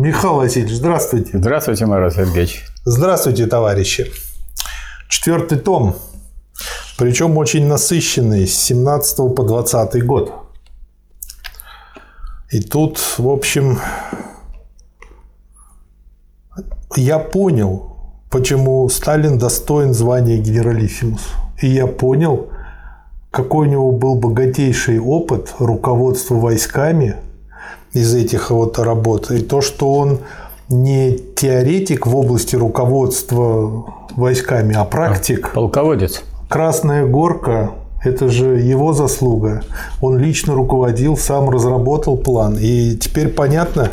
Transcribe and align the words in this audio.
Михаил 0.00 0.36
Васильевич, 0.36 0.76
здравствуйте. 0.76 1.36
Здравствуйте, 1.36 1.84
Марат 1.84 2.14
Сергеевич. 2.14 2.64
Здравствуйте, 2.86 3.46
товарищи. 3.46 4.10
Четвертый 5.10 5.58
том, 5.58 5.94
причем 6.96 7.36
очень 7.36 7.66
насыщенный, 7.66 8.46
с 8.46 8.56
17 8.60 9.34
по 9.36 9.42
20 9.42 10.06
год. 10.06 10.32
И 12.50 12.62
тут, 12.62 12.98
в 13.18 13.28
общем, 13.28 13.78
я 16.96 17.18
понял, 17.18 17.94
почему 18.30 18.88
Сталин 18.88 19.36
достоин 19.36 19.92
звания 19.92 20.38
генералиссимус. 20.38 21.20
И 21.60 21.68
я 21.68 21.86
понял, 21.86 22.48
какой 23.30 23.68
у 23.68 23.70
него 23.70 23.92
был 23.92 24.14
богатейший 24.14 24.98
опыт 24.98 25.54
руководства 25.58 26.36
войсками 26.36 27.16
из 27.92 28.14
этих 28.14 28.50
вот 28.50 28.78
работ. 28.78 29.30
И 29.30 29.40
то, 29.40 29.60
что 29.60 29.92
он 29.92 30.18
не 30.68 31.18
теоретик 31.36 32.06
в 32.06 32.16
области 32.16 32.56
руководства 32.56 33.84
войсками, 34.16 34.74
а 34.74 34.84
практик. 34.84 35.50
Полководец. 35.52 36.22
Красная 36.48 37.06
горка 37.06 37.72
это 38.02 38.28
же 38.28 38.58
его 38.58 38.92
заслуга. 38.92 39.62
Он 40.00 40.16
лично 40.16 40.54
руководил, 40.54 41.16
сам 41.16 41.50
разработал 41.50 42.16
план. 42.16 42.56
И 42.58 42.96
теперь 42.96 43.28
понятно, 43.28 43.90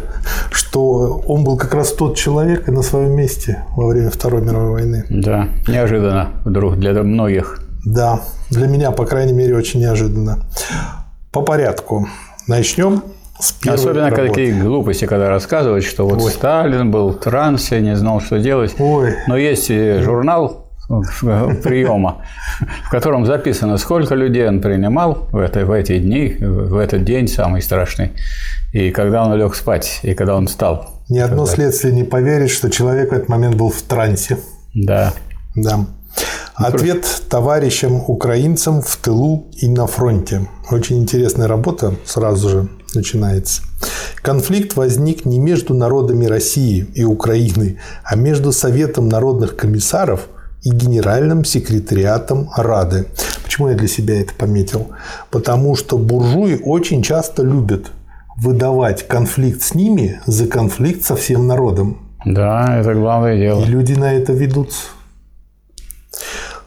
что 0.49 1.21
он 1.27 1.43
был 1.43 1.57
как 1.57 1.73
раз 1.73 1.91
тот 1.91 2.15
человек 2.15 2.69
и 2.69 2.71
на 2.71 2.83
своем 2.83 3.11
месте 3.15 3.63
во 3.75 3.87
время 3.87 4.09
Второй 4.09 4.41
мировой 4.41 4.71
войны. 4.71 5.05
Да, 5.09 5.49
неожиданно 5.67 6.29
вдруг 6.45 6.77
для 6.77 6.93
многих. 7.03 7.61
Да, 7.85 8.21
для 8.49 8.67
меня, 8.67 8.91
по 8.91 9.05
крайней 9.05 9.33
мере, 9.33 9.55
очень 9.55 9.81
неожиданно. 9.81 10.39
По 11.31 11.41
порядку. 11.41 12.07
Начнем 12.47 13.03
с 13.39 13.51
первой 13.53 13.75
Особенно 13.75 14.09
работы. 14.09 14.27
такие 14.29 14.53
глупости, 14.53 15.05
когда 15.05 15.29
рассказывают, 15.29 15.85
что 15.85 16.07
вот 16.07 16.21
Ой. 16.21 16.31
Сталин 16.31 16.91
был 16.91 17.09
в 17.09 17.19
трансе, 17.19 17.81
не 17.81 17.95
знал, 17.95 18.19
что 18.19 18.39
делать. 18.39 18.75
Ой. 18.79 19.15
Но 19.27 19.37
есть 19.37 19.71
журнал 20.01 20.67
приема, 21.63 22.23
в 22.85 22.89
котором 22.89 23.25
записано, 23.25 23.77
сколько 23.77 24.15
людей 24.15 24.47
он 24.47 24.61
принимал 24.61 25.27
в, 25.31 25.37
это, 25.37 25.65
в 25.65 25.71
эти 25.71 25.99
дни, 25.99 26.37
в 26.39 26.77
этот 26.77 27.03
день 27.03 27.27
самый 27.27 27.61
страшный, 27.61 28.13
и 28.71 28.91
когда 28.91 29.25
он 29.25 29.37
лег 29.37 29.55
спать, 29.55 29.99
и 30.03 30.13
когда 30.13 30.35
он 30.35 30.47
встал. 30.47 31.03
Ни 31.09 31.19
одно 31.19 31.45
следствие 31.45 31.93
не 31.93 32.03
поверит, 32.03 32.49
что 32.49 32.69
человек 32.69 33.11
в 33.11 33.13
этот 33.13 33.29
момент 33.29 33.55
был 33.55 33.69
в 33.69 33.81
трансе. 33.81 34.37
Да. 34.73 35.13
Да. 35.55 35.85
Ответ 36.55 37.05
товарищам 37.29 38.01
украинцам 38.07 38.81
в 38.81 38.97
тылу 38.97 39.47
и 39.57 39.67
на 39.67 39.85
фронте. 39.85 40.47
Очень 40.71 40.97
интересная 40.97 41.47
работа 41.47 41.93
сразу 42.05 42.49
же 42.49 42.67
начинается. 42.95 43.61
Конфликт 44.23 44.75
возник 44.75 45.25
не 45.25 45.39
между 45.39 45.73
народами 45.73 46.25
России 46.25 46.87
и 46.95 47.03
Украины, 47.03 47.79
а 48.03 48.15
между 48.15 48.51
Советом 48.51 49.07
народных 49.07 49.55
комиссаров 49.55 50.27
и 50.63 50.71
Генеральным 50.71 51.45
секретариатом 51.45 52.49
Рады. 52.55 53.05
Почему 53.43 53.69
я 53.69 53.75
для 53.75 53.87
себя 53.87 54.19
это 54.19 54.33
пометил? 54.33 54.87
Потому 55.29 55.75
что 55.75 55.97
буржуи 55.97 56.59
очень 56.63 57.03
часто 57.03 57.43
любят 57.43 57.91
выдавать 58.35 59.07
конфликт 59.07 59.61
с 59.61 59.73
ними 59.75 60.19
за 60.25 60.47
конфликт 60.47 61.03
со 61.03 61.15
всем 61.15 61.47
народом. 61.47 61.99
Да, 62.25 62.79
это 62.79 62.93
главное 62.93 63.37
дело. 63.37 63.61
И 63.61 63.65
люди 63.65 63.93
на 63.93 64.13
это 64.13 64.33
ведутся. 64.33 64.81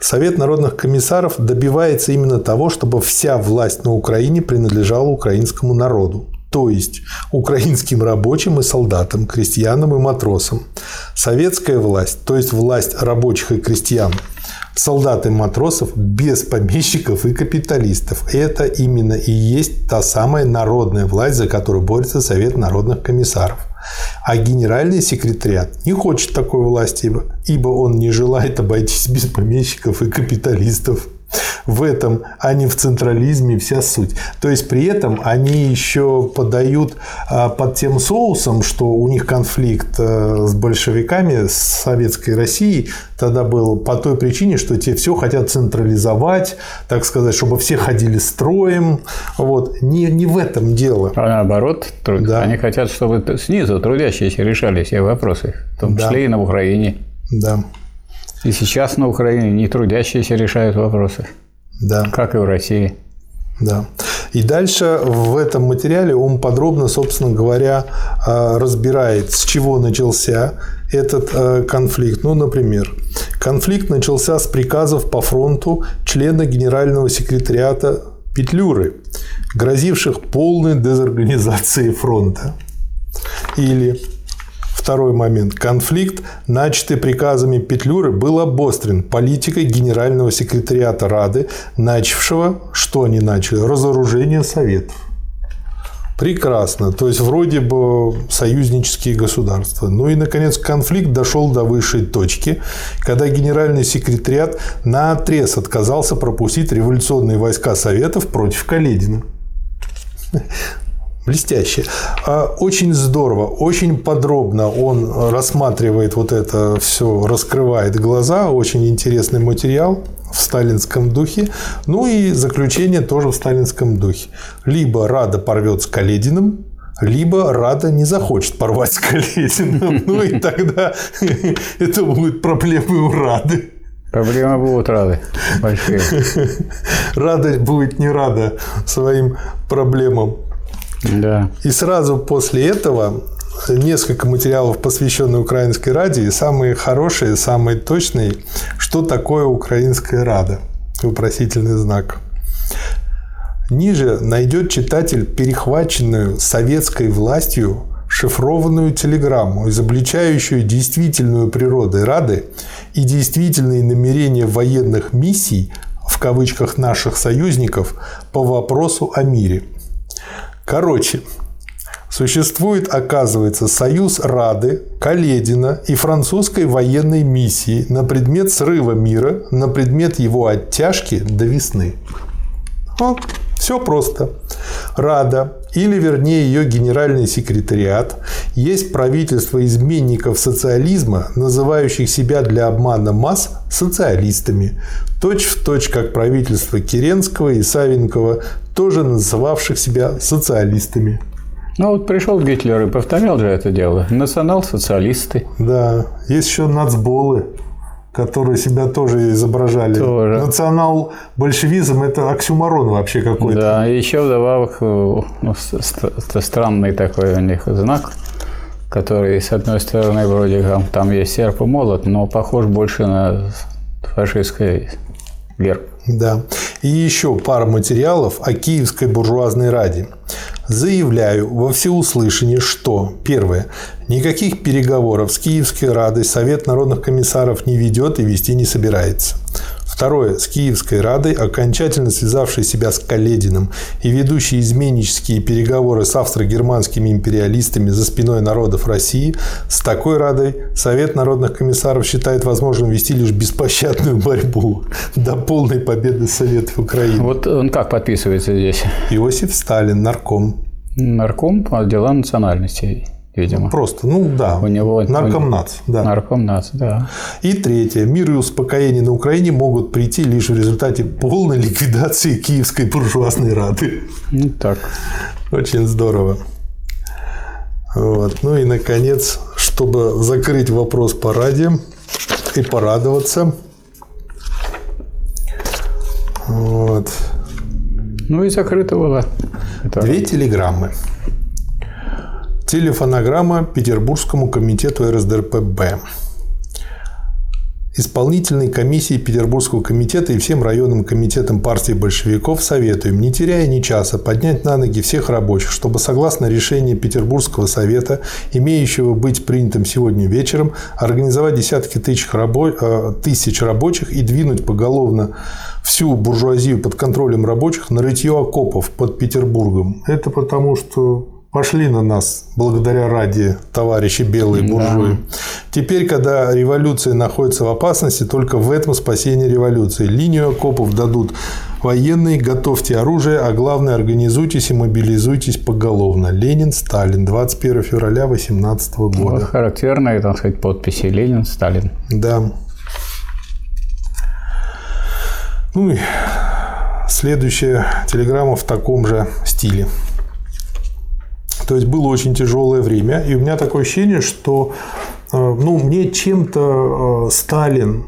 Совет 0.00 0.38
народных 0.38 0.76
комиссаров 0.76 1.34
добивается 1.38 2.12
именно 2.12 2.38
того, 2.38 2.70
чтобы 2.70 3.00
вся 3.02 3.36
власть 3.36 3.84
на 3.84 3.92
Украине 3.92 4.40
принадлежала 4.40 5.06
украинскому 5.06 5.74
народу. 5.74 6.26
То 6.50 6.68
есть 6.68 7.02
украинским 7.30 8.02
рабочим 8.02 8.58
и 8.58 8.62
солдатам, 8.62 9.26
крестьянам 9.26 9.94
и 9.94 9.98
матросам. 9.98 10.62
Советская 11.14 11.78
власть, 11.78 12.24
то 12.24 12.36
есть 12.36 12.52
власть 12.52 13.00
рабочих 13.00 13.52
и 13.52 13.60
крестьян, 13.60 14.12
солдат 14.74 15.26
и 15.26 15.30
матросов 15.30 15.94
без 15.94 16.42
помещиков 16.42 17.24
и 17.26 17.34
капиталистов. 17.34 18.34
Это 18.34 18.64
именно 18.64 19.12
и 19.12 19.30
есть 19.30 19.88
та 19.88 20.02
самая 20.02 20.44
народная 20.44 21.06
власть, 21.06 21.36
за 21.36 21.46
которую 21.46 21.84
борется 21.84 22.20
Совет 22.20 22.56
народных 22.56 23.02
комиссаров. 23.02 23.69
А 24.24 24.36
генеральный 24.36 25.02
секретариат 25.02 25.86
не 25.86 25.92
хочет 25.92 26.32
такой 26.32 26.62
власти, 26.62 27.12
ибо- 27.46 27.68
он 27.68 27.98
не 27.98 28.10
желает 28.10 28.60
обойтись 28.60 29.08
без 29.08 29.26
помещиков 29.26 30.02
и 30.02 30.10
капиталистов. 30.10 31.08
В 31.66 31.82
этом, 31.82 32.22
а 32.38 32.54
не 32.54 32.66
в 32.66 32.74
централизме 32.74 33.58
вся 33.58 33.82
суть. 33.82 34.14
То 34.40 34.48
есть 34.48 34.68
при 34.68 34.86
этом 34.86 35.20
они 35.22 35.64
еще 35.66 36.28
подают 36.34 36.96
а, 37.28 37.48
под 37.48 37.74
тем 37.76 38.00
соусом, 38.00 38.62
что 38.62 38.86
у 38.86 39.08
них 39.08 39.26
конфликт 39.26 39.94
э, 39.98 40.46
с 40.46 40.54
большевиками, 40.54 41.46
с 41.46 41.52
советской 41.52 42.34
Россией 42.34 42.90
тогда 43.18 43.44
был 43.44 43.76
по 43.76 43.96
той 43.96 44.16
причине, 44.16 44.56
что 44.56 44.76
те 44.78 44.94
все 44.94 45.14
хотят 45.14 45.50
централизовать, 45.50 46.56
так 46.88 47.04
сказать, 47.04 47.34
чтобы 47.34 47.58
все 47.58 47.76
ходили 47.76 48.18
строем. 48.18 49.00
Вот. 49.38 49.82
Не, 49.82 50.06
не 50.06 50.26
в 50.26 50.38
этом 50.38 50.74
дело. 50.74 51.12
А 51.14 51.28
наоборот, 51.28 51.86
труд- 52.02 52.26
Да. 52.26 52.40
они 52.42 52.56
хотят, 52.56 52.90
чтобы 52.90 53.22
снизу 53.38 53.78
трудящиеся 53.80 54.42
решали 54.42 54.82
все 54.82 55.02
вопросы, 55.02 55.54
в 55.76 55.80
том 55.80 55.94
Да. 55.94 56.02
числе 56.04 56.24
и 56.24 56.28
на 56.28 56.40
Украине. 56.40 56.96
Да. 57.30 57.62
И 58.44 58.52
сейчас 58.52 58.96
на 58.96 59.08
Украине 59.08 59.50
не 59.50 59.68
трудящиеся 59.68 60.34
решают 60.34 60.76
вопросы, 60.76 61.26
Да. 61.80 62.04
как 62.12 62.34
и 62.34 62.38
в 62.38 62.44
России. 62.44 62.96
Да. 63.60 63.84
И 64.32 64.42
дальше 64.42 64.98
в 65.04 65.36
этом 65.36 65.64
материале 65.64 66.14
он 66.14 66.40
подробно, 66.40 66.88
собственно 66.88 67.30
говоря, 67.34 67.84
э, 68.26 68.56
разбирает, 68.56 69.32
с 69.32 69.44
чего 69.44 69.78
начался 69.78 70.54
этот 70.92 71.30
э, 71.34 71.64
конфликт. 71.64 72.22
Ну, 72.24 72.34
например, 72.34 72.94
конфликт 73.38 73.90
начался 73.90 74.38
с 74.38 74.46
приказов 74.46 75.10
по 75.10 75.20
фронту 75.20 75.84
члена 76.06 76.46
генерального 76.46 77.10
секретариата 77.10 78.02
Петлюры, 78.34 78.94
грозивших 79.54 80.20
полной 80.30 80.76
дезорганизацией 80.76 81.92
фронта. 81.92 82.54
Или 83.56 84.00
Второй 84.90 85.12
момент. 85.12 85.54
Конфликт, 85.54 86.20
начатый 86.48 86.96
приказами 86.96 87.58
Петлюры, 87.58 88.10
был 88.10 88.40
обострен 88.40 89.04
политикой 89.04 89.62
генерального 89.62 90.32
секретариата 90.32 91.08
Рады, 91.08 91.46
начавшего, 91.76 92.60
что 92.72 93.04
они 93.04 93.20
начали, 93.20 93.60
разоружение 93.60 94.42
Советов. 94.42 94.96
Прекрасно. 96.18 96.90
То 96.90 97.06
есть, 97.06 97.20
вроде 97.20 97.60
бы 97.60 98.16
союзнические 98.28 99.14
государства. 99.14 99.86
Ну 99.86 100.08
и, 100.08 100.16
наконец, 100.16 100.58
конфликт 100.58 101.12
дошел 101.12 101.52
до 101.52 101.62
высшей 101.62 102.04
точки, 102.04 102.60
когда 102.98 103.28
генеральный 103.28 103.84
секретариат 103.84 104.58
на 104.82 105.12
отрез 105.12 105.56
отказался 105.56 106.16
пропустить 106.16 106.72
революционные 106.72 107.38
войска 107.38 107.76
Советов 107.76 108.26
против 108.26 108.64
Каледина. 108.64 109.22
Блестяще. 111.30 111.84
А, 112.26 112.56
Очень 112.58 112.92
здорово, 112.92 113.46
очень 113.46 113.98
подробно 113.98 114.68
он 114.68 115.30
рассматривает 115.30 116.16
вот 116.16 116.32
это 116.32 116.76
все, 116.80 117.24
раскрывает 117.24 117.94
глаза. 117.94 118.50
Очень 118.50 118.88
интересный 118.88 119.38
материал 119.38 120.02
в 120.32 120.40
сталинском 120.40 121.10
духе. 121.10 121.48
Ну 121.86 122.08
и 122.08 122.32
заключение 122.32 123.00
тоже 123.00 123.28
в 123.28 123.36
сталинском 123.36 123.96
духе. 123.96 124.30
Либо 124.64 125.06
Рада 125.06 125.38
порвет 125.38 125.82
с 125.82 125.86
Калединым, 125.86 126.64
либо 127.00 127.52
Рада 127.52 127.92
не 127.92 128.04
захочет 128.04 128.58
порвать 128.58 128.94
с 128.94 128.98
Калединым. 128.98 130.02
Ну 130.04 130.22
и 130.24 130.40
тогда 130.40 130.94
это 131.78 132.02
будет 132.02 132.42
проблемой 132.42 132.98
у 132.98 133.12
Рады. 133.12 133.70
Проблемы 134.10 134.58
будут 134.58 134.88
рады 134.88 135.20
большие. 135.62 136.00
Рада 137.14 137.60
будет 137.60 138.00
не 138.00 138.10
рада 138.10 138.56
своим 138.84 139.36
проблемам. 139.68 140.49
Да. 141.02 141.50
И 141.64 141.70
сразу 141.70 142.18
после 142.18 142.68
этого 142.68 143.22
несколько 143.68 144.26
материалов, 144.26 144.78
посвященных 144.78 145.40
Украинской 145.40 145.90
Раде, 145.90 146.22
и 146.22 146.30
самые 146.30 146.74
хорошие, 146.74 147.36
самые 147.36 147.78
точные, 147.78 148.34
что 148.78 149.02
такое 149.02 149.44
Украинская 149.44 150.24
Рада. 150.24 150.60
Вопросительный 151.02 151.76
знак. 151.76 152.18
Ниже 153.70 154.18
найдет 154.20 154.70
читатель 154.70 155.24
перехваченную 155.24 156.40
советской 156.40 157.08
властью 157.08 157.84
шифрованную 158.08 158.92
телеграмму, 158.92 159.68
изобличающую 159.68 160.64
действительную 160.64 161.48
природу 161.48 162.04
Рады 162.04 162.46
и 162.92 163.04
действительные 163.04 163.84
намерения 163.84 164.46
военных 164.46 165.12
миссий, 165.12 165.72
в 166.08 166.18
кавычках 166.18 166.76
наших 166.76 167.16
союзников, 167.16 167.94
по 168.32 168.42
вопросу 168.42 169.12
о 169.14 169.22
мире. 169.22 169.62
Короче, 170.70 171.20
Существует, 172.08 172.92
оказывается, 172.92 173.68
союз 173.68 174.18
Рады, 174.18 174.82
Каледина 175.00 175.80
и 175.86 175.94
французской 175.94 176.66
военной 176.66 177.22
миссии 177.22 177.86
на 177.88 178.02
предмет 178.02 178.52
срыва 178.52 178.92
мира, 178.92 179.42
на 179.52 179.68
предмет 179.68 180.18
его 180.18 180.48
оттяжки 180.48 181.20
до 181.20 181.44
весны. 181.44 181.94
Вот, 182.98 183.20
все 183.56 183.78
просто. 183.78 184.30
Рада, 184.96 185.59
или 185.74 185.96
вернее 185.96 186.44
ее 186.44 186.64
генеральный 186.64 187.26
секретариат, 187.26 188.16
есть 188.54 188.92
правительство 188.92 189.64
изменников 189.64 190.38
социализма, 190.38 191.28
называющих 191.36 192.08
себя 192.08 192.42
для 192.42 192.66
обмана 192.66 193.12
масс 193.12 193.50
социалистами, 193.70 194.80
точь 195.20 195.44
в 195.44 195.64
точь 195.64 195.88
как 195.88 196.12
правительство 196.12 196.80
Керенского 196.80 197.50
и 197.50 197.62
Савенкова, 197.62 198.42
тоже 198.74 199.04
называвших 199.04 199.78
себя 199.78 200.18
социалистами. 200.20 201.20
Ну 201.78 201.92
вот 201.92 202.06
пришел 202.06 202.40
Гитлер 202.40 202.82
и 202.82 202.90
повторял 202.90 203.38
же 203.38 203.46
это 203.46 203.70
дело. 203.70 204.06
Национал-социалисты. 204.10 205.46
Да, 205.58 206.06
есть 206.28 206.48
еще 206.48 206.66
нацболы 206.66 207.46
которые 208.12 208.56
себя 208.56 208.86
тоже 208.86 209.30
изображали. 209.30 209.94
Тоже. 209.94 210.40
Национал-большевизм– 210.40 212.02
это 212.04 212.30
оксюмарон 212.30 212.88
вообще 212.88 213.22
какой-то. 213.22 213.60
Да, 213.60 213.84
еще 213.86 214.22
вдобавок 214.22 214.78
э, 214.80 215.20
ну, 215.42 215.54
странный 216.40 216.92
такой 216.92 217.34
у 217.34 217.40
них 217.40 217.62
знак, 217.66 218.12
который, 218.88 219.40
с 219.40 219.52
одной 219.52 219.78
стороны, 219.80 220.26
вроде 220.26 220.62
как 220.62 220.88
там 220.88 221.12
есть 221.12 221.34
серп 221.34 221.60
и 221.60 221.64
молот, 221.64 222.06
но 222.06 222.26
похож 222.26 222.66
больше 222.66 223.06
на 223.06 223.52
фашистский 224.02 224.88
герб. 225.58 225.89
Да. 226.06 226.42
И 226.82 226.88
еще 226.88 227.36
пара 227.36 227.66
материалов 227.66 228.40
о 228.40 228.52
Киевской 228.52 229.06
буржуазной 229.06 229.70
раде. 229.70 230.08
Заявляю 230.68 231.52
во 231.52 231.72
всеуслышание, 231.72 232.60
что 232.60 233.14
первое. 233.24 233.66
Никаких 234.08 234.62
переговоров 234.62 235.32
с 235.32 235.38
Киевской 235.38 235.86
Радой 235.86 236.24
Совет 236.24 236.66
народных 236.66 237.02
комиссаров 237.02 237.66
не 237.66 237.76
ведет 237.76 238.18
и 238.18 238.24
вести 238.24 238.54
не 238.54 238.64
собирается. 238.64 239.36
Второе. 240.00 240.38
С 240.38 240.48
Киевской 240.48 241.02
Радой, 241.02 241.34
окончательно 241.34 242.08
связавшей 242.08 242.64
себя 242.64 242.90
с 242.90 242.98
Калединым 243.00 243.68
и 244.02 244.08
ведущей 244.08 244.58
изменнические 244.58 245.42
переговоры 245.42 246.06
с 246.06 246.16
австро-германскими 246.16 247.10
империалистами 247.12 247.90
за 247.90 248.06
спиной 248.06 248.40
народов 248.40 248.86
России, 248.86 249.34
с 249.68 249.80
такой 249.80 250.16
Радой 250.16 250.74
Совет 250.74 251.16
народных 251.16 251.52
комиссаров 251.52 252.06
считает 252.06 252.46
возможным 252.46 252.88
вести 252.88 253.12
лишь 253.12 253.32
беспощадную 253.32 254.16
борьбу 254.16 254.84
до 255.16 255.36
полной 255.36 255.80
победы 255.80 256.26
Советов 256.26 256.78
Украины. 256.78 257.22
Вот 257.22 257.46
он 257.46 257.68
как 257.68 257.90
подписывается 257.90 258.54
здесь? 258.54 258.82
Иосиф 259.10 259.54
Сталин, 259.54 260.02
нарком. 260.02 260.64
Нарком 260.96 261.62
по 261.62 261.84
делам 261.84 262.20
национальностей 262.20 263.06
видимо. 263.40 263.70
Просто, 263.70 264.06
ну 264.06 264.30
да. 264.36 264.58
У 264.58 264.66
него 264.66 265.02
наркомнац, 265.02 265.78
да. 265.86 266.04
Наркомнац, 266.04 266.70
да. 266.72 267.08
И 267.42 267.54
третье. 267.54 268.04
Мир 268.04 268.30
и 268.30 268.34
успокоение 268.34 269.02
на 269.02 269.12
Украине 269.12 269.52
могут 269.52 269.92
прийти 269.92 270.24
лишь 270.24 270.48
в 270.50 270.56
результате 270.56 271.04
полной 271.04 271.58
ликвидации 271.58 272.36
Киевской 272.38 272.86
буржуазной 272.86 273.54
рады. 273.54 274.02
Ну 274.30 274.50
так. 274.50 274.78
Очень 275.52 275.86
здорово. 275.86 276.36
Вот. 277.94 278.42
Ну 278.42 278.56
и 278.56 278.64
наконец, 278.64 279.40
чтобы 279.56 280.22
закрыть 280.22 280.70
вопрос 280.70 281.14
по 281.14 281.32
раде 281.32 281.70
и 282.54 282.62
порадоваться. 282.62 283.52
Вот. 286.46 287.10
Ну 288.28 288.44
и 288.44 288.50
закрыто 288.50 288.96
было. 288.96 289.24
Это... 289.82 290.02
Две 290.02 290.20
телеграммы. 290.20 290.92
Телефонограмма 292.70 293.64
Петербургскому 293.64 294.48
комитету 294.48 295.10
РСДРПБ. 295.10 295.98
Исполнительной 297.96 298.68
комиссии 298.68 299.16
Петербургского 299.16 299.80
комитета 299.80 300.32
и 300.32 300.38
всем 300.38 300.62
районным 300.62 301.02
комитетам 301.02 301.58
партии 301.58 301.94
большевиков 301.94 302.62
советуем, 302.62 303.20
не 303.20 303.32
теряя 303.32 303.66
ни 303.66 303.80
часа, 303.80 304.18
поднять 304.18 304.64
на 304.64 304.76
ноги 304.76 305.00
всех 305.00 305.30
рабочих, 305.30 305.72
чтобы 305.72 305.98
согласно 305.98 306.46
решению 306.46 306.96
Петербургского 306.96 307.66
совета, 307.66 308.20
имеющего 308.52 309.14
быть 309.14 309.44
принятым 309.44 309.84
сегодня 309.84 310.28
вечером, 310.28 310.74
организовать 310.96 311.56
десятки 311.56 311.98
тысяч, 311.98 312.28
рабо... 312.32 312.68
Э, 312.68 313.12
тысяч 313.20 313.60
рабочих 313.62 314.12
и 314.12 314.22
двинуть 314.22 314.64
поголовно 314.64 315.36
всю 315.82 316.14
буржуазию 316.14 316.80
под 316.80 316.94
контролем 316.94 317.44
рабочих 317.44 317.90
на 317.90 318.00
рытье 318.00 318.38
окопов 318.38 318.90
под 318.90 319.18
Петербургом. 319.18 320.04
Это 320.06 320.30
потому, 320.30 320.76
что 320.76 321.39
пошли 321.52 321.88
на 321.88 322.02
нас 322.02 322.44
благодаря 322.56 323.08
ради 323.08 323.56
товарищи 323.72 324.22
белые 324.22 324.62
буржуи. 324.62 325.12
Да. 325.12 325.18
Теперь, 325.72 326.06
когда 326.06 326.54
революция 326.54 327.14
находится 327.14 327.64
в 327.64 327.68
опасности, 327.68 328.24
только 328.24 328.56
в 328.56 328.70
этом 328.70 328.94
спасение 328.94 329.48
революции. 329.48 330.06
Линию 330.06 330.50
окопов 330.50 330.94
дадут 330.94 331.32
военные, 331.82 332.38
готовьте 332.38 332.96
оружие, 332.96 333.40
а 333.40 333.52
главное 333.52 333.94
организуйтесь 333.94 334.70
и 334.70 334.74
мобилизуйтесь 334.74 335.56
поголовно. 335.56 336.28
Ленин, 336.28 336.72
Сталин, 336.72 337.24
21 337.24 337.82
февраля 337.82 338.26
18 338.26 338.96
года. 338.96 339.18
Вот 339.18 339.42
характерные, 339.42 340.20
так 340.20 340.38
сказать, 340.38 340.60
подписи 340.60 341.06
Ленин, 341.06 341.44
Сталин. 341.44 341.90
Да. 342.10 342.52
Ну 345.74 345.90
и 345.90 345.98
следующая 347.08 347.86
телеграмма 348.08 348.56
в 348.56 348.64
таком 348.64 349.06
же 349.06 349.28
стиле. 349.44 349.86
То 351.70 351.76
есть 351.76 351.86
было 351.86 352.08
очень 352.08 352.34
тяжелое 352.34 352.82
время, 352.82 353.20
и 353.20 353.36
у 353.36 353.38
меня 353.38 353.56
такое 353.56 353.82
ощущение, 353.82 354.22
что 354.22 354.72
э, 355.32 355.36
ну, 355.38 355.78
мне 355.78 356.10
чем-то 356.10 357.28
э, 357.28 357.30
Сталин 357.30 358.06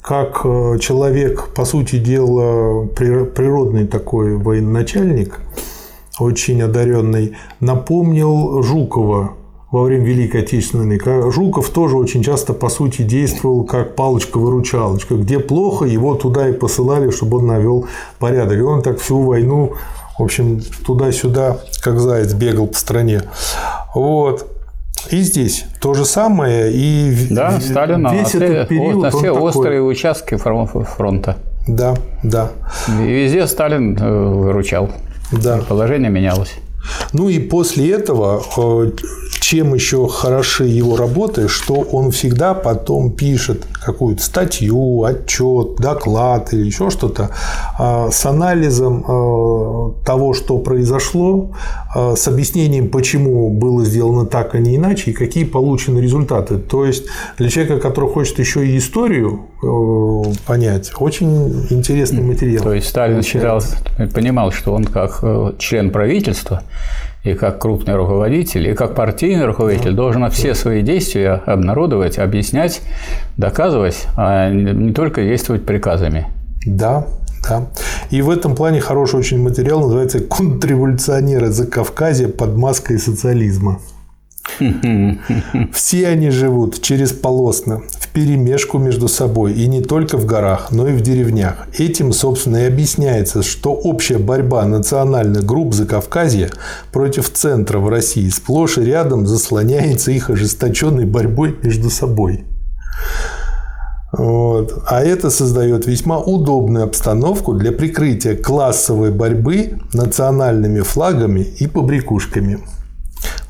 как 0.00 0.42
э, 0.44 0.78
человек, 0.78 1.48
по 1.52 1.64
сути 1.64 1.98
дела, 1.98 2.86
природный 2.86 3.88
такой 3.88 4.36
военачальник, 4.36 5.40
очень 6.20 6.62
одаренный, 6.62 7.36
напомнил 7.58 8.62
Жукова 8.62 9.32
во 9.72 9.82
время 9.82 10.04
Великой 10.04 10.42
Отечественной. 10.42 11.00
Жуков 11.32 11.70
тоже 11.70 11.96
очень 11.96 12.22
часто, 12.22 12.52
по 12.52 12.68
сути, 12.68 13.02
действовал 13.02 13.64
как 13.64 13.96
палочка-выручалочка. 13.96 15.16
Где 15.16 15.40
плохо, 15.40 15.84
его 15.84 16.14
туда 16.14 16.48
и 16.48 16.52
посылали, 16.52 17.10
чтобы 17.10 17.38
он 17.38 17.46
навел 17.46 17.86
порядок. 18.20 18.56
И 18.56 18.62
он 18.62 18.82
так 18.82 19.00
всю 19.00 19.20
войну 19.22 19.72
в 20.18 20.22
общем, 20.22 20.60
туда-сюда, 20.84 21.58
как 21.82 21.98
заяц, 21.98 22.32
бегал 22.34 22.66
по 22.66 22.76
стране. 22.76 23.22
Вот. 23.94 24.46
И 25.10 25.22
здесь 25.22 25.64
то 25.80 25.94
же 25.94 26.04
самое. 26.04 26.72
И 26.72 27.28
да, 27.30 27.60
Сталин 27.60 28.06
весь 28.10 28.34
на 28.34 28.44
этот 28.44 28.68
период 28.68 29.02
на 29.02 29.10
все 29.10 29.30
острые 29.30 29.80
такой... 29.80 29.92
участки 29.92 30.36
фронта. 30.36 31.36
Да, 31.66 31.94
да. 32.22 32.50
И 32.88 33.02
везде 33.02 33.46
Сталин 33.46 33.96
э, 33.98 34.28
выручал. 34.28 34.90
Да. 35.32 35.58
положение 35.58 36.10
менялось. 36.10 36.54
Ну 37.12 37.28
и 37.28 37.38
после 37.38 37.92
этого, 37.92 38.42
э, 38.56 38.90
чем 39.50 39.74
еще 39.74 40.06
хороши 40.06 40.66
его 40.66 40.96
работы, 40.96 41.48
что 41.48 41.74
он 41.74 42.12
всегда 42.12 42.54
потом 42.54 43.10
пишет 43.10 43.66
какую-то 43.84 44.22
статью, 44.22 45.02
отчет, 45.02 45.74
доклад 45.76 46.52
или 46.52 46.66
еще 46.66 46.88
что-то 46.88 47.30
а, 47.76 48.12
с 48.12 48.24
анализом 48.26 49.04
а, 49.08 49.92
того, 50.04 50.34
что 50.34 50.58
произошло, 50.58 51.50
а, 51.92 52.14
с 52.14 52.28
объяснением, 52.28 52.90
почему 52.90 53.50
было 53.50 53.84
сделано 53.84 54.24
так, 54.24 54.54
а 54.54 54.58
не 54.58 54.76
иначе, 54.76 55.10
и 55.10 55.14
какие 55.14 55.42
получены 55.42 55.98
результаты. 55.98 56.58
То 56.58 56.84
есть 56.84 57.06
для 57.36 57.48
человека, 57.48 57.80
который 57.80 58.08
хочет 58.08 58.38
еще 58.38 58.64
и 58.64 58.78
историю 58.78 59.46
э, 59.64 60.32
понять, 60.46 60.92
очень 60.96 61.66
интересный 61.70 62.22
материал. 62.22 62.62
То 62.62 62.74
есть 62.74 62.88
Сталин 62.88 63.24
считал, 63.24 63.60
понимал, 64.14 64.52
что 64.52 64.74
он 64.74 64.84
как 64.84 65.18
э, 65.24 65.54
член 65.58 65.90
правительства 65.90 66.62
и 67.24 67.34
как 67.34 67.60
крупный 67.60 67.94
руководитель, 67.94 68.68
и 68.68 68.74
как 68.74 68.94
партийный 68.94 69.44
руководитель 69.44 69.92
должен 69.92 70.28
все 70.30 70.54
свои 70.54 70.82
действия 70.82 71.42
обнародовать, 71.46 72.18
объяснять, 72.18 72.82
доказывать, 73.36 74.06
а 74.16 74.50
не 74.50 74.92
только 74.92 75.22
действовать 75.22 75.66
приказами. 75.66 76.28
Да, 76.66 77.06
да. 77.48 77.66
И 78.10 78.22
в 78.22 78.30
этом 78.30 78.54
плане 78.54 78.80
хороший 78.80 79.18
очень 79.18 79.42
материал 79.42 79.80
называется 79.80 80.20
«Контрреволюционеры 80.20 81.48
за 81.48 81.66
Кавказе 81.66 82.28
под 82.28 82.56
маской 82.56 82.98
социализма». 82.98 83.80
Все 85.72 86.08
они 86.08 86.30
живут 86.30 86.82
через 86.82 87.12
полосно, 87.12 87.82
в 87.98 88.08
перемешку 88.08 88.78
между 88.78 89.08
собой, 89.08 89.52
и 89.52 89.66
не 89.66 89.82
только 89.82 90.16
в 90.16 90.26
горах, 90.26 90.68
но 90.70 90.88
и 90.88 90.92
в 90.92 91.00
деревнях. 91.00 91.66
Этим, 91.78 92.12
собственно, 92.12 92.58
и 92.58 92.66
объясняется, 92.66 93.42
что 93.42 93.72
общая 93.72 94.18
борьба 94.18 94.64
национальных 94.66 95.44
групп 95.44 95.74
Закавказья 95.74 96.50
против 96.92 97.32
центра 97.32 97.78
в 97.78 97.88
России 97.88 98.28
сплошь 98.28 98.78
и 98.78 98.82
рядом 98.82 99.26
заслоняется 99.26 100.10
их 100.10 100.30
ожесточенной 100.30 101.04
борьбой 101.04 101.56
между 101.62 101.90
собой. 101.90 102.44
Вот. 104.12 104.82
А 104.86 105.02
это 105.02 105.30
создает 105.30 105.86
весьма 105.86 106.18
удобную 106.18 106.84
обстановку 106.84 107.54
для 107.54 107.70
прикрытия 107.72 108.36
классовой 108.36 109.12
борьбы 109.12 109.78
национальными 109.92 110.80
флагами 110.80 111.40
и 111.40 111.66
побрякушками. 111.68 112.58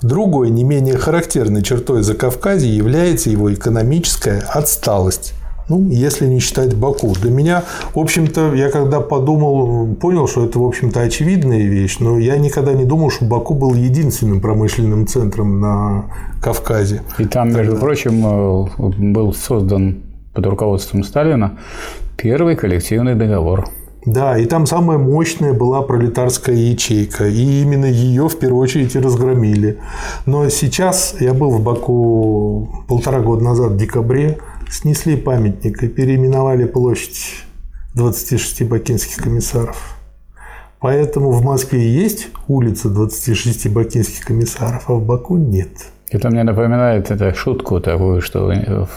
Другой, 0.02 0.50
не 0.50 0.64
менее 0.64 0.96
характерной 0.96 1.62
чертой 1.62 2.02
Закавказья 2.02 2.70
является 2.70 3.30
его 3.30 3.52
экономическая 3.52 4.40
отсталость. 4.48 5.34
Ну, 5.68 5.88
если 5.88 6.26
не 6.26 6.40
считать 6.40 6.74
Баку. 6.74 7.14
Для 7.14 7.30
меня, 7.30 7.62
в 7.94 7.98
общем-то, 8.00 8.54
я 8.54 8.70
когда 8.70 9.00
подумал, 9.00 9.94
понял, 9.94 10.26
что 10.26 10.44
это, 10.44 10.58
в 10.58 10.64
общем-то, 10.64 11.00
очевидная 11.00 11.62
вещь, 11.62 11.98
но 12.00 12.18
я 12.18 12.38
никогда 12.38 12.72
не 12.72 12.84
думал, 12.84 13.10
что 13.10 13.24
Баку 13.24 13.54
был 13.54 13.74
единственным 13.74 14.40
промышленным 14.40 15.06
центром 15.06 15.60
на 15.60 16.06
Кавказе. 16.42 17.02
И 17.18 17.24
там, 17.24 17.52
между 17.52 17.72
Тогда. 17.72 17.86
прочим, 17.86 18.26
э, 18.26 19.12
был 19.12 19.32
создан 19.32 20.02
под 20.34 20.46
руководством 20.46 21.04
Сталина 21.04 21.56
первый 22.16 22.56
коллективный 22.56 23.14
договор. 23.14 23.68
Да, 24.06 24.38
и 24.38 24.46
там 24.46 24.66
самая 24.66 24.96
мощная 24.96 25.52
была 25.52 25.82
пролетарская 25.82 26.56
ячейка, 26.56 27.26
и 27.28 27.62
именно 27.62 27.84
ее 27.84 28.28
в 28.28 28.38
первую 28.38 28.62
очередь 28.62 28.96
и 28.96 28.98
разгромили. 28.98 29.78
Но 30.24 30.48
сейчас 30.48 31.16
я 31.20 31.34
был 31.34 31.50
в 31.50 31.62
Баку 31.62 32.84
полтора 32.88 33.20
года 33.20 33.44
назад, 33.44 33.72
в 33.72 33.76
декабре, 33.76 34.38
снесли 34.70 35.16
памятник 35.16 35.82
и 35.82 35.88
переименовали 35.88 36.64
площадь 36.64 37.44
26 37.94 38.62
бакинских 38.68 39.22
комиссаров. 39.22 39.96
Поэтому 40.80 41.30
в 41.32 41.44
Москве 41.44 41.86
есть 41.86 42.28
улица 42.48 42.88
26 42.88 43.68
бакинских 43.68 44.24
комиссаров, 44.24 44.84
а 44.88 44.94
в 44.94 45.04
Баку 45.04 45.36
нет. 45.36 45.68
Это 46.10 46.30
мне 46.30 46.42
напоминает 46.42 47.10
это 47.10 47.34
шутку 47.34 47.80
такую, 47.80 48.22
что 48.22 48.50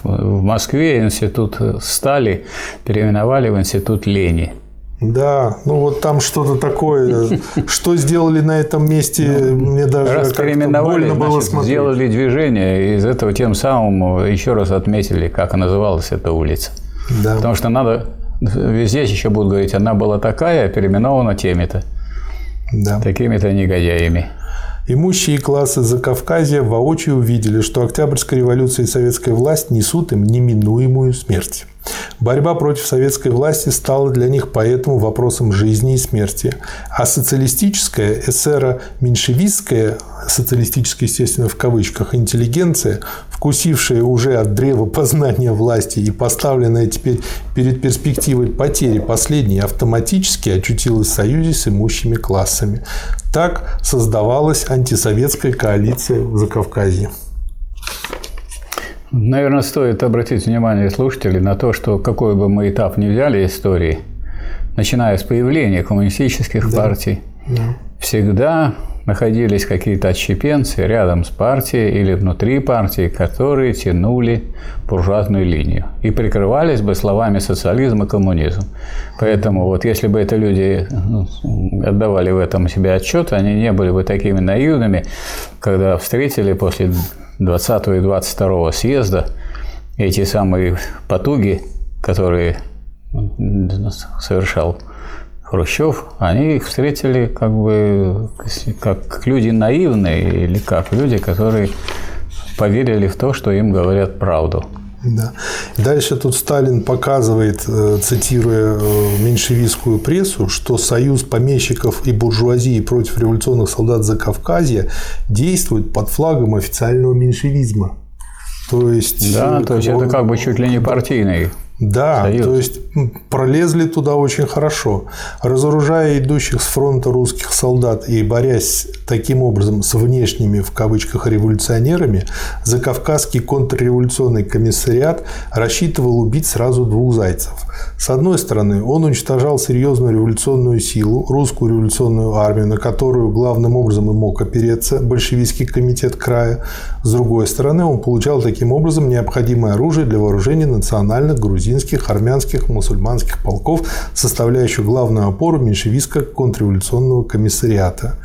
в 0.03 0.41
Москве 0.41 1.03
институт 1.03 1.59
стали 1.81 2.45
переименовали 2.85 3.49
в 3.49 3.59
институт 3.59 4.07
лени. 4.07 4.53
Да, 5.11 5.57
ну 5.65 5.79
вот 5.79 6.01
там 6.01 6.21
что-то 6.21 6.55
такое. 6.55 7.39
Что 7.67 7.95
сделали 7.95 8.41
на 8.41 8.59
этом 8.59 8.87
месте, 8.87 9.27
мне 9.27 9.85
даже 9.85 10.13
Раз 10.13 10.33
больно 10.33 11.15
было 11.15 11.41
смотреть. 11.41 11.71
сделали 11.71 12.07
движение, 12.07 12.93
и 12.93 12.97
из 12.97 13.05
этого 13.05 13.33
тем 13.33 13.53
самым 13.55 14.25
еще 14.25 14.53
раз 14.53 14.71
отметили, 14.71 15.27
как 15.27 15.53
называлась 15.55 16.11
эта 16.11 16.31
улица. 16.31 16.71
Да. 17.23 17.35
Потому 17.35 17.55
что 17.55 17.69
надо, 17.69 18.09
здесь 18.41 19.09
еще 19.09 19.29
будут 19.29 19.49
говорить, 19.49 19.73
она 19.73 19.93
была 19.93 20.19
такая, 20.19 20.69
переименована 20.69 21.35
теми-то. 21.35 21.83
Да. 22.71 22.99
Такими-то 23.01 23.51
негодяями. 23.51 24.29
Имущие 24.87 25.37
классы 25.37 25.81
Закавказья 25.81 26.61
воочию 26.61 27.17
увидели, 27.17 27.61
что 27.61 27.83
Октябрьская 27.83 28.39
революция 28.39 28.83
и 28.83 28.87
советская 28.87 29.33
власть 29.33 29.71
несут 29.71 30.11
им 30.11 30.23
неминуемую 30.23 31.13
смерть. 31.13 31.65
Борьба 32.19 32.55
против 32.55 32.85
советской 32.85 33.29
власти 33.29 33.69
стала 33.69 34.09
для 34.09 34.29
них 34.29 34.51
поэтому 34.51 34.97
вопросом 34.97 35.51
жизни 35.51 35.95
и 35.95 35.97
смерти. 35.97 36.55
А 36.89 37.05
социалистическая, 37.05 38.21
эсеро-меньшевистская, 38.21 39.97
социалистическая, 40.27 41.07
естественно, 41.07 41.49
в 41.49 41.55
кавычках, 41.57 42.15
интеллигенция, 42.15 43.01
вкусившая 43.29 44.03
уже 44.03 44.37
от 44.37 44.53
древа 44.53 44.85
познания 44.85 45.51
власти 45.51 45.99
и 45.99 46.11
поставленная 46.11 46.87
теперь 46.87 47.19
перед 47.55 47.81
перспективой 47.81 48.47
потери 48.47 48.99
последней, 48.99 49.59
автоматически 49.59 50.49
очутилась 50.49 51.07
в 51.07 51.13
союзе 51.13 51.53
с 51.53 51.67
имущими 51.67 52.15
классами. 52.15 52.85
Так 53.33 53.79
создавалась 53.81 54.69
антисоветская 54.69 55.51
коалиция 55.51 56.21
в 56.21 56.37
Закавказье. 56.37 57.09
Наверное, 59.13 59.61
стоит 59.61 60.01
обратить 60.01 60.47
внимание 60.47 60.89
слушателей 60.89 61.39
на 61.39 61.55
то, 61.55 61.71
что 61.71 61.99
какой 61.99 62.35
бы 62.35 62.49
мы 62.49 62.69
этап 62.69 62.97
ни 62.97 63.07
взяли 63.07 63.45
истории, 63.45 63.99
начиная 64.75 65.15
с 65.17 65.23
появления 65.23 65.83
коммунистических 65.83 66.71
да. 66.71 66.77
партий, 66.77 67.21
да. 67.47 67.75
всегда 67.99 68.73
находились 69.05 69.67
какие-то 69.67 70.07
отщепенцы 70.07 70.87
рядом 70.87 71.25
с 71.25 71.29
партией 71.29 72.01
или 72.01 72.15
внутри 72.15 72.57
партии, 72.57 73.07
которые 73.07 73.73
тянули 73.73 74.45
буржуазную 74.87 75.45
линию 75.45 75.85
и 76.01 76.09
прикрывались 76.09 76.81
бы 76.81 76.95
словами 76.95 77.37
социализм 77.37 78.01
и 78.01 78.07
коммунизм. 78.07 78.61
Поэтому 79.19 79.65
вот 79.65 79.85
если 79.85 80.07
бы 80.07 80.21
это 80.21 80.37
люди 80.37 80.87
отдавали 81.85 82.31
в 82.31 82.39
этом 82.39 82.67
себе 82.67 82.93
отчет, 82.93 83.31
они 83.31 83.53
не 83.53 83.73
были 83.73 83.91
бы 83.91 84.03
такими 84.03 84.39
наивными, 84.39 85.05
когда 85.59 85.97
встретили 85.97 86.53
после 86.53 86.91
20 87.39 87.87
и 87.87 87.99
22 87.99 88.71
съезда 88.71 89.27
эти 89.97 90.23
самые 90.23 90.77
потуги, 91.07 91.61
которые 92.01 92.57
совершал 94.19 94.77
Хрущев, 95.43 96.05
они 96.17 96.55
их 96.55 96.65
встретили 96.65 97.27
как 97.27 97.51
бы 97.51 98.31
как 98.79 99.27
люди 99.27 99.49
наивные 99.49 100.45
или 100.45 100.57
как 100.57 100.91
люди, 100.91 101.19
которые 101.19 101.69
поверили 102.57 103.07
в 103.07 103.15
то, 103.15 103.33
что 103.33 103.51
им 103.51 103.71
говорят 103.71 104.17
правду. 104.17 104.65
Да. 105.03 105.33
Дальше 105.77 106.15
тут 106.15 106.35
Сталин 106.35 106.81
показывает, 106.81 107.63
э, 107.67 107.99
цитируя 108.01 108.77
э, 108.79 109.17
меньшевистскую 109.19 109.99
прессу, 109.99 110.47
что 110.47 110.77
союз 110.77 111.23
помещиков 111.23 112.07
и 112.07 112.11
буржуазии 112.13 112.79
против 112.79 113.17
революционных 113.17 113.69
солдат 113.69 114.05
Закавказья 114.05 114.89
действует 115.27 115.91
под 115.91 116.09
флагом 116.09 116.55
официального 116.55 117.13
меньшевизма. 117.13 117.97
То 118.69 118.91
есть, 118.91 119.33
да, 119.33 119.61
то 119.61 119.75
есть 119.75 119.89
он, 119.89 120.03
это 120.03 120.09
как 120.09 120.25
бы 120.25 120.37
чуть 120.37 120.57
ли 120.57 120.69
не 120.69 120.79
партийный 120.79 121.49
да, 121.79 122.23
Союз. 122.23 122.45
то 122.45 122.55
есть 122.55 122.79
пролезли 123.29 123.87
туда 123.87 124.15
очень 124.15 124.45
хорошо. 124.45 125.05
Разоружая 125.41 126.19
идущих 126.19 126.61
с 126.61 126.65
фронта 126.65 127.11
русских 127.11 127.51
солдат 127.51 128.07
и 128.07 128.21
борясь 128.21 128.87
таким 129.07 129.41
образом 129.41 129.81
с 129.81 129.95
внешними, 129.95 130.59
в 130.59 130.71
кавычках, 130.71 131.25
революционерами, 131.25 132.25
Закавказский 132.63 133.39
контрреволюционный 133.39 134.43
комиссариат 134.43 135.23
рассчитывал 135.51 136.19
убить 136.19 136.45
сразу 136.45 136.85
двух 136.85 137.15
зайцев. 137.15 137.53
С 137.97 138.09
одной 138.11 138.37
стороны, 138.37 138.83
он 138.83 139.03
уничтожал 139.05 139.57
серьезную 139.57 140.13
революционную 140.13 140.79
силу, 140.79 141.25
русскую 141.27 141.71
революционную 141.71 142.35
армию, 142.35 142.67
на 142.67 142.77
которую 142.77 143.29
главным 143.29 143.75
образом 143.75 144.11
и 144.11 144.13
мог 144.13 144.41
опереться 144.41 144.99
большевистский 144.99 145.65
комитет 145.65 146.15
края. 146.15 146.63
С 147.03 147.11
другой 147.11 147.47
стороны, 147.47 147.83
он 147.83 147.99
получал 147.99 148.41
таким 148.41 148.71
образом 148.71 149.09
необходимое 149.09 149.73
оружие 149.73 150.05
для 150.05 150.19
вооружения 150.19 150.67
национальных 150.67 151.39
грузинских 151.39 151.62
грузинских, 151.63 152.09
армянских, 152.09 152.67
мусульманских 152.67 153.39
полков, 153.39 153.87
составляющих 154.13 154.83
главную 154.83 155.29
опору 155.29 155.59
меньшевистского 155.59 156.23
контрреволюционного 156.23 157.23
комиссариата. 157.23 158.17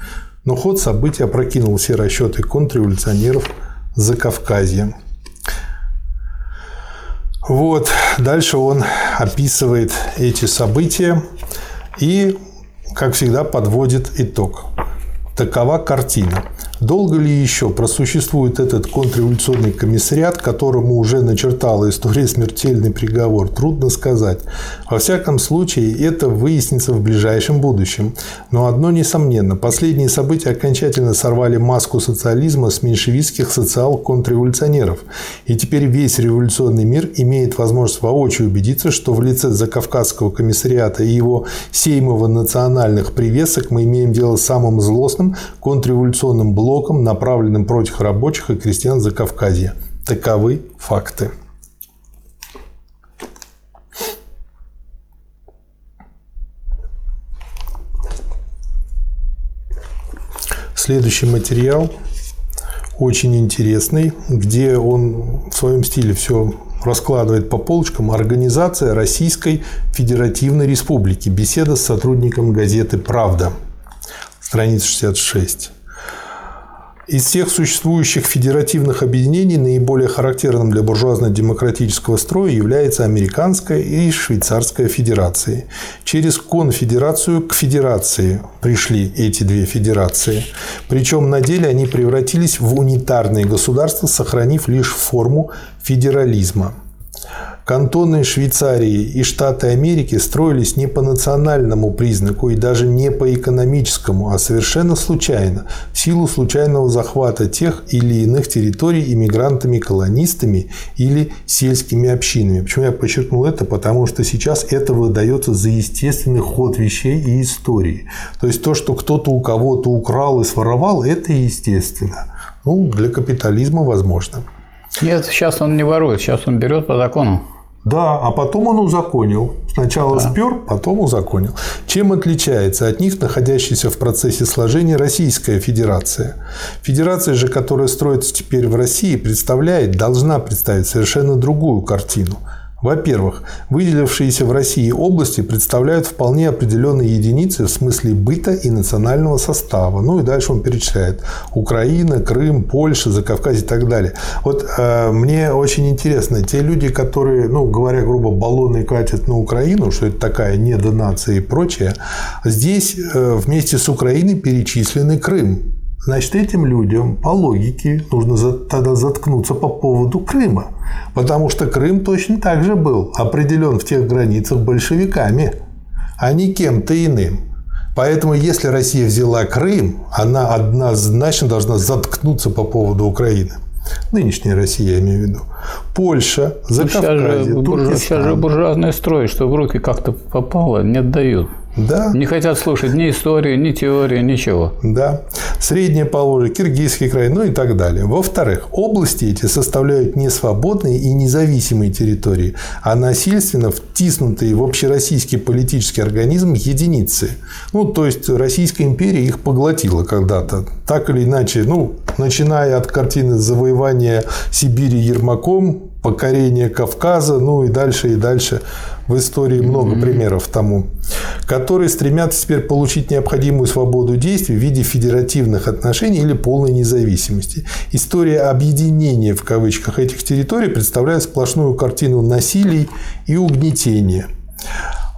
Но 0.45 0.57
ход 0.57 0.81
событий 0.81 1.23
опрокинул 1.23 1.77
все 1.77 1.95
расчеты 1.95 2.43
контрреволюционеров 2.43 3.49
за 3.95 4.17
Кавказье. 4.17 4.97
Вот, 7.49 7.89
дальше 8.19 8.57
он 8.57 8.83
описывает 9.19 9.93
эти 10.17 10.47
события 10.47 11.23
и, 12.01 12.37
как 12.95 13.15
всегда, 13.15 13.45
подводит 13.45 14.11
итог. 14.19 14.65
Такова 15.37 15.79
картина. 15.79 16.43
Долго 16.81 17.17
ли 17.17 17.29
еще 17.29 17.71
просуществует 17.71 18.61
этот 18.61 18.87
контрреволюционный 18.87 19.73
комиссариат, 19.73 20.39
которому 20.39 20.97
уже 20.99 21.23
начертала 21.23 21.91
история 21.91 22.29
смертельный 22.29 22.93
приговор? 22.93 23.49
Трудно 23.49 23.91
сказать. 23.91 24.39
Во 24.89 25.01
всяком 25.01 25.41
случае, 25.41 26.07
это 26.07 26.29
выяснится 26.29 26.93
в 26.93 27.03
ближайшем 27.03 27.61
будущем. 27.61 28.15
Но 28.53 28.67
одно 28.67 28.93
несомненно, 28.93 29.57
последние 29.57 30.09
события 30.09 30.51
окончательно 30.51 31.15
сорвали 31.15 31.57
маску 31.57 31.99
социализма 31.99 32.71
с 32.71 32.85
меньшевистских 32.85 33.51
социал-контрреволюционеров. 33.51 35.01
И 35.47 35.57
теперь 35.57 35.87
весь 35.87 36.21
революционный 36.21 36.85
мир 36.85 37.11
имеет 37.17 37.59
возможность 37.59 38.03
воочию 38.03 38.47
убедиться, 38.47 38.93
что 38.93 39.15
в 39.15 39.21
лице 39.21 39.51
Закавказского 39.51 40.31
комиссариата 40.31 41.03
и 41.03 41.09
его 41.09 41.47
сеймово 41.73 42.29
национальных 42.29 43.15
привесок 43.15 43.73
мы 43.73 43.83
имеем 43.83 44.13
дело 44.13 44.37
с 44.37 44.43
самым 44.43 44.81
злостным 44.81 45.35
контрреволюционным 45.59 46.55
блоком 46.55 46.68
блоком, 46.69 47.03
направленным 47.03 47.65
против 47.65 47.99
рабочих 47.99 48.51
и 48.51 48.57
крестьян 48.57 49.01
Закавказья. 49.01 49.75
Таковы 50.05 50.61
факты. 50.79 51.31
Следующий 60.75 61.25
материал 61.25 61.91
очень 62.99 63.35
интересный, 63.37 64.13
где 64.29 64.77
он 64.77 65.49
в 65.51 65.55
своем 65.55 65.83
стиле 65.83 66.13
все 66.13 66.53
раскладывает 66.85 67.49
по 67.49 67.57
полочкам. 67.57 68.11
Организация 68.11 68.93
Российской 68.93 69.63
Федеративной 69.95 70.67
Республики. 70.67 71.31
Беседа 71.31 71.77
с 71.77 71.81
сотрудником 71.81 72.53
газеты 72.53 72.99
«Правда». 72.99 73.53
Страница 74.41 74.87
66. 74.87 75.78
Из 77.09 77.25
всех 77.25 77.49
существующих 77.49 78.27
федеративных 78.27 79.03
объединений 79.03 79.57
наиболее 79.57 80.09
характерным 80.09 80.71
для 80.71 80.83
буржуазно-демократического 80.83 82.19
строя 82.19 82.51
является 82.51 83.07
Американская 83.07 83.81
и 83.81 84.11
Швейцарская 84.11 84.89
федерации. 84.89 85.65
Через 86.05 86.37
конфедерацию 86.37 87.41
к 87.41 87.55
федерации 87.55 88.43
пришли 88.61 89.11
эти 89.17 89.43
две 89.43 89.65
федерации. 89.65 90.45
Причем 90.91 91.31
на 91.31 91.41
деле 91.41 91.69
они 91.69 91.87
превратились 91.87 92.61
в 92.61 92.79
унитарные 92.79 93.47
государства, 93.47 94.07
сохранив 94.07 94.69
лишь 94.69 94.93
форму 94.93 95.51
федерализма. 95.83 96.75
Кантоны 97.69 98.25
Швейцарии 98.25 99.03
и 99.03 99.23
Штаты 99.23 99.67
Америки 99.67 100.15
строились 100.15 100.79
не 100.79 100.87
по 100.87 101.03
национальному 101.03 101.93
признаку 101.93 102.49
и 102.49 102.57
даже 102.57 102.87
не 102.87 103.11
по 103.11 103.31
экономическому, 103.31 104.31
а 104.31 104.39
совершенно 104.39 104.97
случайно, 104.97 105.67
в 105.93 105.99
силу 105.99 106.27
случайного 106.29 106.89
захвата 106.89 107.47
тех 107.47 107.85
или 107.91 108.25
иных 108.25 108.49
территорий 108.49 109.13
иммигрантами-колонистами 109.13 110.71
или 110.97 111.31
сельскими 111.45 112.09
общинами. 112.09 112.63
Почему 112.63 112.87
я 112.87 112.93
подчеркнул 112.93 113.45
это? 113.45 113.67
Потому 113.67 114.07
что 114.07 114.25
сейчас 114.25 114.65
это 114.71 114.95
выдается 114.95 115.53
за 115.53 115.69
естественный 115.69 116.41
ход 116.41 116.79
вещей 116.79 117.21
и 117.21 117.43
истории. 117.43 118.09
То 118.41 118.47
есть 118.47 118.63
то, 118.63 118.73
что 118.73 118.95
кто-то 118.95 119.31
у 119.31 119.43
кого-то 119.43 119.91
украл 119.91 120.41
и 120.41 120.45
своровал, 120.47 121.03
это 121.03 121.35
естественно. 121.35 122.35
Ну, 122.65 122.91
для 122.91 123.11
капитализма 123.11 123.83
возможно. 123.83 124.43
Нет, 125.03 125.27
сейчас 125.27 125.61
он 125.61 125.77
не 125.77 125.83
ворует, 125.83 126.23
сейчас 126.23 126.49
он 126.49 126.59
берет 126.59 126.87
по 126.87 126.97
закону. 126.97 127.43
Да, 127.89 128.19
а 128.19 128.31
потом 128.33 128.67
он 128.67 128.79
узаконил. 128.81 129.55
Сначала 129.73 130.21
да. 130.21 130.31
спер, 130.31 130.55
потом 130.67 131.01
узаконил. 131.01 131.55
Чем 131.87 132.13
отличается 132.13 132.89
от 132.89 133.01
них 133.01 133.21
находящаяся 133.21 133.91
в 133.91 133.97
процессе 133.97 134.45
сложения 134.45 134.97
Российская 134.97 135.59
Федерация? 135.59 136.37
Федерация 136.83 137.35
же, 137.35 137.49
которая 137.49 137.89
строится 137.89 138.35
теперь 138.35 138.69
в 138.69 138.75
России, 138.75 139.17
представляет, 139.17 139.93
должна 139.93 140.39
представить 140.39 140.87
совершенно 140.87 141.37
другую 141.37 141.83
картину– 141.83 142.39
во-первых, 142.81 143.43
выделившиеся 143.71 144.45
в 144.45 144.53
России 144.53 144.93
области 144.93 145.41
представляют 145.41 146.07
вполне 146.07 146.49
определенные 146.49 147.17
единицы 147.17 147.65
в 147.65 147.69
смысле 147.69 148.15
быта 148.15 148.53
и 148.53 148.71
национального 148.71 149.37
состава. 149.39 150.01
Ну 150.01 150.21
и 150.21 150.23
дальше 150.23 150.53
он 150.53 150.63
перечисляет. 150.63 151.23
Украина, 151.55 152.21
Крым, 152.21 152.63
Польша, 152.63 153.11
Закавказье 153.11 153.63
и 153.65 153.67
так 153.67 153.89
далее. 153.89 154.15
Вот 154.45 154.65
э, 154.79 155.11
мне 155.11 155.53
очень 155.53 155.89
интересно, 155.89 156.43
те 156.43 156.61
люди, 156.61 156.89
которые, 156.89 157.49
ну, 157.49 157.69
говоря 157.69 158.03
грубо, 158.03 158.31
баллоны 158.31 158.85
катят 158.85 159.27
на 159.27 159.37
Украину, 159.37 159.91
что 159.91 160.07
это 160.07 160.19
такая 160.21 160.57
недонация 160.57 161.37
и 161.37 161.41
прочее, 161.41 161.95
здесь 162.45 162.97
э, 162.97 163.35
вместе 163.35 163.79
с 163.79 163.89
Украиной 163.89 164.37
перечислены 164.37 165.19
Крым. 165.19 165.78
Значит, 166.05 166.35
этим 166.37 166.65
людям 166.65 167.17
по 167.17 167.29
логике 167.29 168.05
нужно 168.11 168.53
тогда 168.53 168.95
заткнуться 168.95 169.55
по 169.55 169.69
поводу 169.69 170.21
Крыма. 170.21 170.69
Потому 171.15 171.51
что 171.51 171.67
Крым 171.67 172.05
точно 172.05 172.41
так 172.41 172.65
же 172.65 172.77
был 172.77 173.13
определен 173.17 173.79
в 173.79 173.85
тех 173.85 174.07
границах 174.07 174.59
большевиками, 174.59 175.55
а 176.19 176.33
не 176.33 176.55
кем-то 176.55 176.95
иным. 177.05 177.41
Поэтому, 177.95 178.35
если 178.35 178.69
Россия 178.69 179.07
взяла 179.07 179.45
Крым, 179.45 180.05
она 180.13 180.55
однозначно 180.55 181.49
должна 181.49 181.79
заткнуться 181.79 182.49
по 182.49 182.63
поводу 182.63 183.05
Украины. 183.05 183.55
Нынешняя 184.13 184.55
Россия, 184.55 184.93
я 184.95 185.01
имею 185.01 185.19
в 185.19 185.29
виду. 185.29 185.41
Польша, 185.95 186.59
Закавказье, 186.69 187.45
сейчас 187.45 187.47
же, 187.47 187.63
Туркестан. 187.63 187.97
Сейчас 187.99 188.25
же 188.25 188.35
буржуазный 188.37 188.93
строй, 188.93 189.27
что 189.27 189.49
в 189.49 189.55
руки 189.55 189.79
как-то 189.79 190.13
попало, 190.13 190.83
не 190.83 190.99
отдают. 190.99 191.49
Да. 191.79 192.11
Не 192.13 192.27
хотят 192.27 192.59
слушать 192.59 192.95
ни 192.95 193.11
историю, 193.11 193.59
ни 193.59 193.73
теорию, 193.73 194.25
ничего. 194.25 194.73
Да. 194.83 195.23
Среднее 195.61 196.05
Поволжье, 196.05 196.53
Киргизский 196.53 197.09
край, 197.09 197.29
ну 197.29 197.45
и 197.45 197.51
так 197.51 197.77
далее. 197.77 198.05
Во-вторых, 198.05 198.69
области 198.73 199.27
эти 199.27 199.47
составляют 199.47 200.17
не 200.17 200.31
свободные 200.31 200.99
и 200.99 201.13
независимые 201.13 201.93
территории, 201.93 202.55
а 202.83 202.95
насильственно 202.95 203.71
втиснутые 203.71 204.55
в 204.55 204.63
общероссийский 204.63 205.39
политический 205.39 206.01
организм 206.01 206.55
единицы. 206.55 207.31
Ну, 207.73 207.85
то 207.85 208.07
есть 208.07 208.29
Российская 208.29 208.85
империя 208.85 209.25
их 209.25 209.41
поглотила 209.41 210.05
когда-то. 210.05 210.65
Так 210.87 211.11
или 211.11 211.25
иначе, 211.25 211.63
ну, 211.65 211.95
начиная 212.19 212.77
от 212.77 212.87
картины 212.87 213.37
завоевания 213.37 214.25
Сибири 214.51 214.99
Ермаком, 214.99 215.91
покорение 216.03 216.69
Кавказа, 216.69 217.39
ну 217.39 217.65
и 217.65 217.69
дальше 217.69 218.13
и 218.13 218.17
дальше 218.17 218.63
в 219.09 219.17
истории 219.17 219.61
много 219.61 219.97
mm-hmm. 219.97 220.01
примеров 220.01 220.49
тому, 220.49 220.87
которые 221.47 221.89
стремятся 221.89 222.43
теперь 222.43 222.61
получить 222.61 223.11
необходимую 223.11 223.67
свободу 223.67 224.17
действий 224.17 224.57
в 224.57 224.59
виде 224.59 224.83
федеративных 224.83 225.67
отношений 225.67 226.19
или 226.19 226.35
полной 226.35 226.73
независимости. 226.73 227.65
История 227.91 228.43
объединения 228.43 229.35
в 229.35 229.43
кавычках 229.43 229.99
этих 229.99 230.23
территорий 230.23 230.69
представляет 230.69 231.23
сплошную 231.23 231.75
картину 231.75 232.23
насилий 232.23 232.89
и 233.27 233.37
угнетения. 233.37 234.27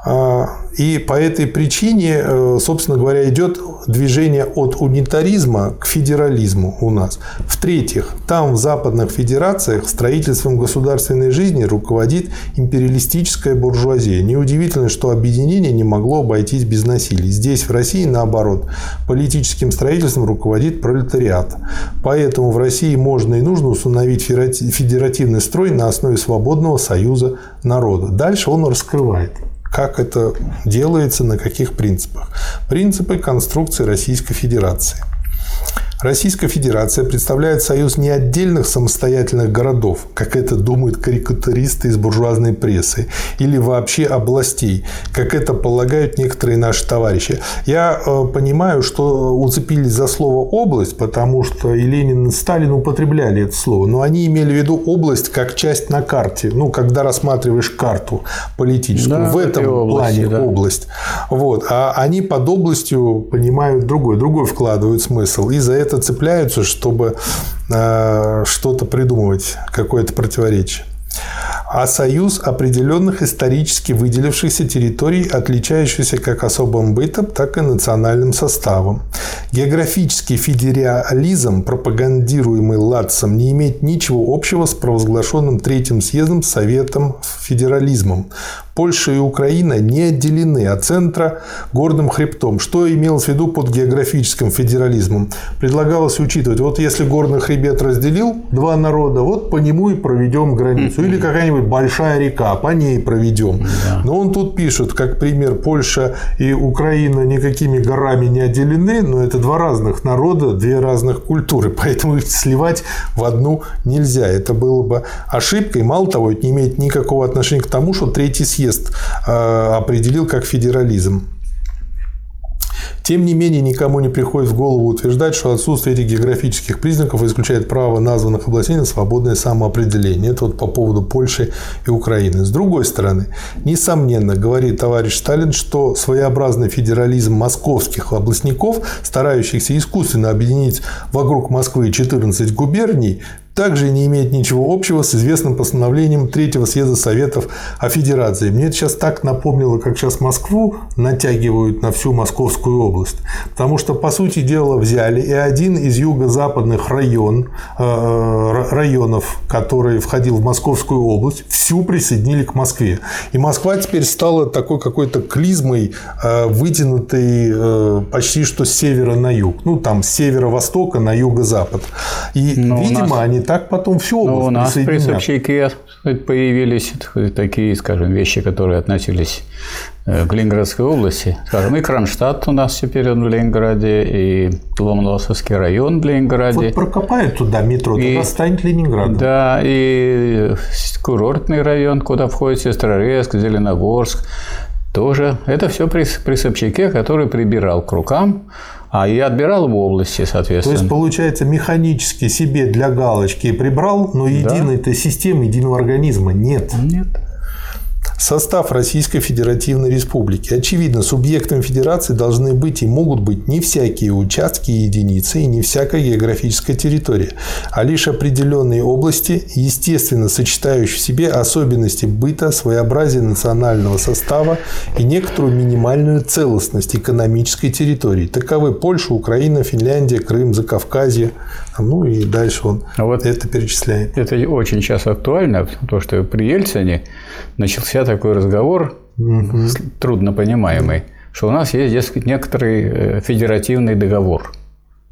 А, 0.03 0.49
и 0.79 0.97
по 0.99 1.13
этой 1.13 1.47
причине, 1.47 2.21
э, 2.23 2.59
собственно 2.59 2.97
говоря, 2.97 3.29
идет 3.29 3.59
движение 3.87 4.47
от 4.47 4.77
унитаризма 4.81 5.75
к 5.79 5.85
федерализму 5.85 6.79
у 6.81 6.89
нас. 6.89 7.19
В-третьих, 7.41 8.15
там 8.27 8.55
в 8.55 8.57
западных 8.57 9.11
федерациях 9.11 9.87
строительством 9.87 10.59
государственной 10.59 11.31
жизни 11.33 11.65
руководит 11.65 12.31
империалистическая 12.57 13.55
буржуазия. 13.55 14.23
Неудивительно, 14.23 14.89
что 14.89 15.11
объединение 15.11 15.73
не 15.73 15.85
могло 15.85 16.21
обойтись 16.21 16.65
без 16.65 16.87
насилия. 16.87 17.29
Здесь, 17.29 17.69
в 17.69 17.71
России, 17.71 18.07
наоборот, 18.07 18.69
политическим 19.07 19.71
строительством 19.71 20.25
руководит 20.25 20.81
пролетариат. 20.81 21.57
Поэтому 22.03 22.53
в 22.53 22.57
России 22.57 22.97
можно 22.97 23.35
и 23.35 23.43
нужно 23.43 23.69
установить 23.69 24.23
федеративный 24.23 25.43
строй 25.43 25.71
на 25.71 25.89
основе 25.89 26.17
свободного 26.17 26.79
союза 26.79 27.37
народа. 27.63 28.09
Дальше 28.09 28.51
он 28.51 28.65
раскрывает 28.65 29.33
как 29.71 29.99
это 29.99 30.33
делается, 30.65 31.25
на 31.25 31.39
каких 31.39 31.75
принципах. 31.75 32.29
Принципы 32.69 33.19
конструкции 33.19 33.85
Российской 33.85 34.35
Федерации. 34.35 35.03
Российская 36.03 36.49
Федерация 36.49 37.05
представляет 37.05 37.63
союз 37.63 37.99
не 37.99 38.09
отдельных 38.09 38.67
самостоятельных 38.67 39.53
городов, 39.53 40.07
как 40.15 40.35
это 40.35 40.57
думают 40.57 40.97
карикатуристы 40.97 41.89
из 41.89 41.99
буржуазной 41.99 42.55
прессы, 42.55 43.09
или 43.39 43.59
вообще 43.59 44.07
областей, 44.07 44.85
как 45.13 45.35
это 45.35 45.53
полагают 45.53 46.17
некоторые 46.17 46.57
наши 46.57 46.89
товарищи. 46.89 47.41
Я 47.67 48.01
э, 48.05 48.25
понимаю, 48.33 48.83
что 48.83 49.37
уцепились 49.37 49.93
за 49.93 50.07
слово 50.07 50.49
«область», 50.49 50.97
потому 50.97 51.45
что 51.45 51.75
и 51.75 51.83
Ленин, 51.83 52.29
и 52.29 52.31
Сталин 52.31 52.73
употребляли 52.73 53.43
это 53.43 53.55
слово, 53.55 53.87
но 53.87 54.01
они 54.01 54.27
имели 54.27 54.53
в 54.53 54.57
виду 54.57 54.83
область 54.87 55.29
как 55.29 55.55
часть 55.55 55.91
на 55.91 56.01
карте, 56.01 56.51
ну, 56.51 56.71
когда 56.71 57.03
рассматриваешь 57.03 57.69
карту 57.69 58.23
политическую, 58.57 59.27
да, 59.27 59.31
в 59.31 59.37
этом 59.37 59.69
области, 59.69 60.21
плане 60.23 60.29
да. 60.29 60.43
область. 60.43 60.87
Вот. 61.29 61.67
А 61.69 61.93
они 61.95 62.23
под 62.23 62.49
областью 62.49 63.27
понимают 63.31 63.85
другой, 63.85 64.17
другой 64.17 64.47
вкладывают 64.47 65.03
смысл, 65.03 65.51
и 65.51 65.59
за 65.59 65.75
это 65.75 65.90
это 65.91 66.01
цепляются, 66.01 66.63
чтобы 66.63 67.17
э, 67.69 68.45
что-то 68.47 68.85
придумывать, 68.85 69.57
какое-то 69.73 70.13
противоречие 70.13 70.87
а 71.73 71.87
союз 71.87 72.41
определенных 72.43 73.23
исторически 73.23 73.93
выделившихся 73.93 74.67
территорий, 74.67 75.29
отличающихся 75.29 76.19
как 76.19 76.43
особым 76.43 76.95
бытом, 76.95 77.27
так 77.27 77.59
и 77.59 77.61
национальным 77.61 78.33
составом. 78.33 79.03
Географический 79.53 80.37
федерализм, 80.37 81.63
пропагандируемый 81.63 82.77
Латцем, 82.77 83.37
не 83.37 83.53
имеет 83.53 83.83
ничего 83.83 84.35
общего 84.35 84.67
с 84.67 84.75
провозглашенным 84.75 85.61
Третьим 85.61 86.01
съездом 86.01 86.43
Советом 86.43 87.19
федерализмом. 87.41 88.31
Польша 88.81 89.13
и 89.13 89.19
Украина 89.19 89.79
не 89.79 90.05
отделены 90.05 90.67
от 90.67 90.85
центра 90.85 91.43
горным 91.75 92.09
хребтом. 92.09 92.59
Что 92.59 92.91
имелось 92.91 93.25
в 93.25 93.29
виду 93.29 93.49
под 93.49 93.69
географическим 93.69 94.51
федерализмом? 94.51 95.29
Предлагалось 95.61 96.19
учитывать, 96.19 96.61
вот 96.61 96.79
если 96.79 97.05
горный 97.05 97.41
хребет 97.41 97.83
разделил 97.83 98.37
два 98.51 98.79
народа, 98.79 99.21
вот 99.21 99.51
по 99.51 99.59
нему 99.59 99.91
и 99.91 99.95
проведем 99.95 100.55
границу. 100.55 101.05
Или 101.05 101.19
какая-нибудь 101.19 101.65
большая 101.65 102.19
река, 102.21 102.55
по 102.55 102.69
ней 102.69 102.99
проведем. 102.99 103.67
Но 104.03 104.19
он 104.19 104.33
тут 104.33 104.57
пишет, 104.57 104.95
как 104.95 105.19
пример, 105.19 105.57
Польша 105.57 106.17
и 106.39 106.55
Украина 106.55 107.27
никакими 107.27 107.81
горами 107.81 108.29
не 108.29 108.41
отделены, 108.41 109.03
но 109.03 109.23
это 109.23 109.37
два 109.37 109.59
разных 109.59 110.05
народа, 110.05 110.55
две 110.55 110.81
разных 110.81 111.25
культуры, 111.25 111.69
поэтому 111.69 112.17
их 112.17 112.27
сливать 112.27 112.83
в 113.15 113.25
одну 113.25 113.61
нельзя. 113.85 114.27
Это 114.27 114.55
было 114.55 114.83
бы 114.83 115.03
ошибкой. 115.29 115.83
Мало 115.83 116.07
того, 116.07 116.33
это 116.33 116.47
не 116.47 116.53
имеет 116.53 116.79
никакого 116.79 117.27
отношения 117.27 117.61
к 117.61 117.67
тому, 117.67 117.93
что 117.93 118.07
третий 118.07 118.47
съезд 118.47 118.70
э, 119.27 119.31
определил 119.31 120.27
как 120.27 120.45
федерализм. 120.45 121.29
Тем 123.11 123.25
не 123.25 123.35
менее, 123.35 123.61
никому 123.61 123.99
не 123.99 124.09
приходит 124.09 124.51
в 124.51 124.57
голову 124.57 124.87
утверждать, 124.87 125.35
что 125.35 125.53
отсутствие 125.53 125.95
этих 125.95 126.07
географических 126.07 126.81
признаков 126.81 127.23
исключает 127.25 127.69
право 127.69 127.99
названных 127.99 128.47
областей 128.47 128.77
на 128.77 128.85
свободное 128.85 129.35
самоопределение. 129.35 130.31
Это 130.31 130.45
вот 130.45 130.57
по 130.57 130.67
поводу 130.67 131.03
Польши 131.03 131.51
и 131.87 131.91
Украины. 131.91 132.45
С 132.45 132.51
другой 132.51 132.85
стороны, 132.85 133.27
несомненно, 133.65 134.37
говорит 134.37 134.79
товарищ 134.79 135.17
Сталин, 135.17 135.53
что 135.53 135.95
своеобразный 135.97 136.69
федерализм 136.69 137.35
московских 137.35 138.13
областников, 138.13 138.79
старающихся 139.03 139.77
искусственно 139.77 140.31
объединить 140.31 140.83
вокруг 141.13 141.51
Москвы 141.51 141.91
14 141.91 142.55
губерний, 142.55 143.23
также 143.55 143.91
не 143.91 144.07
имеет 144.07 144.33
ничего 144.33 144.73
общего 144.73 145.03
с 145.03 145.15
известным 145.15 145.57
постановлением 145.57 146.29
Третьего 146.29 146.65
съезда 146.65 146.97
Советов 146.97 147.49
о 147.79 147.89
Федерации. 147.89 148.51
Мне 148.51 148.67
это 148.67 148.77
сейчас 148.77 148.95
так 148.95 149.25
напомнило, 149.25 149.79
как 149.79 149.99
сейчас 149.99 150.21
Москву 150.21 150.77
натягивают 150.97 151.83
на 151.83 151.91
всю 151.93 152.13
Московскую 152.13 152.81
область. 152.81 153.17
Потому 153.51 153.77
что, 153.79 153.95
по 153.95 154.11
сути 154.11 154.41
дела, 154.41 154.77
взяли 154.77 155.21
и 155.21 155.33
один 155.33 155.77
из 155.77 155.99
юго-западных 155.99 156.89
район, 156.89 157.49
э, 157.79 158.65
районов, 158.71 159.41
который 159.49 159.99
входил 159.99 160.37
в 160.37 160.45
Московскую 160.45 161.03
область, 161.03 161.45
всю 161.49 161.83
присоединили 161.83 162.45
к 162.45 162.55
Москве. 162.55 163.01
И 163.33 163.39
Москва 163.39 163.77
теперь 163.77 164.05
стала 164.05 164.47
такой 164.47 164.79
какой-то 164.79 165.21
клизмой, 165.21 165.93
э, 166.23 166.47
вытянутой 166.47 167.51
э, 167.53 168.03
почти 168.11 168.45
что 168.45 168.65
с 168.65 168.73
севера 168.73 169.17
на 169.17 169.31
юг. 169.31 169.65
Ну, 169.65 169.77
там 169.79 170.03
с 170.03 170.09
севера-востока 170.09 171.01
на 171.01 171.13
юго-запад. 171.13 171.83
И, 172.35 172.55
Но 172.57 172.81
видимо, 172.81 173.09
нас... 173.09 173.19
они 173.19 173.40
так 173.43 173.69
потом 173.69 173.95
область 173.95 174.11
Но 174.13 174.47
у 174.47 174.51
нас 174.51 174.73
при 174.73 174.99
Собчаке 174.99 175.71
появились 176.03 176.93
такие, 177.35 177.75
скажем, 177.77 178.13
вещи, 178.13 178.41
которые 178.41 178.79
относились 178.79 179.43
э, 180.07 180.27
к 180.27 180.33
Ленинградской 180.33 180.85
области. 180.85 181.37
Скажем, 181.47 181.77
и 181.77 181.81
Кронштадт 181.81 182.49
у 182.49 182.53
нас 182.53 182.77
теперь 182.77 183.11
он 183.11 183.25
в 183.25 183.29
Ленинграде, 183.29 184.03
и 184.05 184.51
Ломоносовский 184.79 185.57
район 185.57 186.01
в 186.01 186.05
Ленинграде. 186.05 186.59
Вот 186.59 186.75
прокопают 186.75 187.37
туда 187.37 187.63
метро, 187.63 187.99
и, 187.99 188.15
тогда 188.15 188.25
станет 188.25 188.65
Ленинградом. 188.65 189.17
Да, 189.17 189.61
и 189.63 190.55
курортный 191.03 191.63
район, 191.63 192.01
куда 192.01 192.29
входит 192.29 192.61
Сестрорецк, 192.61 193.35
Зеленогорск, 193.35 194.27
тоже. 194.93 195.39
Это 195.47 195.69
все 195.69 195.87
при, 195.89 196.05
при 196.25 196.35
Собчаке, 196.35 196.91
который 196.91 197.27
прибирал 197.27 197.83
к 197.83 197.93
рукам 197.93 198.51
а 198.91 199.07
я 199.07 199.27
отбирал 199.27 199.69
в 199.69 199.77
области, 199.77 200.25
соответственно. 200.25 200.77
То 200.77 200.81
есть, 200.83 200.89
получается, 200.89 201.45
механически 201.45 202.29
себе 202.29 202.67
для 202.67 202.91
галочки 202.91 203.53
прибрал, 203.53 204.11
но 204.15 204.27
единой-то 204.27 204.91
да. 204.91 204.95
системы, 204.95 205.45
единого 205.45 205.77
организма 205.79 206.33
нет. 206.33 206.73
Нет. 206.83 207.07
Состав 208.21 208.71
Российской 208.71 209.21
Федеративной 209.21 209.91
Республики. 209.91 210.53
Очевидно, 210.53 211.01
субъектом 211.01 211.63
федерации 211.63 212.13
должны 212.13 212.53
быть 212.53 212.83
и 212.83 212.87
могут 212.87 213.21
быть 213.21 213.49
не 213.49 213.61
всякие 213.61 214.13
участки 214.13 214.71
и 214.71 214.85
единицы 214.85 215.41
и 215.41 215.47
не 215.47 215.63
всякая 215.63 216.03
географическая 216.03 216.77
территория, 216.77 217.31
а 217.71 217.83
лишь 217.83 218.09
определенные 218.09 218.85
области, 218.85 219.43
естественно 219.55 220.29
сочетающие 220.29 220.97
в 220.97 221.01
себе 221.01 221.29
особенности 221.29 222.05
быта, 222.05 222.51
своеобразие 222.51 223.23
национального 223.23 223.97
состава 223.97 224.59
и 224.99 225.03
некоторую 225.03 225.55
минимальную 225.55 226.21
целостность 226.21 226.95
экономической 226.95 227.71
территории. 227.71 228.27
Таковы 228.27 228.75
Польша, 228.75 229.15
Украина, 229.15 229.63
Финляндия, 229.63 230.19
Крым, 230.19 230.53
Закавказье. 230.53 231.31
Ну 231.79 232.05
и 232.05 232.25
дальше 232.25 232.69
он 232.69 232.85
а 232.97 233.07
вот 233.07 233.25
это 233.25 233.49
перечисляет. 233.49 234.19
Это 234.19 234.37
очень 234.47 234.83
сейчас 234.83 235.07
актуально, 235.07 235.67
то, 235.89 236.01
что 236.01 236.23
при 236.23 236.45
Ельцине 236.45 237.05
начался 237.57 238.05
такой 238.11 238.33
разговор, 238.33 238.97
угу. 239.19 239.59
трудно 240.01 240.33
понимаемый, 240.33 241.05
что 241.33 241.49
у 241.49 241.51
нас 241.53 241.75
есть, 241.75 241.93
дескать, 241.93 242.27
некоторый 242.27 242.83
э, 242.83 243.21
федеративный 243.21 243.95
договор. 243.95 244.53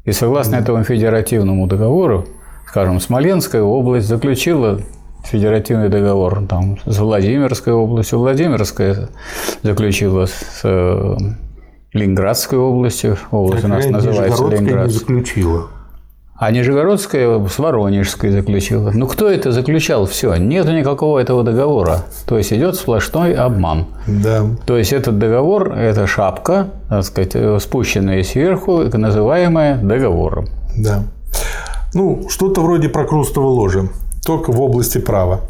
И 0.03 0.11
согласно 0.11 0.57
угу. 0.57 0.63
этому 0.63 0.83
федеративному 0.83 1.65
договору, 1.67 2.25
скажем, 2.67 2.99
Смоленская 2.99 3.61
область 3.61 4.07
заключила 4.07 4.81
федеративный 5.23 5.89
договор 5.89 6.45
там, 6.47 6.77
с 6.85 6.99
Владимирской 6.99 7.73
областью, 7.73 8.19
Владимирская 8.19 9.09
заключила 9.63 10.25
с 10.25 10.61
э, 10.63 11.17
Ленинградской 11.93 12.59
областью, 12.59 13.17
область 13.31 13.63
так 13.63 13.71
у 13.71 13.75
нас 13.75 13.85
называется 13.85 14.47
Ленинград. 14.47 14.91
заключила. 14.91 15.69
А 16.39 16.51
Нижегородская 16.51 17.45
с 17.47 17.59
Воронежской 17.59 18.31
заключила. 18.31 18.91
Ну, 18.93 19.07
кто 19.07 19.29
это 19.29 19.51
заключал? 19.51 20.05
Все, 20.05 20.35
нет 20.37 20.65
никакого 20.67 21.19
этого 21.19 21.43
договора. 21.43 22.05
То 22.25 22.37
есть, 22.37 22.53
идет 22.53 22.75
сплошной 22.75 23.33
обман. 23.33 23.87
Да. 24.07 24.45
То 24.65 24.77
есть, 24.77 24.93
этот 24.93 25.19
договор– 25.19 25.73
это 25.77 26.07
шапка, 26.07 26.67
так 26.87 27.03
сказать, 27.03 27.61
спущенная 27.61 28.23
сверху, 28.23 28.83
называемая 28.83 29.79
договором. 29.83 30.47
Да. 30.77 31.03
Ну, 31.93 32.25
что-то 32.29 32.61
вроде 32.61 32.87
прокрустово 32.87 33.47
ложи, 33.47 33.89
только 34.25 34.53
в 34.53 34.61
области 34.61 34.99
права 34.99 35.41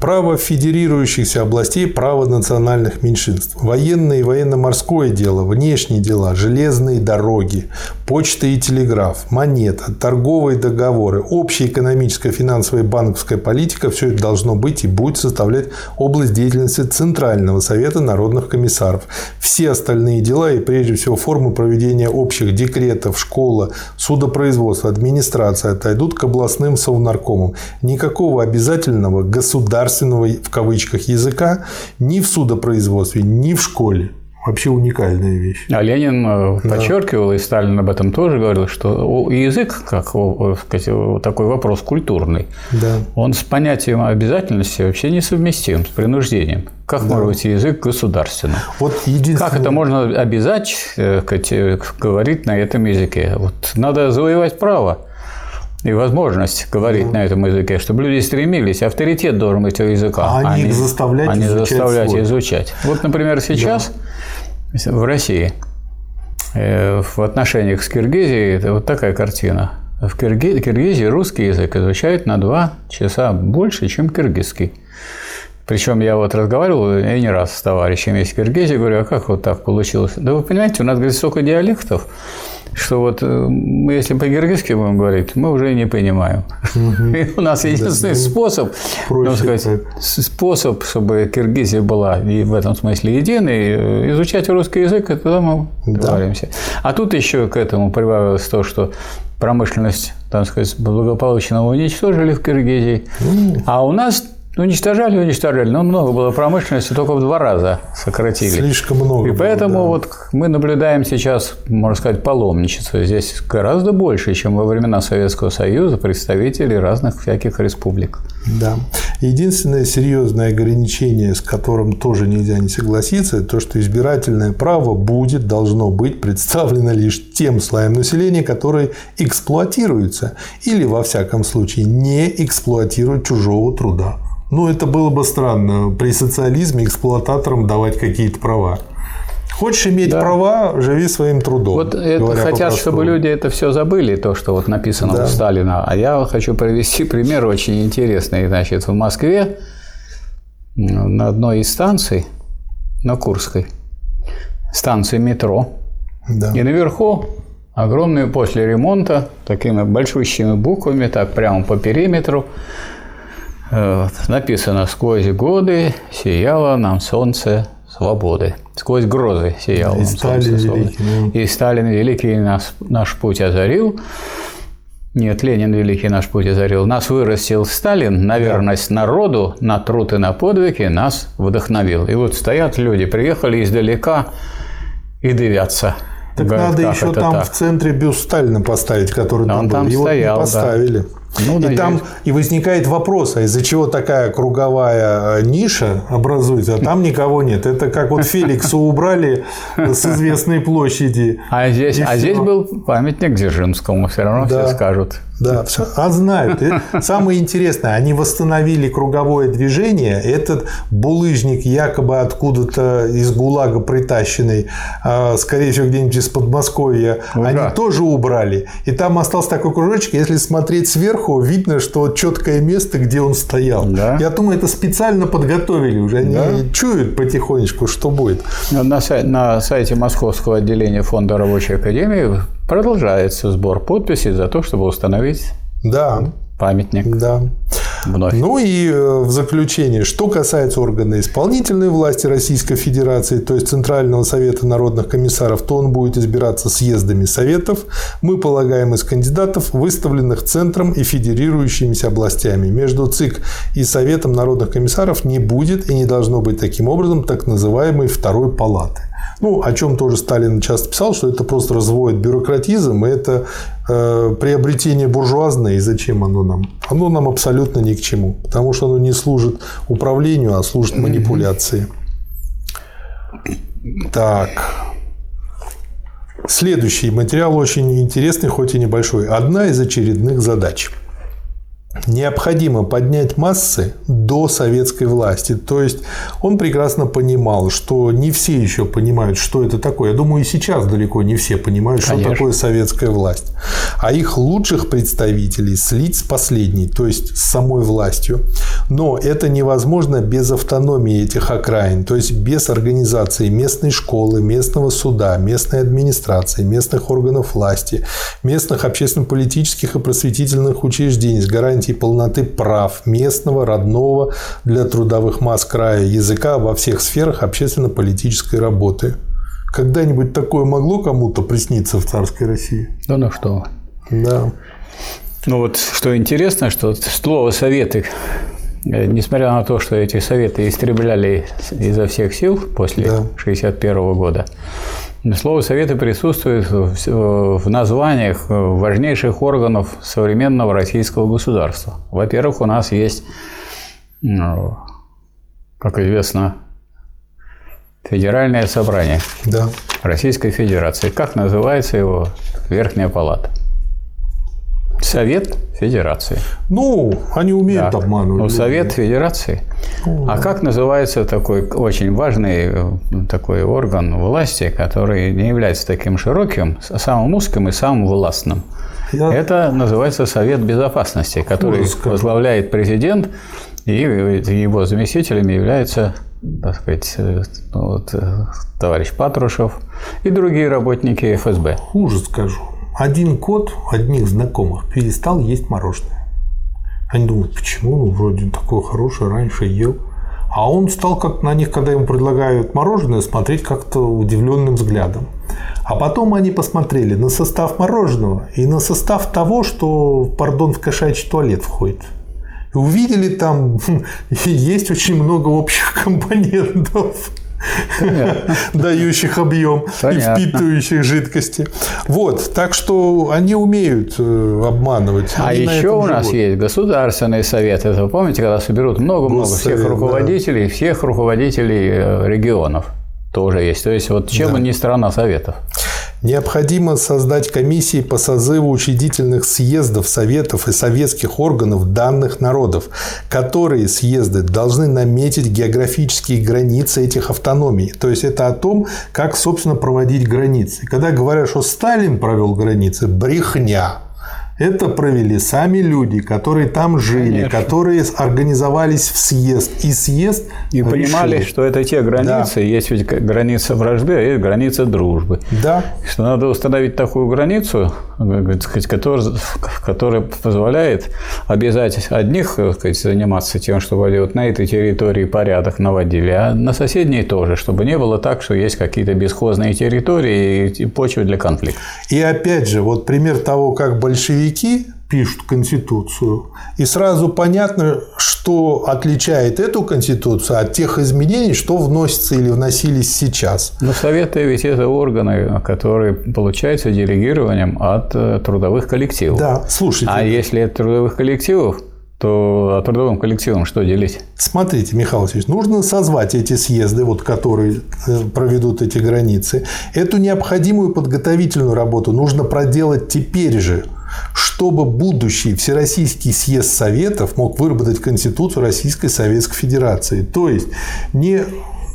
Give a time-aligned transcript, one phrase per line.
[0.00, 7.68] право федерирующихся областей, право национальных меньшинств, военное и военно-морское дело, внешние дела, железные дороги,
[8.06, 14.54] почта и телеграф, монета, торговые договоры, общая экономическая, финансовая и банковская политика– все это должно
[14.54, 19.02] быть и будет составлять область деятельности Центрального совета народных комиссаров.
[19.40, 26.24] Все остальные дела и прежде всего формы проведения общих декретов, школа, судопроизводства, администрация отойдут к
[26.24, 27.54] областным совнаркомам.
[27.82, 31.64] Никакого обязательного государственного государственного в кавычках языка
[31.98, 34.10] ни в судопроизводстве, ни в школе.
[34.46, 35.66] Вообще уникальная вещь.
[35.70, 36.76] А Ленин э, да.
[36.76, 40.88] подчеркивал, и Сталин об этом тоже говорил, что язык, как сказать,
[41.22, 42.98] такой вопрос культурный, да.
[43.14, 46.68] он с понятием обязательности вообще несовместим, с принуждением.
[46.86, 47.08] Как да.
[47.08, 48.56] может быть язык государственным?
[48.78, 49.50] Вот единственное...
[49.50, 53.34] Как это можно обязать э, сказать, э, говорить на этом языке?
[53.36, 55.07] Вот надо завоевать право
[55.88, 57.12] и возможность говорить mm.
[57.12, 61.28] на этом языке, чтобы люди стремились, авторитет должен быть у языка, а, а не заставлять,
[61.28, 62.74] а не изучать, заставлять изучать.
[62.84, 63.92] Вот, например, сейчас
[64.72, 64.92] да.
[64.92, 65.52] в России
[66.54, 69.72] э, в отношениях с Киргизией это вот такая картина.
[70.00, 74.72] В Киргизии русский язык изучают на два часа больше, чем киргизский.
[75.66, 79.42] Причем я вот разговаривал и не раз с товарищами из Киргизии, говорю, а как вот
[79.42, 80.12] так получилось?
[80.16, 82.06] Да вы понимаете, у нас, говорит, столько диалектов,
[82.78, 86.44] что вот э, мы, если по-киргизски будем говорить, мы уже не понимаем.
[87.36, 88.72] у нас единственный способ,
[89.10, 95.10] ну, сказать, способ, чтобы Киргизия была и в этом смысле единой, э, изучать русский язык,
[95.10, 96.48] и тогда мы договоримся.
[96.82, 98.92] А тут еще к этому прибавилось то, что
[99.38, 103.04] промышленность, так сказать, благополучно уничтожили в Киргизии,
[103.66, 104.24] а у нас
[104.58, 108.50] ну, уничтожали, уничтожали, но много было промышленности, только в два раза сократили.
[108.50, 109.28] Слишком много.
[109.28, 109.88] И поэтому было, да.
[109.88, 113.04] вот мы наблюдаем сейчас, можно сказать, паломничество.
[113.04, 118.18] Здесь гораздо больше, чем во времена Советского Союза представителей разных всяких республик.
[118.60, 118.74] Да.
[119.20, 125.46] Единственное серьезное ограничение, с которым тоже нельзя не согласиться, это то, что избирательное право будет,
[125.46, 133.24] должно быть представлено лишь тем слоям населения, которые эксплуатируются или, во всяком случае, не эксплуатируют
[133.24, 134.16] чужого труда.
[134.50, 138.78] Ну, это было бы странно при социализме эксплуататорам давать какие-то права.
[139.52, 140.20] Хочешь иметь да.
[140.20, 141.74] права, живи своим трудом.
[141.74, 145.24] Вот это хотят, чтобы люди это все забыли, то, что вот написано да.
[145.24, 145.84] у Сталина.
[145.84, 148.46] А я хочу привести пример очень интересный.
[148.46, 149.58] Значит, в Москве
[150.76, 152.24] на одной из станций,
[153.02, 153.66] на Курской,
[154.72, 155.70] станции метро,
[156.28, 156.52] да.
[156.54, 157.26] и наверху
[157.74, 162.46] огромные после ремонта, такими большущими буквами, так прямо по периметру,
[164.28, 168.54] написано «Сквозь годы сияло нам солнце свободы».
[168.74, 170.80] Сквозь грозы сияло И нам Сталин солнце свободы.
[170.82, 171.30] великий, ну.
[171.30, 174.00] И Сталин великий нас, наш путь озарил.
[175.14, 176.86] Нет, Ленин великий наш путь озарил.
[176.86, 182.06] Нас вырастил Сталин, на верность народу, на труд и на подвиги нас вдохновил.
[182.06, 184.28] И вот стоят люди, приехали издалека
[185.20, 185.96] и дивятся.
[186.36, 189.58] Так Говорят, надо «Как еще там так?» в центре бюст Сталина поставить, который Да, там
[189.60, 189.72] он был.
[189.72, 191.04] там Его стоял, не да.
[191.46, 196.78] Ну, и там и возникает вопрос, а из-за чего такая круговая э, ниша образуется, а
[196.78, 197.66] там никого нет.
[197.66, 199.44] Это как вот Феликса убрали
[199.76, 201.40] с известной площади.
[201.50, 204.66] А здесь, а здесь был памятник Дзержинскому, все равно Да.
[204.66, 205.20] все скажут.
[205.40, 205.86] Да, все.
[205.96, 206.62] А знают.
[207.00, 210.20] Самое интересное, они восстановили круговое движение.
[210.20, 214.66] Этот булыжник якобы откуда-то из ГУЛАГа притащенный,
[215.04, 217.48] а, скорее всего, где-нибудь из Подмосковья, Ура.
[217.48, 218.66] они тоже убрали.
[218.84, 220.14] И там остался такой кружочек.
[220.14, 223.84] Если смотреть сверху, видно, что четкое место, где он стоял.
[223.86, 224.16] Да.
[224.20, 226.18] Я думаю, это специально подготовили уже.
[226.18, 226.44] Они Да.
[226.72, 228.42] чуют потихонечку, что будет.
[228.70, 234.84] Ну, На, на сайте Московского отделения Фонда Рабочей Академии продолжается сбор подписей за то, чтобы
[234.84, 235.52] установить
[235.82, 237.42] Да, памятник да.
[238.04, 238.34] вновь.
[238.34, 244.22] Ну и э, в заключение, что касается органа исполнительной власти Российской Федерации, то есть Центрального
[244.24, 247.86] совета народных комиссаров, то он будет избираться съездами советов,
[248.22, 252.68] мы полагаем из кандидатов, выставленных Центром и федерирующимися областями.
[252.68, 253.40] Между ЦИК
[253.74, 258.52] и Советом народных комиссаров не будет и не должно быть таким образом так называемой второй
[258.52, 259.07] палаты.
[259.40, 263.46] Ну, о чем тоже Сталин часто писал, что это просто разводит бюрократизм, и это
[263.88, 266.70] э, приобретение буржуазное, и зачем оно нам?
[266.88, 271.86] Оно нам абсолютно ни к чему, потому что оно не служит управлению, а служит манипуляции.
[274.12, 274.48] Так.
[276.48, 279.28] Следующий материал очень интересный, хоть и небольшой.
[279.28, 280.90] Одна из очередных задач.
[282.06, 285.54] Необходимо поднять массы до советской власти.
[285.54, 285.98] То есть
[286.42, 290.10] он прекрасно понимал, что не все еще понимают, что это такое.
[290.10, 292.32] Я думаю, и сейчас далеко не все понимают, что Конечно.
[292.32, 293.52] такое советская власть.
[294.00, 298.40] А их лучших представителей слить с последней, то есть с самой властью.
[298.88, 305.36] Но это невозможно без автономии этих окраин, то есть без организации местной школы, местного суда,
[305.36, 308.04] местной администрации, местных органов власти,
[308.42, 316.04] местных общественно-политических и просветительных учреждений с гарантией полноты прав местного, родного для трудовых масс края
[316.04, 319.14] языка во всех сферах общественно-политической работы.
[319.72, 322.88] Когда-нибудь такое могло кому-то присниться в царской России?
[323.06, 323.64] Да ну что.
[324.10, 324.52] Да.
[325.46, 328.04] Ну вот что интересно, что слово «советы»,
[328.84, 333.16] э, несмотря на то, что эти советы истребляли изо всех сил после Да.
[333.18, 334.46] 1961 года,
[335.34, 341.94] слово «советы» присутствует в названиях важнейших органов современного российского государства.
[342.10, 343.24] Во-первых, у нас есть,
[344.22, 344.78] ну,
[345.78, 346.56] как известно,
[348.08, 349.68] Федеральное собрание Да.
[350.02, 351.10] Российской Федерации.
[351.10, 352.28] Как называется его
[352.70, 353.50] Верхняя палата?
[355.00, 356.38] Совет Федерации.
[356.68, 357.98] Ну, они умеют Да.
[357.98, 358.42] обманывать.
[358.42, 359.62] Ну, Совет Федерации.
[360.06, 362.92] А как называется такой очень важный э,
[363.28, 368.62] такой орган власти, который не является таким широким, самым узким и самым властным?
[369.12, 372.12] Я- Это называется Совет Безопасности, который Ужас какой.
[372.12, 373.28] возглавляет президент,
[373.86, 376.14] и его заместителями являются
[376.62, 377.42] так сказать, э,
[377.74, 378.46] ну, вот, э,
[378.78, 379.78] товарищ Патрушев
[380.22, 381.76] и другие работники ФСБ.
[381.76, 382.60] Хуже скажу.
[382.98, 386.26] Один кот одних знакомых перестал есть мороженое.
[387.08, 387.96] Они думают, почему?
[387.96, 389.98] Ну, вроде такое хорошее, раньше ел.
[390.50, 395.28] А он стал как на них, когда ему предлагают мороженое, смотреть как-то удивленным взглядом.
[395.84, 401.30] А потом они посмотрели на состав мороженого и на состав того, что, пардон, в кошачий
[401.30, 402.00] туалет входит.
[402.74, 403.78] И увидели там,
[404.44, 407.30] есть очень много общих компонентов.
[408.74, 411.66] дающих объем и впитывающих жидкости.
[412.06, 415.34] Вот, так что они умеют э, обманывать.
[415.38, 416.34] А еще у нас живут.
[416.34, 417.84] есть Государственный совет.
[417.84, 419.88] Это вы помните, когда соберут много-много всех да.
[419.88, 422.86] руководителей, всех руководителей э, регионов
[423.32, 423.84] тоже есть.
[423.84, 424.58] То есть вот чем Да.
[424.58, 425.56] не страна советов?
[426.20, 432.88] Необходимо создать комиссии по созыву учредительных съездов, советов и советских органов данных народов,
[433.30, 437.92] которые съезды должны наметить географические границы этих автономий.
[437.92, 440.86] То есть это о том, как, собственно, проводить границы.
[440.86, 444.07] Когда говорят, что Сталин провел границы, брехня.
[444.58, 447.50] Это провели сами люди, которые там жили, Конечно.
[447.50, 449.84] которые организовались в съезд.
[449.84, 450.90] И съезд И решил.
[450.90, 452.60] понимали, что это те границы, да.
[452.62, 455.38] есть ведь граница вражды, а есть граница дружбы.
[455.62, 455.84] Да.
[456.04, 457.92] Что надо установить такую границу,
[458.88, 459.32] которая,
[459.84, 461.10] которая позволяет
[461.46, 467.22] обязать одних сказать, заниматься тем, чтобы вот на этой территории порядок наводили, а на соседней
[467.22, 471.78] тоже, чтобы не было так, что есть какие-то бесхозные территории и почвы для конфликта.
[472.10, 474.47] И опять же, вот пример того, как большевики
[475.08, 482.50] пишут Конституцию, и сразу понятно, что отличает эту Конституцию от тех изменений, что вносится или
[482.50, 483.72] вносились сейчас.
[483.80, 489.38] Но Советы ведь это органы, которые получаются делегированием от э, трудовых коллективов.
[489.38, 490.12] Да, слушайте.
[490.14, 491.82] А если от трудовых коллективов,
[492.18, 494.20] то трудовым коллективом что делить?
[494.36, 499.64] Смотрите, Михаил Васильевич, нужно созвать эти съезды, вот, которые э, проведут эти границы.
[499.94, 503.84] Эту необходимую подготовительную работу нужно проделать теперь же,
[504.34, 510.22] чтобы будущий Всероссийский съезд Советов мог выработать Конституцию Российской Советской Федерации.
[510.22, 510.68] То есть
[511.12, 511.44] не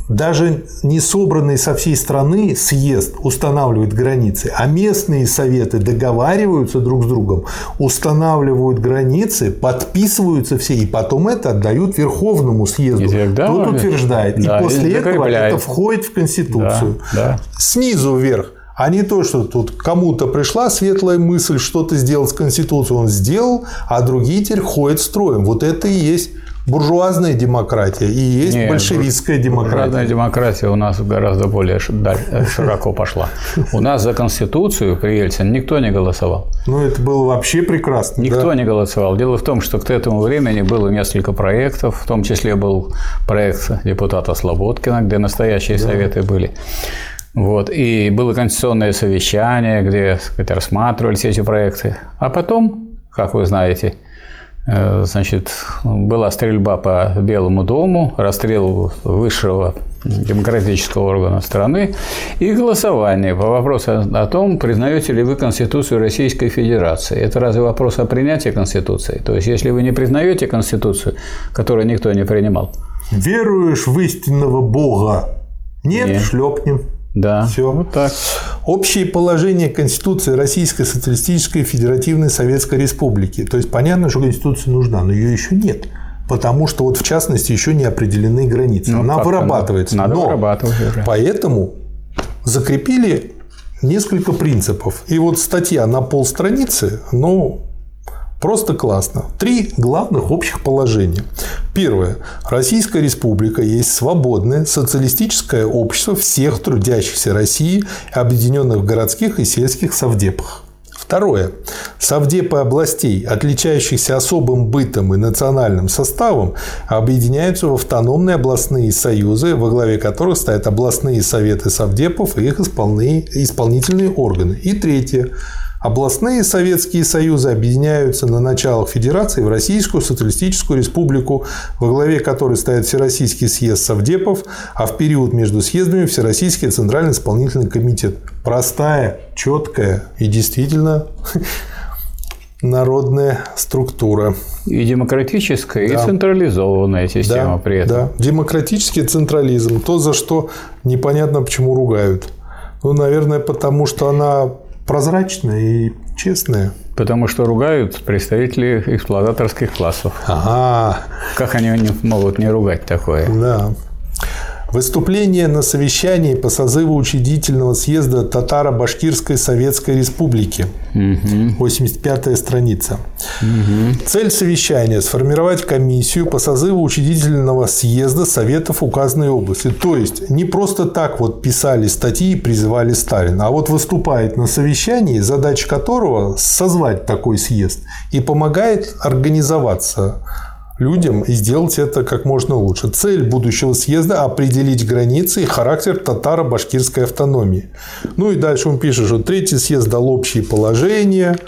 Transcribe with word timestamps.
даже 0.08 0.64
не 0.82 1.00
собранный 1.00 1.56
со 1.56 1.74
всей 1.74 1.96
страны 1.96 2.54
съезд 2.56 3.14
устанавливает 3.20 3.94
границы, 3.94 4.52
а 4.54 4.66
местные 4.66 5.26
советы 5.26 5.78
договариваются 5.78 6.80
друг 6.80 7.04
с 7.04 7.06
другом, 7.06 7.44
устанавливают 7.78 8.80
границы, 8.80 9.50
подписываются 9.50 10.58
все, 10.58 10.74
и 10.74 10.86
потом 10.86 11.28
это 11.28 11.50
отдают 11.50 11.96
Верховному 11.96 12.66
съезду. 12.66 13.08
Тогда, 13.08 13.46
Тот 13.46 13.68
утверждает. 13.68 14.40
Да, 14.40 14.58
и 14.58 14.62
после 14.62 14.92
этого 14.92 15.24
это 15.24 15.58
входит 15.58 16.04
в 16.04 16.12
Конституцию. 16.12 16.98
Да, 17.14 17.38
да. 17.38 17.40
Снизу 17.58 18.16
вверх. 18.16 18.52
А 18.76 18.90
не 18.90 19.02
то, 19.02 19.22
что 19.22 19.44
тут 19.44 19.72
кому-то 19.72 20.26
пришла 20.26 20.68
светлая 20.68 21.18
мысль 21.18 21.58
что-то 21.58 21.96
сделать 21.96 22.30
с 22.30 22.32
Конституцией, 22.32 22.98
он 22.98 23.08
сделал, 23.08 23.64
а 23.88 24.00
другие 24.02 24.42
теперь 24.42 24.60
ходят 24.60 25.00
строем. 25.00 25.44
Вот 25.44 25.62
это 25.62 25.86
и 25.86 25.92
есть 25.92 26.30
буржуазная 26.66 27.34
демократия 27.34 28.06
и 28.06 28.18
есть 28.18 28.54
Нет, 28.54 28.70
большевистская 28.70 29.38
демократия. 29.38 29.76
Буржуазная 29.76 30.06
демократия 30.06 30.68
у 30.68 30.76
нас 30.76 31.00
гораздо 31.00 31.46
более 31.46 31.78
широко 31.78 32.92
пошла. 32.92 33.28
У 33.72 33.80
нас 33.80 34.02
за 34.02 34.14
Конституцию 34.14 34.96
при 34.96 35.18
Ельцине 35.18 35.50
никто 35.50 35.78
не 35.78 35.90
голосовал. 35.90 36.48
Ну, 36.66 36.80
это 36.80 37.00
было 37.02 37.26
вообще 37.26 37.62
прекрасно. 37.62 38.22
Никто 38.22 38.48
да? 38.48 38.54
не 38.54 38.64
голосовал. 38.64 39.16
Дело 39.16 39.36
в 39.36 39.42
том, 39.42 39.60
что 39.60 39.78
к 39.78 39.90
этому 39.90 40.20
времени 40.20 40.62
было 40.62 40.88
несколько 40.88 41.32
проектов, 41.32 42.00
в 42.02 42.06
том 42.06 42.22
числе 42.22 42.56
был 42.56 42.92
проект 43.26 43.70
депутата 43.84 44.34
Слободкина, 44.34 45.02
где 45.02 45.18
настоящие 45.18 45.78
да. 45.78 45.84
советы 45.84 46.22
были. 46.22 46.52
Вот. 47.34 47.70
И 47.70 48.10
было 48.10 48.32
конституционное 48.32 48.92
совещание, 48.92 49.82
где 49.82 50.18
сказать, 50.20 50.50
рассматривались 50.50 51.24
эти 51.24 51.42
проекты. 51.42 51.96
А 52.18 52.30
потом, 52.30 52.98
как 53.10 53.34
вы 53.34 53.44
знаете, 53.46 53.94
Э, 54.66 55.04
значит, 55.04 55.52
была 55.84 56.30
стрельба 56.30 56.78
по 56.78 57.12
Белому 57.20 57.64
дому, 57.64 58.14
расстрел 58.16 58.92
высшего 59.04 59.74
демократического 60.04 61.02
органа 61.02 61.40
страны 61.40 61.94
и 62.38 62.52
голосование 62.52 63.34
по 63.34 63.48
вопросу 63.48 63.92
о 63.92 64.26
том, 64.26 64.58
признаете 64.58 65.12
ли 65.12 65.22
вы 65.22 65.36
Конституцию 65.36 66.00
Российской 66.00 66.48
Федерации. 66.48 67.18
Это 67.18 67.40
разве 67.40 67.60
вопрос 67.60 67.98
о 67.98 68.06
принятии 68.06 68.50
Конституции? 68.50 69.20
То 69.24 69.34
есть, 69.34 69.46
если 69.46 69.68
вы 69.68 69.82
не 69.82 69.92
признаете 69.92 70.46
Конституцию, 70.46 71.16
которую 71.52 71.86
никто 71.86 72.12
не 72.12 72.24
принимал. 72.24 72.72
Веруешь 73.10 73.86
в 73.86 73.98
истинного 74.00 74.62
Бога? 74.62 75.28
Нет, 75.84 76.08
Нет. 76.08 76.22
шлепнем. 76.22 76.80
Да, 77.14 77.46
все. 77.46 77.70
Вот 77.70 77.92
так. 77.92 78.12
Общие 78.66 79.06
положения 79.06 79.68
Конституции 79.68 80.32
Российской 80.32 80.84
Социалистической 80.84 81.62
Федеративной 81.62 82.28
Советской 82.28 82.80
Республики. 82.80 83.44
То 83.44 83.56
есть 83.56 83.70
понятно, 83.70 84.10
что 84.10 84.20
Конституция 84.20 84.72
нужна, 84.72 85.02
но 85.04 85.12
ее 85.12 85.32
еще 85.32 85.54
нет. 85.54 85.86
Потому 86.28 86.66
что 86.66 86.84
вот 86.84 86.96
в 86.96 87.02
частности 87.02 87.52
еще 87.52 87.74
не 87.74 87.84
определены 87.84 88.46
границы. 88.46 88.92
Ну, 88.92 89.00
Она 89.00 89.18
вырабатывается. 89.18 89.96
Надо 89.96 90.14
но 90.14 90.26
вырабатывать 90.26 90.74
уже. 90.80 91.04
Поэтому 91.06 91.74
закрепили 92.44 93.34
несколько 93.82 94.32
принципов. 94.32 95.04
И 95.06 95.18
вот 95.18 95.38
статья 95.38 95.86
на 95.86 96.00
полстраницы, 96.00 97.00
ну, 97.12 97.66
Просто 98.44 98.74
классно. 98.74 99.24
Три 99.38 99.72
главных 99.78 100.30
общих 100.30 100.62
положения. 100.62 101.24
Первое. 101.72 102.18
Российская 102.50 103.00
республика 103.00 103.62
есть 103.62 103.90
свободное 103.90 104.66
социалистическое 104.66 105.64
общество 105.64 106.14
всех 106.14 106.62
трудящихся 106.62 107.32
России, 107.32 107.84
объединенных 108.12 108.80
в 108.80 108.84
городских 108.84 109.40
и 109.40 109.46
сельских 109.46 109.94
совдепах. 109.94 110.64
Второе. 110.90 111.52
Совдепы 111.98 112.58
областей, 112.58 113.22
отличающихся 113.22 114.14
особым 114.14 114.66
бытом 114.66 115.14
и 115.14 115.16
национальным 115.16 115.88
составом, 115.88 116.52
объединяются 116.86 117.68
в 117.68 117.72
автономные 117.72 118.34
областные 118.34 118.92
союзы, 118.92 119.54
во 119.54 119.70
главе 119.70 119.96
которых 119.96 120.36
стоят 120.36 120.66
областные 120.66 121.22
советы 121.22 121.70
совдепов 121.70 122.36
и 122.36 122.46
их 122.46 122.60
исполнительные 122.60 124.10
органы. 124.10 124.60
И 124.62 124.78
третье. 124.78 125.30
Областные 125.84 126.44
Советские 126.44 127.04
Союзы 127.04 127.50
объединяются 127.50 128.26
на 128.26 128.40
началах 128.40 128.88
Федерации 128.88 129.42
в 129.42 129.50
Российскую 129.50 130.00
Социалистическую 130.00 130.78
Республику, 130.78 131.44
во 131.78 131.88
главе 131.88 132.20
которой 132.20 132.56
стоит 132.56 132.86
Всероссийский 132.86 133.48
съезд 133.48 133.84
Совдепов, 133.84 134.44
а 134.74 134.86
в 134.86 134.96
период 134.96 135.34
между 135.34 135.60
съездами 135.60 136.06
Всероссийский 136.06 136.70
Центральный 136.70 137.12
исполнительный 137.12 137.68
комитет. 137.68 138.16
Простая, 138.42 139.20
четкая 139.34 140.04
и 140.18 140.26
действительно 140.26 141.08
народная 142.62 143.40
структура. 143.54 144.34
И 144.64 144.86
демократическая, 144.86 145.86
да. 145.86 146.02
и 146.02 146.06
централизованная 146.06 147.08
система 147.08 147.56
да, 147.56 147.58
при 147.58 147.80
этом. 147.80 147.96
Да, 147.96 148.12
демократический 148.16 149.02
централизм. 149.02 149.82
То, 149.82 149.98
за 149.98 150.14
что 150.14 150.48
непонятно 150.82 151.42
почему 151.42 151.74
ругают. 151.74 152.32
Ну, 152.82 152.94
наверное, 152.94 153.38
потому 153.38 153.84
что 153.84 154.08
она 154.08 154.50
прозрачная 154.86 155.60
и 155.60 155.92
честная. 156.16 156.72
Потому 156.96 157.26
что 157.26 157.44
ругают 157.44 158.02
представители 158.04 158.82
эксплуататорских 158.86 159.72
классов. 159.72 160.12
Ага. 160.26 161.00
Как 161.36 161.54
они 161.54 161.90
могут 162.02 162.38
не 162.38 162.48
ругать 162.48 162.86
такое? 162.86 163.28
Да. 163.28 163.70
Выступление 164.74 165.46
на 165.46 165.62
совещании 165.62 166.34
по 166.34 166.50
созыву 166.50 166.96
учредительного 166.96 167.74
съезда 167.74 168.24
Татаро-Башкирской 168.24 169.38
Советской 169.38 169.98
Республики. 169.98 170.66
Угу. 170.92 171.64
85-я 171.64 172.36
страница. 172.36 172.98
Угу. 173.40 174.04
Цель 174.04 174.32
совещания– 174.32 175.00
сформировать 175.00 175.62
комиссию 175.62 176.26
по 176.26 176.40
созыву 176.40 176.82
учредительного 176.82 177.66
съезда 177.66 178.24
Советов 178.24 178.82
указанной 178.82 179.28
области. 179.28 179.70
То 179.70 179.96
есть, 179.96 180.28
не 180.28 180.44
просто 180.44 180.86
так 180.86 181.20
вот 181.20 181.40
писали 181.40 181.86
статьи 181.86 182.32
и 182.32 182.36
призывали 182.36 182.94
Сталина, 182.94 183.46
а 183.46 183.50
вот 183.50 183.68
выступает 183.68 184.36
на 184.36 184.48
совещании, 184.48 185.20
задача 185.20 185.68
которого– 185.68 186.36
созвать 186.38 187.06
такой 187.06 187.38
съезд 187.38 187.78
и 188.10 188.18
помогает 188.18 188.96
организоваться 189.00 190.20
людям 190.78 191.22
и 191.22 191.32
сделать 191.32 191.78
это 191.78 192.02
как 192.02 192.24
можно 192.24 192.56
лучше. 192.56 192.88
Цель 192.88 193.28
будущего 193.28 193.72
съезда– 193.74 194.22
определить 194.24 194.86
границы 194.86 195.42
и 195.42 195.46
характер 195.46 195.98
татаро-башкирской 196.04 197.04
автономии. 197.04 197.70
Ну 198.16 198.32
и 198.32 198.36
дальше 198.36 198.68
он 198.68 198.78
пишет, 198.78 199.06
что 199.06 199.18
третий 199.20 199.58
съезд 199.58 199.88
дал 199.88 200.08
общие 200.08 200.42
положения, 200.42 201.38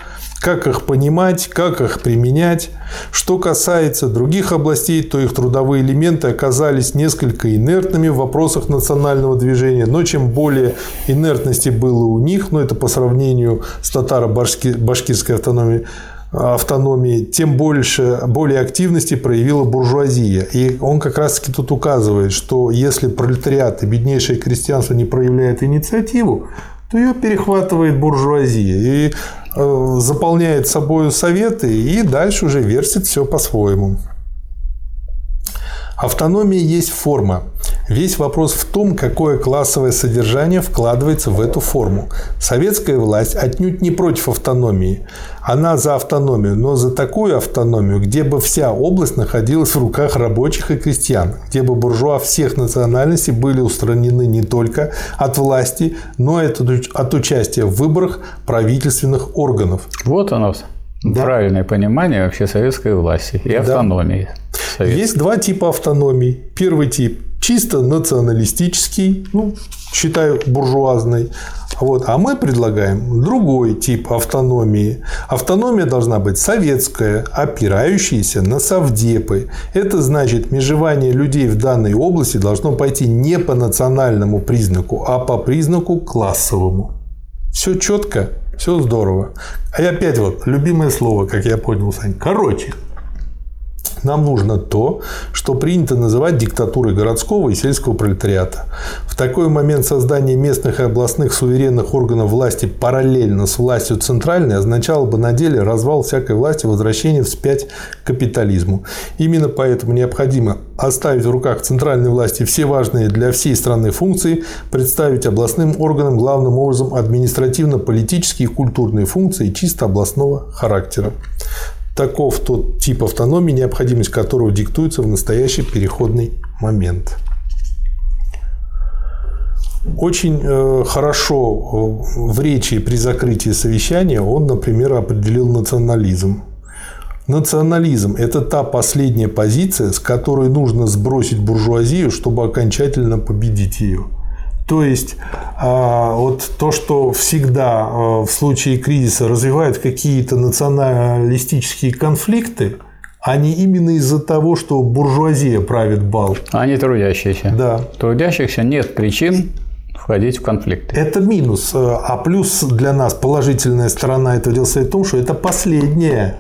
как 0.41 0.67
их 0.69 0.83
понимать, 0.83 1.49
как 1.49 1.81
их 1.81 2.03
применять. 2.03 2.71
Что 3.11 3.39
касается 3.39 4.07
других 4.07 4.53
областей, 4.53 5.03
то 5.03 5.19
их 5.19 5.35
трудовые 5.35 5.83
элементы 5.83 6.29
оказались 6.29 6.95
несколько 6.95 7.53
инертными 7.55 8.09
в 8.09 8.17
вопросах 8.17 8.69
национального 8.69 9.37
движения. 9.37 9.87
Но 9.87 10.05
чем 10.05 10.31
более 10.31 10.77
инертности 11.09 11.71
было 11.71 12.05
у 12.05 12.21
них, 12.21 12.53
но 12.53 12.59
ну, 12.59 12.65
это 12.65 12.77
по 12.77 12.87
сравнению 12.87 13.63
с 13.83 13.91
татаро-башкирской 13.91 15.35
автономией, 15.35 15.87
автономии, 16.33 17.25
тем 17.25 17.57
больше, 17.57 18.21
более 18.27 18.61
активности 18.61 19.15
проявила 19.15 19.65
буржуазия. 19.65 20.43
И 20.43 20.79
он 20.81 21.01
как 21.01 21.19
раз-таки 21.19 21.53
тут 21.53 21.71
указывает, 21.71 22.33
что 22.33 22.71
если 22.71 23.09
пролетариат 23.09 23.83
и 23.83 23.87
беднейшее 23.87 24.39
крестьянство 24.39 24.95
не 24.95 25.05
проявляет 25.05 25.63
инициативу, 25.63 26.49
то 26.91 26.99
ее 26.99 27.15
перехватывает 27.15 27.99
буржуазия. 27.99 29.07
И 29.09 29.13
э, 29.57 29.97
заполняет 30.01 30.69
собой 30.69 31.11
советы 31.11 31.73
и 31.73 32.03
дальше 32.03 32.47
уже 32.47 32.61
версит 32.61 33.07
все 33.07 33.25
по-своему. 33.25 33.97
Автономия 35.97 36.59
есть 36.59 36.91
форма. 36.91 37.45
Весь 37.89 38.19
вопрос 38.19 38.53
в 38.53 38.65
том, 38.65 38.97
какое 38.97 39.39
классовое 39.39 39.93
содержание 39.93 40.61
вкладывается 40.61 41.31
в 41.31 41.41
эту 41.41 41.61
форму. 41.61 42.09
Советская 42.41 42.99
власть 42.99 43.37
отнюдь 43.37 43.81
не 43.81 43.93
против 43.93 44.29
автономии. 44.29 45.07
Она 45.41 45.77
за 45.77 45.95
автономию, 45.95 46.57
но 46.57 46.75
за 46.75 46.91
такую 46.91 47.37
автономию, 47.37 48.01
где 48.01 48.25
бы 48.25 48.41
вся 48.41 48.73
область 48.73 49.17
находилась 49.17 49.77
в 49.77 49.79
руках 49.79 50.17
рабочих 50.17 50.73
и 50.73 50.77
крестьян, 50.77 51.37
где 51.49 51.63
бы 51.63 51.77
буржуа 51.77 52.19
всех 52.19 52.57
национальностей 52.57 53.33
были 53.33 53.61
устранены 53.61 54.27
не 54.27 54.43
только 54.43 54.93
от 55.17 55.39
власти, 55.39 55.97
но 56.19 56.43
и 56.43 56.47
от 56.47 57.15
участия 57.15 57.65
в 57.65 57.75
выборах 57.77 58.19
правительственных 58.47 59.37
органов. 59.39 59.83
Вот 60.05 60.33
оно, 60.33 60.55
да. 61.05 61.23
правильное 61.23 61.63
понимание 61.63 62.25
вообще 62.25 62.49
советской 62.49 62.97
власти 62.97 63.41
и 63.45 63.55
автономии. 63.55 64.29
Да. 64.79 64.85
Есть 64.85 65.17
два 65.17 65.37
типа 65.37 65.69
автономии. 65.69 66.51
Первый 66.57 66.89
тип 66.89 67.26
чисто 67.41 67.83
националистический, 67.83 69.27
ну, 69.33 69.55
считаю, 69.93 70.41
буржуазный. 70.47 71.31
Вот. 71.81 72.05
А 72.07 72.17
мы 72.17 72.37
предлагаем 72.37 73.23
другой 73.23 73.75
тип 73.75 74.11
автономии. 74.11 75.03
Автономия 75.29 75.85
должна 75.85 76.19
быть 76.19 76.39
советская, 76.39 77.25
опирающаяся 77.33 78.43
на 78.43 78.59
совдепы. 78.59 79.49
Это 79.75 80.01
значит, 80.01 80.51
межевание 80.51 81.13
людей 81.13 81.47
в 81.49 81.57
данной 81.57 81.95
области 81.95 82.39
должно 82.39 82.73
пойти 82.73 83.07
не 83.09 83.39
по 83.39 83.55
национальному 83.55 84.41
признаку, 84.41 85.05
а 85.07 85.19
по 85.19 85.37
признаку 85.37 85.99
классовому. 85.99 86.93
Все 87.53 87.75
четко, 87.75 88.31
все 88.59 88.81
здорово. 88.81 89.31
А 89.77 89.83
опять 89.83 90.19
вот 90.19 90.47
любимое 90.47 90.91
слово, 90.91 91.27
как 91.27 91.45
я 91.45 91.59
понял, 91.59 91.93
Сань. 91.93 92.15
Короче, 92.15 92.73
нам 94.07 94.25
нужно 94.25 94.57
то, 94.57 95.03
что 95.33 95.55
принято 95.55 95.97
называть 95.97 96.39
диктатурой 96.39 96.95
городского 96.95 97.51
и 97.51 97.55
сельского 97.55 97.93
пролетариата. 97.93 98.67
В 99.07 99.17
такой 99.17 99.49
момент 99.49 99.85
создание 99.85 100.37
местных 100.37 100.81
и 100.81 100.85
областных 100.85 101.35
суверенных 101.35 101.93
органов 101.93 102.31
власти 102.31 102.67
параллельно 102.67 103.47
с 103.47 103.59
властью 103.59 103.99
центральной 103.99 104.57
означало 104.57 105.05
бы 105.05 105.19
на 105.19 105.33
деле 105.33 105.63
развал 105.63 106.03
всякой 106.03 106.37
власти, 106.37 106.65
возвращение 106.67 107.23
вспять 107.23 107.67
к 108.03 108.07
капитализму. 108.07 108.85
Именно 109.19 109.49
поэтому 109.49 109.93
необходимо 109.93 110.59
оставить 110.79 111.25
в 111.25 111.31
руках 111.31 111.63
центральной 111.63 112.11
власти 112.11 112.45
все 112.45 112.65
важные 112.67 113.09
для 113.09 113.33
всей 113.33 113.57
страны 113.57 113.91
функции, 113.91 114.45
представить 114.71 115.27
областным 115.27 115.81
органам 115.81 116.17
главным 116.17 116.59
образом 116.59 116.95
административно-политические 116.95 118.49
и 118.49 118.53
культурные 118.53 119.07
функции 119.07 119.51
чисто 119.51 119.87
областного 119.87 120.51
характера. 120.53 121.13
Таков 121.97 122.41
тот 122.41 122.79
тип 122.79 123.03
автономии, 123.03 123.53
необходимость 123.53 124.11
которого 124.11 124.53
диктуется 124.53 125.01
в 125.01 125.07
настоящий 125.07 125.63
переходный 125.63 126.35
момент. 126.61 127.17
Очень 129.97 130.41
э, 130.43 130.85
хорошо 130.87 132.03
э, 132.17 132.21
в 132.33 132.41
речи 132.41 132.79
при 132.81 132.97
закрытии 132.97 133.51
совещания 133.51 134.21
он, 134.21 134.47
например, 134.47 134.93
определил 134.93 135.49
национализм. 135.49 136.43
Национализм– 137.29 138.15
это 138.19 138.43
та 138.43 138.63
последняя 138.63 139.29
позиция, 139.29 139.91
с 139.91 139.99
которой 139.99 140.51
нужно 140.51 140.87
сбросить 140.87 141.39
буржуазию, 141.39 142.11
чтобы 142.11 142.45
окончательно 142.45 143.19
победить 143.19 143.81
ее. 143.81 144.07
То 144.67 144.83
есть 144.83 145.17
а, 145.59 146.15
вот 146.15 146.51
то, 146.59 146.73
что 146.73 147.13
всегда 147.13 147.87
а, 147.87 148.25
в 148.25 148.31
случае 148.31 148.79
кризиса 148.79 149.29
развивают 149.29 149.79
какие-то 149.79 150.37
националистические 150.37 151.95
конфликты, 151.95 152.77
они 153.21 153.53
именно 153.53 153.91
из-за 153.91 154.21
того, 154.21 154.57
что 154.57 154.83
буржуазия 154.83 155.61
правит 155.61 156.03
бал. 156.03 156.37
Они 156.53 156.77
трудящиеся. 156.77 157.55
Да. 157.57 157.81
Трудящихся 157.99 158.63
нет 158.63 158.95
причин 158.95 159.51
входить 159.95 160.39
в 160.39 160.43
конфликты. 160.43 160.95
Это 160.95 161.21
минус. 161.21 161.73
А 161.75 162.17
плюс 162.19 162.63
для 162.63 162.93
нас 162.93 163.15
положительная 163.15 163.89
сторона 163.89 164.37
этого 164.37 164.55
дела 164.55 164.65
состоит 164.65 164.89
в 164.89 164.91
том, 164.91 165.05
что 165.05 165.17
это 165.17 165.35
последняя 165.35 166.37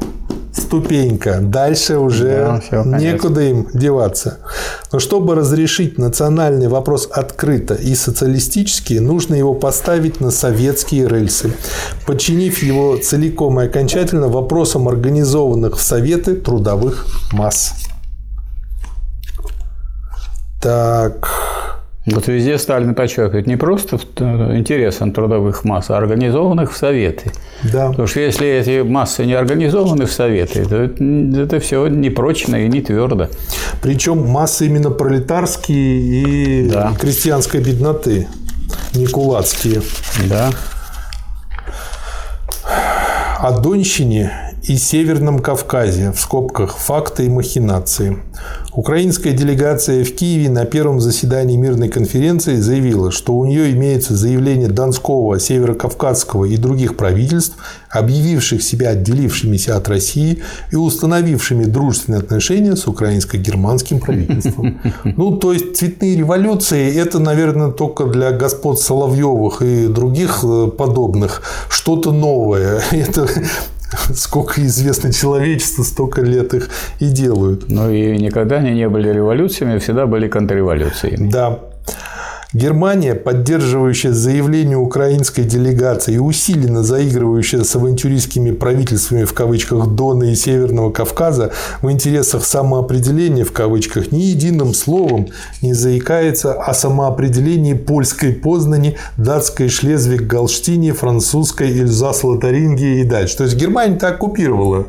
ступенька. 0.57 1.38
Дальше 1.40 1.98
уже 1.98 2.36
да, 2.46 2.61
все, 2.61 2.82
некуда 2.84 3.42
им 3.42 3.68
деваться. 3.72 4.38
Но 4.92 4.98
чтобы 4.98 5.34
разрешить 5.34 5.98
национальный 5.98 6.68
вопрос 6.68 7.09
открыто 7.11 7.74
и 7.74 7.94
социалистически, 7.94 8.94
нужно 8.94 9.34
его 9.34 9.54
поставить 9.54 10.20
на 10.20 10.30
советские 10.30 11.09
рельсы, 11.09 11.52
подчинив 12.07 12.62
его 12.62 12.96
целиком 12.96 13.61
и 13.61 13.66
окончательно 13.66 14.28
вопросам 14.28 14.88
организованных 14.88 15.76
в 15.76 15.82
Советы 15.82 16.34
трудовых 16.34 17.07
масс. 17.32 17.74
Так. 20.61 21.55
Вот 22.07 22.28
везде 22.28 22.57
Сталин 22.57 22.94
подчеркивает 22.94 23.48
не 23.48 23.57
просто 23.57 23.98
интересам 24.57 25.12
трудовых 25.12 25.64
масс, 25.64 25.90
а 25.90 25.96
организованных 25.96 26.72
в 26.72 26.76
Советы. 26.76 27.32
Да. 27.64 27.88
Потому 27.88 28.07
что 28.07 28.20
если 28.20 28.46
эти 28.46 28.82
массы 28.82 29.26
не 29.26 29.34
организованы 29.34 30.07
в 30.07 30.12
Советы, 30.12 30.64
то 30.64 30.84
это 31.42 31.59
все 31.59 31.88
непрочно 31.88 32.64
и 32.64 32.68
не 32.68 32.80
твердо. 32.80 33.28
Причем 33.82 34.24
массы 34.28 34.66
именно 34.66 34.90
пролетарские 34.90 35.98
и 35.98 36.70
да. 36.70 36.92
крестьянской 36.96 37.61
бедноты, 37.61 38.28
не 38.94 39.09
кулацкие. 39.09 39.82
Да. 40.28 40.50
О 43.40 43.61
Донщине 43.61 44.45
и 44.69 44.77
Северном 44.77 45.39
Кавказе, 45.39 46.12
в 46.12 46.19
скобках 46.21 46.77
«Факты 46.77 47.27
и 47.27 47.29
махинации». 47.29 48.19
Украинская 48.75 49.33
делегация 49.33 50.05
в 50.05 50.12
Киеве 50.14 50.51
на 50.51 50.64
первом 50.64 51.01
заседании 51.01 51.57
мирной 51.57 51.89
конференции 51.89 52.57
заявила, 52.57 53.11
что 53.11 53.35
у 53.35 53.47
нее 53.47 53.71
имеется 53.71 54.14
заявление 54.14 54.69
Донского, 54.69 55.39
Северокавказского 55.39 56.45
и 56.45 56.57
других 56.57 56.97
правительств, 56.97 57.57
объявивших 57.89 58.62
себя 58.62 58.91
отделившимися 58.91 59.77
от 59.77 59.89
России 59.89 60.43
и 60.73 60.77
установившими 60.77 61.64
дружественные 61.64 62.19
отношения 62.19 62.77
с 62.77 62.87
украинско-германским 62.87 64.01
правительством. 64.01 64.81
Ну, 65.05 65.37
то 65.37 65.53
есть 65.53 65.77
цветные 65.77 66.17
революции– 66.17 66.95
это, 66.97 67.19
наверное, 67.19 67.71
только 67.71 68.05
для 68.05 68.33
господ 68.33 68.81
Соловьевых 68.81 69.62
и 69.62 69.87
других 69.87 70.41
э, 70.43 70.67
подобных 70.67 71.43
что-то 71.71 72.12
новое. 72.12 72.83
Это 72.91 73.27
сколько 74.14 74.64
известно 74.66 75.12
человечеству, 75.12 75.84
столько 75.84 76.22
лет 76.22 76.55
их 76.55 76.68
и 76.99 77.09
делают. 77.09 77.68
Ну 77.68 77.91
и 77.91 78.16
никогда 78.18 78.57
они 78.57 78.72
не 78.72 78.89
были 78.89 79.11
революциями, 79.11 79.78
всегда 79.78 80.07
были 80.07 80.28
контрреволюциями. 80.28 81.30
Да. 81.30 81.61
Германия, 82.53 83.14
поддерживающая 83.14 84.12
заявление 84.12 84.76
украинской 84.76 85.42
делегации 85.42 86.14
и 86.14 86.18
усиленно 86.18 86.82
заигрывающая 86.82 87.64
с 87.64 87.74
авантюристскими 87.74 88.53
правительствами 88.53 89.24
в 89.24 89.34
кавычках 89.34 89.88
Дона 89.88 90.24
и 90.24 90.34
Северного 90.36 90.90
Кавказа 90.90 91.53
в 91.82 91.90
интересах 91.90 92.44
самоопределения 92.44 93.44
в 93.44 93.53
кавычках 93.53 94.12
ни 94.12 94.22
единым 94.22 94.74
словом 94.74 95.28
не 95.61 95.74
заикается 95.74 96.55
о 96.55 96.72
самоопределении 96.72 97.74
польской 97.74 98.32
Познани, 98.32 98.97
датской 99.16 99.66
Шлезвиг-Галштине, 99.66 100.92
французской 100.92 101.70
Эльзас-Лотарингии 101.80 103.01
и 103.01 103.05
дальше. 103.05 103.36
То 103.38 103.44
есть 103.44 103.57
Германия-то 103.57 104.09
оккупировала 104.09 104.86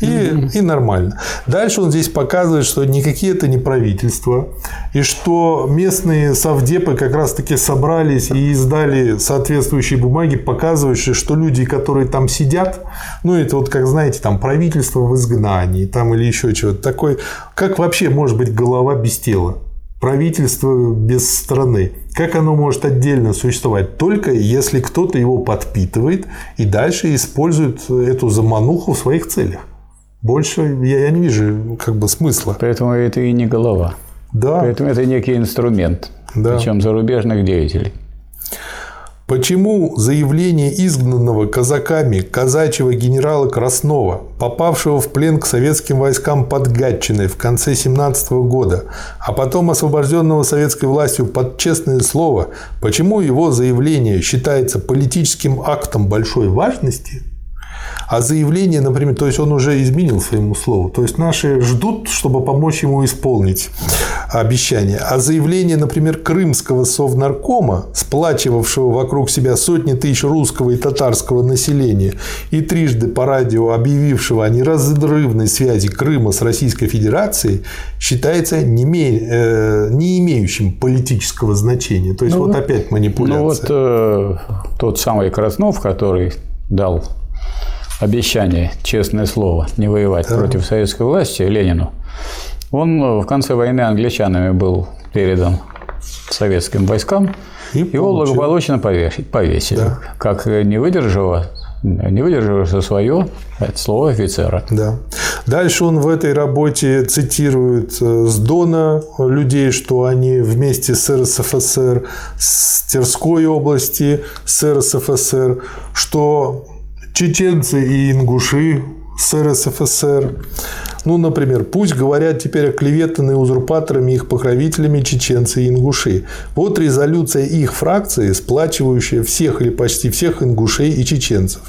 и, 0.00 0.48
и 0.54 0.60
нормально. 0.60 1.20
Дальше 1.46 1.80
он 1.80 1.90
здесь 1.90 2.08
показывает, 2.08 2.64
что 2.66 2.84
никакие 2.84 3.32
это 3.32 3.48
не 3.48 3.58
правительства, 3.58 4.48
и 4.92 5.02
что 5.02 5.66
местные 5.70 6.34
совдепы 6.34 6.94
как 6.94 7.14
раз-таки 7.14 7.56
собрались 7.56 8.30
и 8.30 8.50
издали 8.52 9.18
соответствующие 9.18 9.98
бумаги, 9.98 10.36
показывающие, 10.36 11.14
что 11.14 11.34
люди, 11.34 11.64
которые 11.64 12.06
там 12.06 12.28
сидят, 12.28 12.80
ну, 13.24 13.34
это 13.34 13.56
вот, 13.56 13.68
как 13.68 13.86
знаете, 13.86 14.20
там 14.20 14.38
правительство 14.38 15.00
в 15.00 15.14
изгнании, 15.14 15.86
там 15.86 16.14
или 16.14 16.24
еще 16.24 16.54
чего-то 16.54 16.82
такое. 16.82 17.18
Как 17.54 17.78
вообще 17.78 18.10
может 18.10 18.36
быть 18.36 18.54
голова 18.54 18.94
без 18.94 19.18
тела? 19.18 19.58
правительство 20.00 20.92
без 20.92 21.38
страны. 21.38 21.92
Как 22.12 22.34
оно 22.34 22.54
может 22.54 22.84
отдельно 22.84 23.32
существовать? 23.32 23.96
Только 23.96 24.30
если 24.30 24.80
кто-то 24.80 25.18
его 25.18 25.38
подпитывает 25.38 26.26
и 26.56 26.64
дальше 26.64 27.14
использует 27.14 27.90
эту 27.90 28.28
замануху 28.28 28.92
в 28.92 28.98
своих 28.98 29.26
целях. 29.26 29.60
Больше 30.26 30.62
я, 30.82 30.98
я 31.04 31.10
не 31.10 31.20
вижу 31.20 31.78
как 31.78 31.94
бы 31.94 32.08
смысла. 32.08 32.56
Поэтому 32.58 32.90
это 32.90 33.20
и 33.20 33.30
не 33.30 33.46
голова. 33.46 33.94
Да. 34.32 34.58
Поэтому 34.58 34.90
это 34.90 35.06
некий 35.06 35.36
инструмент, 35.36 36.10
да. 36.34 36.56
причем 36.56 36.80
зарубежных 36.80 37.44
деятелей. 37.44 37.92
Почему 39.28 39.96
заявление 39.96 40.72
изгнанного 40.84 41.46
казаками 41.46 42.20
казачьего 42.20 42.92
генерала 42.92 43.48
Краснова, 43.48 44.22
попавшего 44.40 45.00
в 45.00 45.12
плен 45.12 45.38
к 45.38 45.46
советским 45.46 46.00
войскам 46.00 46.48
под 46.48 46.72
Гатчиной 46.72 47.28
в 47.28 47.36
конце 47.36 47.76
17 47.76 48.32
года, 48.32 48.84
а 49.20 49.32
потом 49.32 49.70
освобожденного 49.70 50.42
советской 50.42 50.86
властью 50.86 51.26
под 51.26 51.56
честное 51.56 52.00
слово, 52.00 52.48
почему 52.80 53.20
его 53.20 53.52
заявление 53.52 54.20
считается 54.22 54.80
политическим 54.80 55.60
актом 55.60 56.08
большой 56.08 56.48
важности– 56.48 57.22
А 58.08 58.20
заявление, 58.20 58.80
например, 58.80 59.16
то 59.16 59.26
есть 59.26 59.38
он 59.38 59.52
уже 59.52 59.82
изменил 59.82 60.20
своему 60.20 60.54
слову. 60.54 60.90
То 60.90 61.02
есть 61.02 61.18
наши 61.18 61.60
ждут, 61.60 62.08
чтобы 62.08 62.44
помочь 62.44 62.82
ему 62.82 63.04
исполнить 63.04 63.70
обещание. 64.30 64.98
А 64.98 65.18
заявление, 65.18 65.76
например, 65.76 66.18
крымского 66.18 66.84
совнаркома, 66.84 67.86
сплачивавшего 67.94 68.92
вокруг 68.92 69.30
себя 69.30 69.56
сотни 69.56 69.94
тысяч 69.94 70.22
русского 70.24 70.70
и 70.70 70.76
татарского 70.76 71.42
населения 71.42 72.14
и 72.50 72.60
трижды 72.60 73.08
по 73.08 73.24
радио 73.26 73.72
объявившего 73.72 74.44
о 74.44 74.48
неразрывной 74.48 75.48
связи 75.48 75.88
Крыма 75.88 76.32
с 76.32 76.42
Российской 76.42 76.86
Федерацией, 76.86 77.62
считается 77.98 78.62
не, 78.62 78.84
э, 78.84 79.88
не 79.90 80.18
имеющим 80.20 80.72
политического 80.72 81.54
значения. 81.54 82.14
То 82.14 82.24
есть 82.24 82.36
ну, 82.36 82.46
вот 82.46 82.56
опять 82.56 82.90
манипуляция. 82.90 83.40
Ну 83.40 83.44
вот 83.44 83.64
э, 83.68 84.36
тот 84.78 85.00
самый 85.00 85.30
Краснов, 85.30 85.80
который 85.80 86.32
дал 86.68 87.04
обещание, 88.00 88.72
честное 88.82 89.26
слово, 89.26 89.66
не 89.76 89.88
воевать 89.88 90.28
да. 90.28 90.36
против 90.36 90.64
советской 90.64 91.02
власти 91.02 91.42
Ленину, 91.42 91.92
он 92.70 93.20
в 93.20 93.26
конце 93.26 93.54
войны 93.54 93.80
англичанами 93.82 94.50
был 94.50 94.88
передан 95.12 95.58
советским 96.30 96.86
войскам, 96.86 97.34
и 97.72 97.80
его 97.80 98.12
благополучно 98.12 98.78
повесили, 98.78 99.78
да. 99.78 99.98
как 100.18 100.46
не 100.46 100.78
выдержало 100.78 101.46
не 101.82 102.22
выдержавшего 102.22 102.80
свое 102.80 103.28
это 103.60 103.78
слово 103.78 104.10
офицера. 104.10 104.64
Да. 104.70 104.96
Дальше 105.46 105.84
он 105.84 106.00
в 106.00 106.08
этой 106.08 106.32
работе 106.32 107.04
цитирует 107.04 107.96
э, 108.00 108.26
с 108.26 108.38
Дона 108.38 109.02
людей, 109.18 109.70
что 109.70 110.04
они 110.04 110.40
вместе 110.40 110.94
с 110.94 111.08
РСФСР, 111.08 112.04
с 112.38 112.86
Терской 112.90 113.46
области, 113.46 114.24
с 114.44 114.64
РСФСР, 114.64 115.62
что 115.94 116.66
чеченцы 117.16 117.82
и 117.82 118.10
ингуши 118.10 118.84
с 119.16 119.32
РСФСР, 119.32 120.44
ну, 121.06 121.18
например, 121.18 121.62
пусть 121.62 121.94
говорят 121.94 122.42
теперь 122.42 122.70
оклеветанные 122.70 123.36
узурпаторами 123.36 124.12
их 124.12 124.28
покровителями 124.28 125.02
чеченцы 125.02 125.62
и 125.62 125.68
ингуши. 125.68 126.24
Вот 126.56 126.80
резолюция 126.80 127.46
их 127.46 127.72
фракции, 127.72 128.32
сплачивающая 128.32 129.22
всех 129.22 129.62
или 129.62 129.70
почти 129.70 130.10
всех 130.10 130.42
ингушей 130.42 130.90
и 130.90 131.04
чеченцев. 131.04 131.62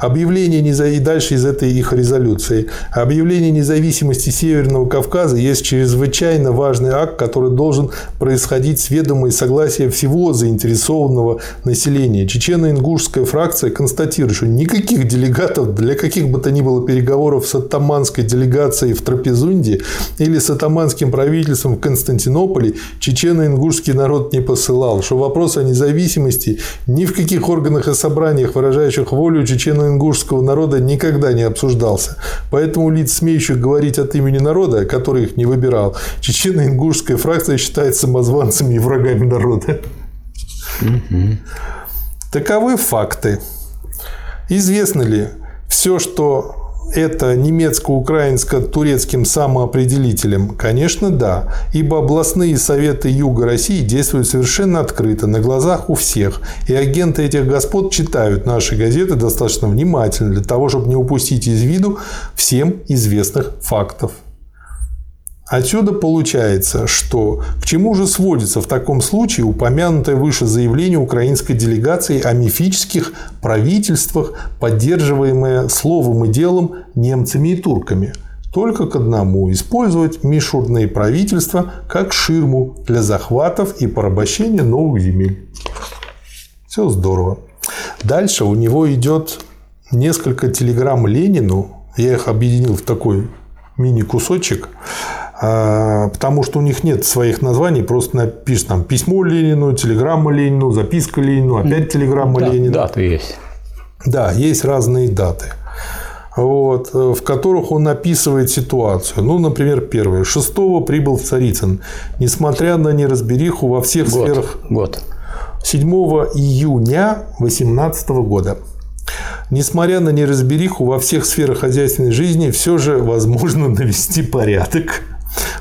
Объявление 0.00 0.60
и 0.60 0.98
дальше 0.98 1.34
из 1.34 1.46
этой 1.46 1.70
их 1.70 1.92
резолюции. 1.92 2.66
Объявление 2.90 3.52
независимости 3.52 4.30
Северного 4.30 4.88
Кавказа 4.88 5.36
есть 5.36 5.64
чрезвычайно 5.64 6.50
важный 6.50 6.90
акт, 6.90 7.16
который 7.16 7.52
должен 7.52 7.90
происходить 8.18 8.80
с 8.80 8.90
ведома 8.90 9.28
и 9.28 9.30
согласия 9.30 9.88
всего 9.88 10.32
заинтересованного 10.32 11.40
населения. 11.64 12.26
Чечено-ингушская 12.26 13.24
фракция 13.24 13.70
констатирует, 13.70 14.34
что 14.34 14.46
никаких 14.46 15.06
делегатов 15.06 15.76
для 15.76 15.94
каких 15.94 16.28
бы 16.28 16.40
то 16.40 16.50
ни 16.50 16.60
было 16.60 16.84
переговоров 16.84 17.46
с 17.46 17.54
оттаманской 17.54 18.24
делегацией 18.24 18.79
операции 18.80 18.92
в 18.92 19.02
Трапезунде 19.02 19.80
или 20.18 20.38
с 20.38 20.50
атаманским 20.50 21.10
правительством 21.10 21.76
в 21.76 21.80
Константинополе 21.80 22.74
чечено-ингушский 23.00 23.94
народ 23.94 24.32
не 24.32 24.40
посылал, 24.40 25.02
что 25.02 25.18
вопрос 25.18 25.56
о 25.56 25.62
независимости 25.62 26.58
ни 26.86 27.04
в 27.04 27.14
каких 27.14 27.48
органах 27.48 27.88
и 27.88 27.94
собраниях, 27.94 28.54
выражающих 28.54 29.12
волю 29.12 29.44
чечено-ингушского 29.44 30.42
народа, 30.42 30.80
никогда 30.80 31.32
не 31.32 31.42
обсуждался. 31.42 32.16
Поэтому 32.50 32.90
лиц, 32.90 33.12
смеющих 33.12 33.60
говорить 33.60 33.98
от 33.98 34.14
имени 34.14 34.38
народа, 34.38 34.84
который 34.84 35.24
их 35.24 35.36
не 35.36 35.46
выбирал, 35.46 35.96
чечено-ингушская 36.20 37.16
фракция 37.16 37.58
считает 37.58 37.94
самозванцами 37.96 38.74
и 38.74 38.78
врагами 38.78 39.26
народа. 39.26 39.80
Таковы 42.32 42.76
факты. 42.76 43.38
Известно 44.48 45.02
ли 45.02 45.28
все, 45.68 45.98
что 45.98 46.59
это 46.94 47.36
немецко-украинско-турецким 47.36 49.24
самоопределителем? 49.24 50.50
Конечно, 50.50 51.10
да, 51.10 51.52
ибо 51.72 51.98
областные 51.98 52.56
советы 52.56 53.08
Юга 53.08 53.46
России 53.46 53.82
действуют 53.82 54.28
совершенно 54.28 54.80
открыто, 54.80 55.26
на 55.26 55.40
глазах 55.40 55.90
у 55.90 55.94
всех, 55.94 56.40
и 56.68 56.74
агенты 56.74 57.22
этих 57.22 57.46
господ 57.46 57.92
читают 57.92 58.46
наши 58.46 58.76
газеты 58.76 59.14
достаточно 59.14 59.68
внимательно 59.68 60.32
для 60.32 60.44
того, 60.44 60.68
чтобы 60.68 60.88
не 60.88 60.96
упустить 60.96 61.46
из 61.46 61.62
виду 61.62 61.98
всем 62.34 62.76
известных 62.88 63.52
фактов. 63.60 64.12
Отсюда 65.50 65.92
получается, 65.92 66.86
что 66.86 67.42
к 67.60 67.66
чему 67.66 67.96
же 67.96 68.06
сводится 68.06 68.60
в 68.60 68.68
таком 68.68 69.02
случае 69.02 69.46
упомянутое 69.46 70.14
выше 70.14 70.46
заявление 70.46 71.00
украинской 71.00 71.54
делегации 71.54 72.22
о 72.22 72.32
мифических 72.34 73.12
правительствах, 73.42 74.34
поддерживаемое 74.60 75.66
словом 75.66 76.24
и 76.24 76.28
делом 76.28 76.84
немцами 76.94 77.48
и 77.48 77.56
турками? 77.56 78.12
Только 78.54 78.86
к 78.86 78.94
одному– 78.94 79.50
использовать 79.52 80.22
мишурные 80.22 80.86
правительства 80.86 81.72
как 81.88 82.12
ширму 82.12 82.76
для 82.86 83.02
захватов 83.02 83.80
и 83.80 83.88
порабощения 83.88 84.62
новых 84.62 85.02
земель. 85.02 85.48
Все 86.68 86.88
здорово. 86.90 87.40
Дальше 88.04 88.44
у 88.44 88.54
него 88.54 88.92
идет 88.92 89.40
несколько 89.90 90.46
телеграмм 90.46 91.08
Ленину. 91.08 91.86
Я 91.96 92.12
их 92.12 92.28
объединил 92.28 92.76
в 92.76 92.82
такой 92.82 93.28
мини-кусочек. 93.76 94.68
А, 95.42 96.08
потому 96.08 96.42
что 96.42 96.58
у 96.58 96.62
них 96.62 96.84
нет 96.84 97.04
своих 97.04 97.40
названий, 97.40 97.82
просто 97.82 98.16
напишешь 98.16 98.64
там 98.64 98.84
письмо 98.84 99.24
Ленину, 99.24 99.72
телеграмма 99.72 100.32
Ленину, 100.32 100.70
записка 100.70 101.20
Ленину, 101.20 101.56
опять 101.56 101.92
телеграмма 101.92 102.40
да, 102.40 102.48
Ленину. 102.48 102.72
Даты 102.72 103.00
есть. 103.00 103.36
Да, 104.04 104.32
есть 104.32 104.64
разные 104.64 105.08
даты 105.08 105.46
вот, 106.36 106.92
в 106.92 107.22
которых 107.22 107.72
он 107.72 107.88
описывает 107.88 108.50
ситуацию. 108.50 109.24
Ну, 109.24 109.38
например, 109.38 109.80
первое. 109.80 110.24
Шестого 110.24 110.80
прибыл 110.80 111.16
в 111.16 111.22
Царицын. 111.22 111.80
Несмотря 112.18 112.76
на 112.76 112.90
неразбериху 112.90 113.68
во 113.68 113.82
всех 113.82 114.08
год, 114.10 114.28
сферах... 114.28 114.58
Год. 114.68 115.02
7 115.62 115.82
июня 116.34 117.24
2018 117.38 118.08
года. 118.08 118.58
Несмотря 119.50 120.00
на 120.00 120.10
неразбериху 120.10 120.84
во 120.84 120.98
всех 120.98 121.26
сферах 121.26 121.58
хозяйственной 121.58 122.12
жизни, 122.12 122.50
все 122.50 122.78
же 122.78 122.98
возможно 122.98 123.68
навести 123.68 124.22
порядок. 124.22 125.02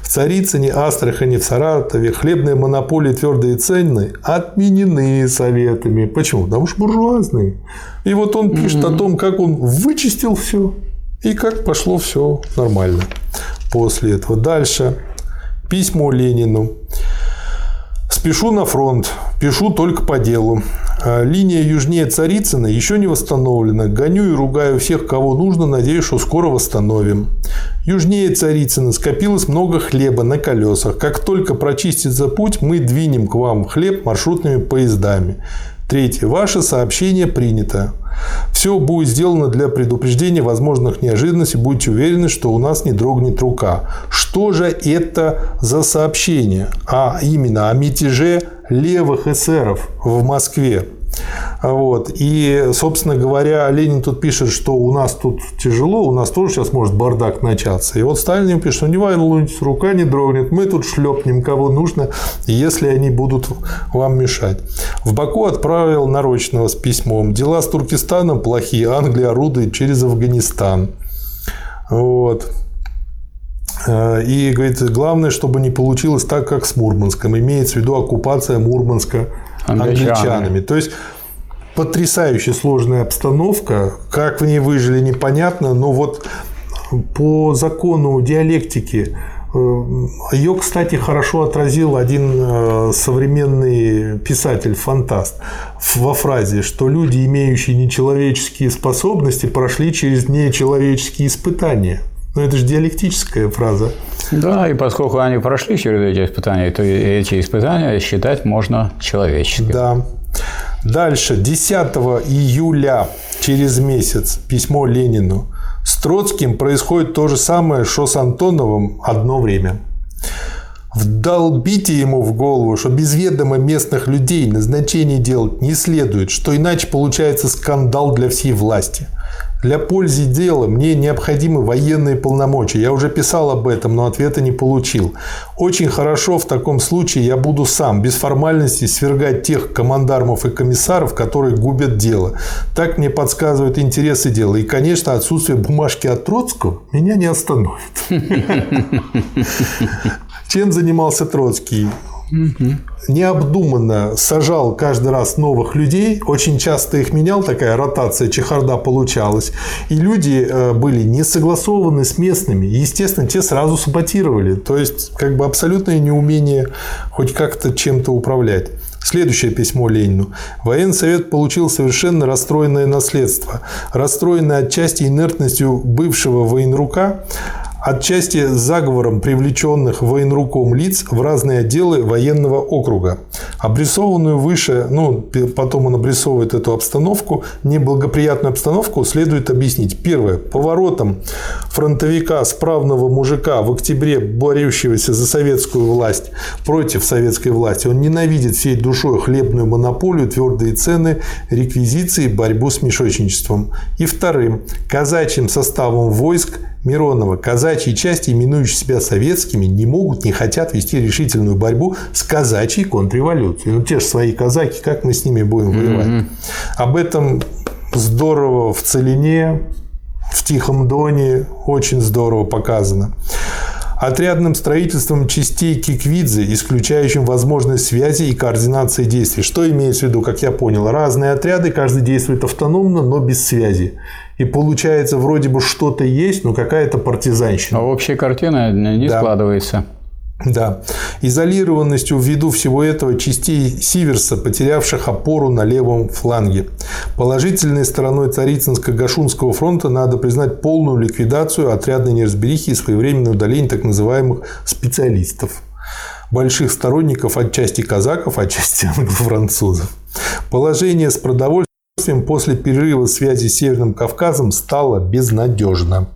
В 0.01 0.07
Царицыне, 0.07 0.71
Астрахани, 0.71 1.37
в 1.37 1.43
Саратове 1.43 2.11
хлебные 2.11 2.55
монополии 2.55 3.13
твердые 3.13 3.57
цены 3.57 4.13
отменены 4.23 5.27
советами. 5.27 6.05
Почему? 6.05 6.45
Потому 6.45 6.67
что 6.67 6.79
буржуазные. 6.79 7.57
И 8.03 8.13
вот 8.13 8.35
он 8.35 8.55
пишет 8.55 8.83
mm-hmm. 8.83 8.95
о 8.95 8.97
том, 8.97 9.17
как 9.17 9.39
он 9.39 9.55
вычистил 9.55 10.35
все 10.35 10.73
и 11.21 11.33
как 11.33 11.63
пошло 11.63 11.97
все 11.97 12.41
нормально 12.55 13.03
после 13.71 14.15
этого. 14.15 14.35
Дальше. 14.35 14.97
Письмо 15.69 16.11
Ленину. 16.11 16.77
Спешу 18.09 18.51
на 18.51 18.65
фронт, 18.65 19.11
пишу 19.39 19.69
только 19.69 20.03
по 20.03 20.17
делу. 20.17 20.63
А 21.01 21.23
линия 21.23 21.61
южнее 21.61 22.05
Царицына 22.07 22.67
еще 22.67 22.97
не 22.97 23.07
восстановлена. 23.07 23.87
Гоню 23.87 24.33
и 24.33 24.35
ругаю 24.35 24.79
всех, 24.79 25.07
кого 25.07 25.33
нужно, 25.35 25.65
надеюсь, 25.65 26.03
что 26.03 26.19
скоро 26.19 26.47
восстановим. 26.47 27.27
Южнее 27.85 28.35
Царицына 28.35 28.91
скопилось 28.91 29.47
много 29.47 29.79
хлеба 29.79 30.23
на 30.23 30.37
колесах. 30.37 30.97
Как 30.97 31.19
только 31.19 31.55
прочистится 31.55 32.27
путь, 32.27 32.61
мы 32.61 32.79
двинем 32.79 33.27
к 33.27 33.35
вам 33.35 33.65
хлеб 33.65 34.05
маршрутными 34.05 34.61
поездами. 34.61 35.37
Третье. 35.87 36.27
Ваше 36.27 36.61
сообщение 36.61 37.27
принято. 37.27 37.93
Все 38.51 38.77
будет 38.77 39.07
сделано 39.07 39.47
для 39.47 39.69
предупреждения 39.69 40.41
возможных 40.41 41.01
неожиданностей. 41.01 41.59
Будьте 41.59 41.91
уверены, 41.91 42.27
что 42.29 42.51
у 42.51 42.59
нас 42.59 42.85
не 42.85 42.91
дрогнет 42.91 43.41
рука. 43.41 43.89
Что 44.09 44.51
же 44.51 44.65
это 44.65 45.55
за 45.61 45.81
сообщение? 45.81 46.67
А 46.85 47.19
именно 47.23 47.69
о 47.69 47.73
мятеже 47.73 48.41
левых 48.69 49.27
эсеров 49.27 49.89
в 50.03 50.23
Москве. 50.23 50.87
Вот. 51.61 52.11
И, 52.13 52.69
собственно 52.73 53.15
говоря, 53.15 53.69
Ленин 53.69 54.01
тут 54.01 54.21
пишет, 54.21 54.49
что 54.49 54.73
у 54.73 54.93
нас 54.93 55.13
тут 55.13 55.41
тяжело, 55.61 56.03
у 56.03 56.11
нас 56.11 56.29
тоже 56.29 56.53
сейчас 56.53 56.71
может 56.71 56.95
бардак 56.95 57.41
начаться. 57.41 57.99
И 57.99 58.03
вот 58.03 58.19
Сталин 58.19 58.47
ему 58.47 58.61
пишет, 58.61 58.77
что 58.77 58.87
не 58.87 58.97
волнуйтесь, 58.97 59.61
рука 59.61 59.93
не 59.93 60.05
дрогнет, 60.05 60.51
мы 60.51 60.65
тут 60.65 60.85
шлепнем 60.85 61.41
кого 61.41 61.69
нужно, 61.69 62.09
если 62.45 62.87
они 62.87 63.09
будут 63.09 63.49
вам 63.93 64.17
мешать. 64.17 64.59
В 65.03 65.13
Баку 65.13 65.45
отправил 65.45 66.07
Нарочного 66.07 66.67
с 66.67 66.75
письмом. 66.75 67.33
Дела 67.33 67.61
с 67.61 67.67
Туркестаном 67.67 68.41
плохие, 68.41 68.89
Англия 68.89 69.31
орудует 69.31 69.73
через 69.73 70.03
Афганистан. 70.03 70.91
Вот. 71.89 72.49
И 73.87 74.51
говорит, 74.53 74.81
главное, 74.91 75.29
чтобы 75.29 75.59
не 75.59 75.69
получилось 75.69 76.25
так, 76.25 76.47
как 76.47 76.65
с 76.65 76.75
Мурманском. 76.75 77.37
Имеется 77.37 77.75
в 77.75 77.77
виду 77.77 77.95
оккупация 77.95 78.59
Мурманска 78.59 79.27
англичанами. 79.65 80.09
англичанами. 80.09 80.59
То 80.59 80.75
есть 80.75 80.91
потрясающе 81.75 82.53
сложная 82.53 83.03
обстановка. 83.03 83.93
Как 84.11 84.41
в 84.41 84.45
ней 84.45 84.59
выжили, 84.59 84.99
непонятно. 84.99 85.73
Но 85.73 85.91
вот 85.91 86.27
по 87.15 87.53
закону 87.53 88.19
диалектики 88.21 89.15
Ее, 90.31 90.55
кстати, 90.55 90.95
хорошо 90.95 91.41
отразил 91.41 91.95
один 91.95 92.33
э, 92.35 92.91
современный 92.93 94.19
писатель-фантаст 94.19 95.41
во 95.95 96.13
фразе, 96.13 96.61
что 96.61 96.87
люди, 96.87 97.25
имеющие 97.25 97.75
нечеловеческие 97.75 98.69
способности, 98.69 99.47
прошли 99.47 99.91
через 99.91 100.29
нечеловеческие 100.29 101.29
испытания. 101.29 102.01
Но 102.35 102.43
это 102.43 102.57
же 102.57 102.65
диалектическая 102.65 103.49
фраза. 103.49 103.91
Да, 104.31 104.69
и 104.69 104.73
поскольку 104.73 105.17
они 105.17 105.39
прошли 105.39 105.77
через 105.77 106.01
эти 106.01 106.25
испытания, 106.25 106.69
то 106.69 106.83
эти 106.83 107.39
испытания 107.39 107.99
считать 107.99 108.45
можно 108.45 108.91
человеческими. 108.99 109.71
Да. 109.71 110.05
Дальше, 110.83 111.35
10 111.35 111.73
июля, 112.27 113.09
через 113.41 113.79
месяц, 113.79 114.37
письмо 114.47 114.85
Ленину. 114.85 115.47
С 115.83 116.01
Троцким 116.01 116.57
происходит 116.57 117.13
то 117.13 117.27
же 117.27 117.35
самое, 117.35 117.83
что 117.83 118.05
с 118.05 118.15
Антоновым 118.15 119.01
одно 119.03 119.41
время. 119.41 119.79
Вдолбите 120.93 121.93
ему 121.93 122.21
в 122.21 122.33
голову, 122.33 122.77
что 122.77 122.89
без 122.89 123.13
ведома 123.15 123.57
местных 123.57 124.07
людей 124.07 124.49
назначение 124.49 125.19
делать 125.19 125.61
не 125.61 125.73
следует, 125.73 126.29
что 126.29 126.55
иначе 126.55 126.87
получается 126.87 127.47
скандал 127.47 128.13
для 128.13 128.29
всей 128.29 128.53
власти– 128.53 129.07
для 129.61 129.77
пользы 129.77 130.23
дела 130.25 130.67
мне 130.67 130.95
необходимы 130.95 131.61
военные 131.61 132.15
полномочия. 132.15 132.79
Я 132.79 132.93
уже 132.93 133.09
писал 133.09 133.51
об 133.51 133.67
этом, 133.67 133.93
но 133.95 134.05
ответа 134.05 134.39
не 134.41 134.51
получил. 134.53 135.15
Очень 135.57 135.89
хорошо 135.89 136.39
в 136.39 136.45
таком 136.45 136.79
случае 136.79 137.25
я 137.25 137.35
буду 137.35 137.65
сам, 137.65 138.01
без 138.01 138.15
формальности, 138.15 138.85
свергать 138.85 139.43
тех 139.43 139.73
командармов 139.73 140.45
и 140.45 140.49
комиссаров, 140.49 141.13
которые 141.13 141.57
губят 141.57 141.97
дело. 141.97 142.37
Так 142.73 142.97
мне 142.97 143.09
подсказывают 143.09 143.77
интересы 143.77 144.29
дела. 144.29 144.55
И, 144.55 144.63
конечно, 144.63 145.13
отсутствие 145.13 145.57
бумажки 145.57 146.07
от 146.07 146.23
Троцкого 146.23 146.83
меня 146.93 147.15
не 147.15 147.25
остановит. 147.25 147.79
Чем 150.47 150.71
занимался 150.71 151.25
Троцкий? 151.25 151.89
Необдуманно 153.07 154.15
сажал 154.17 154.75
каждый 154.75 155.11
раз 155.11 155.37
новых 155.37 155.75
людей, 155.75 156.21
очень 156.25 156.57
часто 156.57 156.97
их 156.97 157.13
менял, 157.13 157.43
такая 157.43 157.75
ротация, 157.77 158.29
чехарда 158.29 158.77
получалась, 158.77 159.51
и 159.89 159.95
люди 159.95 160.47
э, 160.49 160.73
были 160.73 161.03
не 161.03 161.23
согласованы 161.23 162.05
с 162.05 162.17
местными, 162.17 162.65
и, 162.65 162.79
естественно, 162.79 163.27
те 163.27 163.41
сразу 163.41 163.77
саботировали, 163.77 164.55
то 164.55 164.77
есть 164.77 165.13
как 165.15 165.37
бы 165.37 165.45
абсолютное 165.45 165.99
неумение 165.99 166.67
хоть 167.11 167.33
как-то 167.33 167.73
чем-то 167.73 168.11
управлять. 168.11 168.71
Следующее 169.01 169.51
письмо 169.51 169.87
Ленину. 169.87 170.33
Военный 170.63 170.93
совет 170.93 171.29
получил 171.29 171.69
совершенно 171.69 172.25
расстроенное 172.25 172.85
наследство. 172.85 173.61
Расстроенное 173.91 174.59
отчасти 174.65 175.03
инертностью 175.03 175.77
бывшего 175.77 176.45
военрука, 176.45 177.23
отчасти 177.81 178.45
заговором 178.45 179.21
привлеченных 179.21 180.01
военруком 180.01 180.75
лиц 180.75 181.05
в 181.09 181.21
разные 181.21 181.59
отделы 181.59 182.03
военного 182.03 182.59
округа. 182.59 183.19
Обрисованную 183.57 184.37
выше, 184.37 184.87
ну, 184.89 185.25
потом 185.55 185.85
он 185.85 185.95
обрисовывает 185.95 186.53
эту 186.53 186.73
обстановку, 186.73 187.43
неблагоприятную 187.63 188.51
обстановку 188.51 189.03
следует 189.05 189.49
объяснить. 189.49 189.97
Первое. 189.99 190.37
Поворотом 190.37 191.17
фронтовика, 191.69 192.43
справного 192.45 193.09
мужика 193.09 193.61
в 193.61 193.71
октябре, 193.71 194.19
борющегося 194.19 195.13
за 195.13 195.25
советскую 195.25 195.85
власть 195.85 196.31
против 196.65 197.03
советской 197.03 197.49
власти, 197.49 197.87
он 197.87 198.01
ненавидит 198.01 198.55
всей 198.55 198.75
душой 198.75 199.19
хлебную 199.21 199.65
монополию, 199.65 200.29
твердые 200.29 200.73
цены, 200.73 201.21
реквизиции, 201.49 202.27
борьбу 202.27 202.69
с 202.69 202.81
мешочничеством. 202.81 203.71
И 203.97 204.05
вторым. 204.05 204.61
Казачьим 204.89 205.49
составом 205.49 206.11
войск 206.11 206.59
Миронова, 206.83 207.35
казачьи 207.35 207.93
части, 207.93 208.31
именующие 208.31 208.77
себя 208.77 209.01
советскими, 209.01 209.65
не 209.65 209.85
могут, 209.85 210.23
не 210.23 210.31
хотят 210.31 210.73
вести 210.73 210.99
решительную 210.99 211.55
борьбу 211.55 211.95
с 212.13 212.23
казачьей 212.23 212.85
контрреволюцией. 212.85 213.75
Ну, 213.75 213.83
те 213.83 213.99
же 213.99 214.05
свои 214.05 214.31
казаки, 214.31 214.81
как 214.83 215.03
мы 215.03 215.13
с 215.13 215.25
ними 215.25 215.43
будем 215.43 215.71
воевать? 215.71 216.07
Mm-hmm. 216.07 216.25
Об 216.77 216.95
этом 216.95 217.43
здорово 217.93 218.73
в 218.73 218.81
Целине, 218.81 219.63
в 220.31 220.43
Тихом 220.43 220.87
Доне 220.87 221.47
очень 221.65 222.01
здорово 222.01 222.45
показано 222.45 223.13
отрядным 223.99 224.55
строительством 224.55 225.27
частей 225.27 225.75
Киквидзе, 225.75 226.53
исключающим 226.53 227.25
возможность 227.25 227.85
связи 227.85 228.23
и 228.23 228.33
координации 228.33 229.03
действий. 229.03 229.43
Что 229.43 229.69
имеется 229.69 230.05
в 230.05 230.09
виду, 230.09 230.21
как 230.21 230.41
я 230.41 230.51
понял? 230.51 230.89
Разные 230.89 231.33
отряды, 231.33 231.69
каждый 231.69 232.01
действует 232.01 232.45
автономно, 232.45 233.01
но 233.01 233.19
без 233.19 233.45
связи. 233.45 233.95
И 234.39 234.45
получается, 234.45 235.17
вроде 235.17 235.49
бы 235.49 235.59
что-то 235.59 236.05
есть, 236.05 236.45
но 236.45 236.53
какая-то 236.53 236.97
партизанщина. 236.97 237.79
А 237.79 237.83
общая 237.83 238.15
картина 238.15 238.71
не 238.71 239.09
да. 239.09 239.19
складывается. 239.19 239.85
Да. 240.45 240.81
Изолированностью 241.21 242.17
ввиду 242.17 242.49
всего 242.49 242.81
этого 242.81 243.19
частей 243.19 243.69
Сиверса, 243.69 244.37
потерявших 244.37 245.09
опору 245.09 245.49
на 245.49 245.65
левом 245.65 246.07
фланге. 246.07 246.69
Положительной 247.17 247.83
стороной 247.83 248.29
Царицынско-Гашунского 248.29 249.51
фронта 249.51 249.89
надо 249.89 250.15
признать 250.15 250.61
полную 250.61 250.97
ликвидацию 250.99 251.73
отрядной 251.73 252.13
неразберихи 252.13 252.69
и 252.69 252.75
своевременное 252.75 253.33
удаление 253.33 253.69
так 253.69 253.83
называемых 253.83 254.43
специалистов 254.63 255.61
больших 256.31 256.71
сторонников 256.71 257.35
отчасти 257.37 257.81
казаков, 257.81 258.37
отчасти 258.37 258.85
французов. 259.09 259.89
Положение 260.49 261.11
с 261.11 261.17
продовольствием 261.17 261.68
после 262.25 262.55
перерыва 262.55 263.05
связи 263.05 263.47
с 263.47 263.55
Северным 263.55 263.93
Кавказом 263.93 264.51
стало 264.51 264.99
безнадежно. 264.99 266.07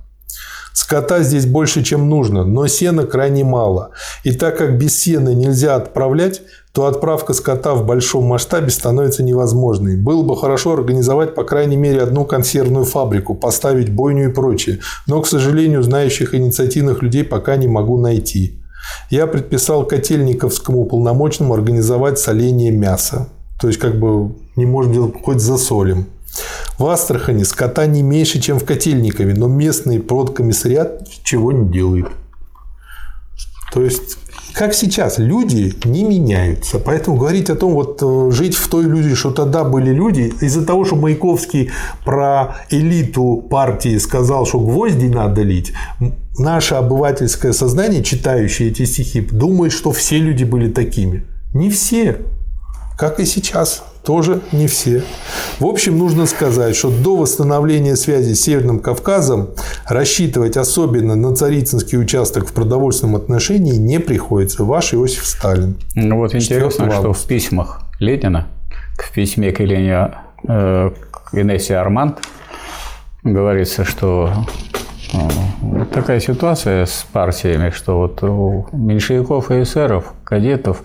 Скота 0.73 1.21
здесь 1.21 1.45
больше, 1.45 1.83
чем 1.83 2.09
нужно, 2.09 2.43
но 2.43 2.65
сена 2.67 3.05
крайне 3.05 3.43
мало. 3.43 3.91
И 4.23 4.31
так 4.31 4.57
как 4.57 4.79
без 4.79 4.99
сена 4.99 5.33
нельзя 5.33 5.75
отправлять, 5.75 6.41
то 6.71 6.87
отправка 6.87 7.33
скота 7.33 7.75
в 7.75 7.85
большом 7.85 8.25
масштабе 8.25 8.71
становится 8.71 9.21
невозможной. 9.21 9.97
Было 9.97 10.23
бы 10.23 10.35
хорошо 10.35 10.73
организовать, 10.73 11.35
по 11.35 11.43
крайней 11.43 11.77
мере, 11.77 12.01
одну 12.01 12.25
консервную 12.25 12.85
фабрику, 12.85 13.35
поставить 13.35 13.93
бойню 13.93 14.29
и 14.29 14.33
прочее. 14.33 14.79
Но, 15.05 15.21
к 15.21 15.27
сожалению, 15.27 15.83
знающих 15.83 16.33
инициативных 16.33 17.03
людей 17.03 17.23
пока 17.23 17.55
не 17.55 17.67
могу 17.67 17.99
найти. 17.99 18.59
Я 19.11 19.27
предписал 19.27 19.85
Котельниковскому 19.85 20.79
уполномоченному 20.79 21.53
организовать 21.53 22.17
соление 22.17 22.71
мяса. 22.71 23.29
То 23.59 23.67
есть, 23.67 23.79
как 23.79 23.99
бы 23.99 24.35
не 24.55 24.65
можем 24.65 24.93
делать 24.93 25.15
хоть 25.23 25.39
засолим. 25.39 26.07
В 26.77 26.85
Астрахани 26.87 27.43
скота 27.43 27.85
не 27.85 28.01
меньше, 28.01 28.39
чем 28.39 28.59
в 28.59 28.65
Котельникове, 28.65 29.33
но 29.35 29.47
местный 29.47 29.99
продкомиссариат 29.99 31.07
чего 31.23 31.51
не 31.51 31.71
делает. 31.71 32.07
То 33.71 33.83
есть, 33.83 34.17
как 34.53 34.75
сейчас, 34.75 35.17
люди 35.17 35.73
не 35.83 36.03
меняются. 36.03 36.77
Поэтому 36.77 37.17
говорить 37.17 37.49
о 37.49 37.55
том, 37.55 37.73
вот 37.73 37.99
э, 38.03 38.31
жить 38.31 38.55
в 38.55 38.67
той 38.69 38.85
иллюзии, 38.85 39.15
что 39.15 39.31
тогда 39.31 39.63
были 39.63 39.91
люди, 39.91 40.31
из-за 40.41 40.63
того, 40.63 40.85
что 40.85 40.95
Маяковский 40.95 41.71
про 42.05 42.57
элиту 42.69 43.43
партии 43.49 43.97
сказал, 43.97 44.45
что 44.45 44.59
гвозди 44.59 45.07
надо 45.07 45.41
лить, 45.41 45.73
наше 46.37 46.75
обывательское 46.75 47.51
сознание, 47.51 48.03
читающее 48.03 48.69
эти 48.69 48.85
стихи, 48.85 49.21
думает, 49.21 49.71
что 49.71 49.91
все 49.91 50.19
люди 50.19 50.43
были 50.43 50.71
такими. 50.71 51.25
Не 51.55 51.71
все. 51.71 52.19
Как 53.03 53.19
и 53.19 53.25
сейчас 53.25 53.83
тоже 54.05 54.39
не 54.53 54.67
все. 54.67 55.03
В 55.59 55.65
общем, 55.65 55.97
нужно 55.97 56.25
сказать, 56.25 56.73
что 56.73 56.89
до 56.89 57.17
восстановления 57.17 57.97
связи 57.97 58.31
с 58.31 58.43
Северным 58.43 58.79
Кавказом 58.79 59.49
рассчитывать 59.85 60.55
особенно 60.55 61.13
на 61.15 61.35
царицынский 61.35 61.99
участок 61.99 62.47
в 62.47 62.53
продовольственном 62.53 63.17
отношении 63.17 63.75
не 63.75 63.99
приходится. 63.99 64.63
Ваш 64.63 64.93
Иосиф 64.93 65.25
Сталин. 65.25 65.75
Ну 65.95 66.15
вот 66.15 66.33
интересно, 66.33 66.89
что 66.93 67.11
в 67.11 67.21
письмах 67.25 67.81
Ленина, 67.99 68.47
в 68.97 69.11
письме 69.11 69.51
к 69.51 69.59
Елене 69.59 70.11
э, 70.47 70.91
к 71.11 71.33
Инессе 71.33 71.75
Арманд 71.75 72.19
говорится, 73.21 73.83
что 73.83 74.31
э, 75.11 75.17
вот 75.59 75.91
такая 75.91 76.21
ситуация 76.21 76.85
с 76.85 77.05
партиями, 77.11 77.69
что 77.71 77.97
вот 77.97 78.23
у 78.23 78.65
меньшевиков 78.71 79.51
и 79.51 79.63
эсеров, 79.63 80.13
кадетов 80.23 80.83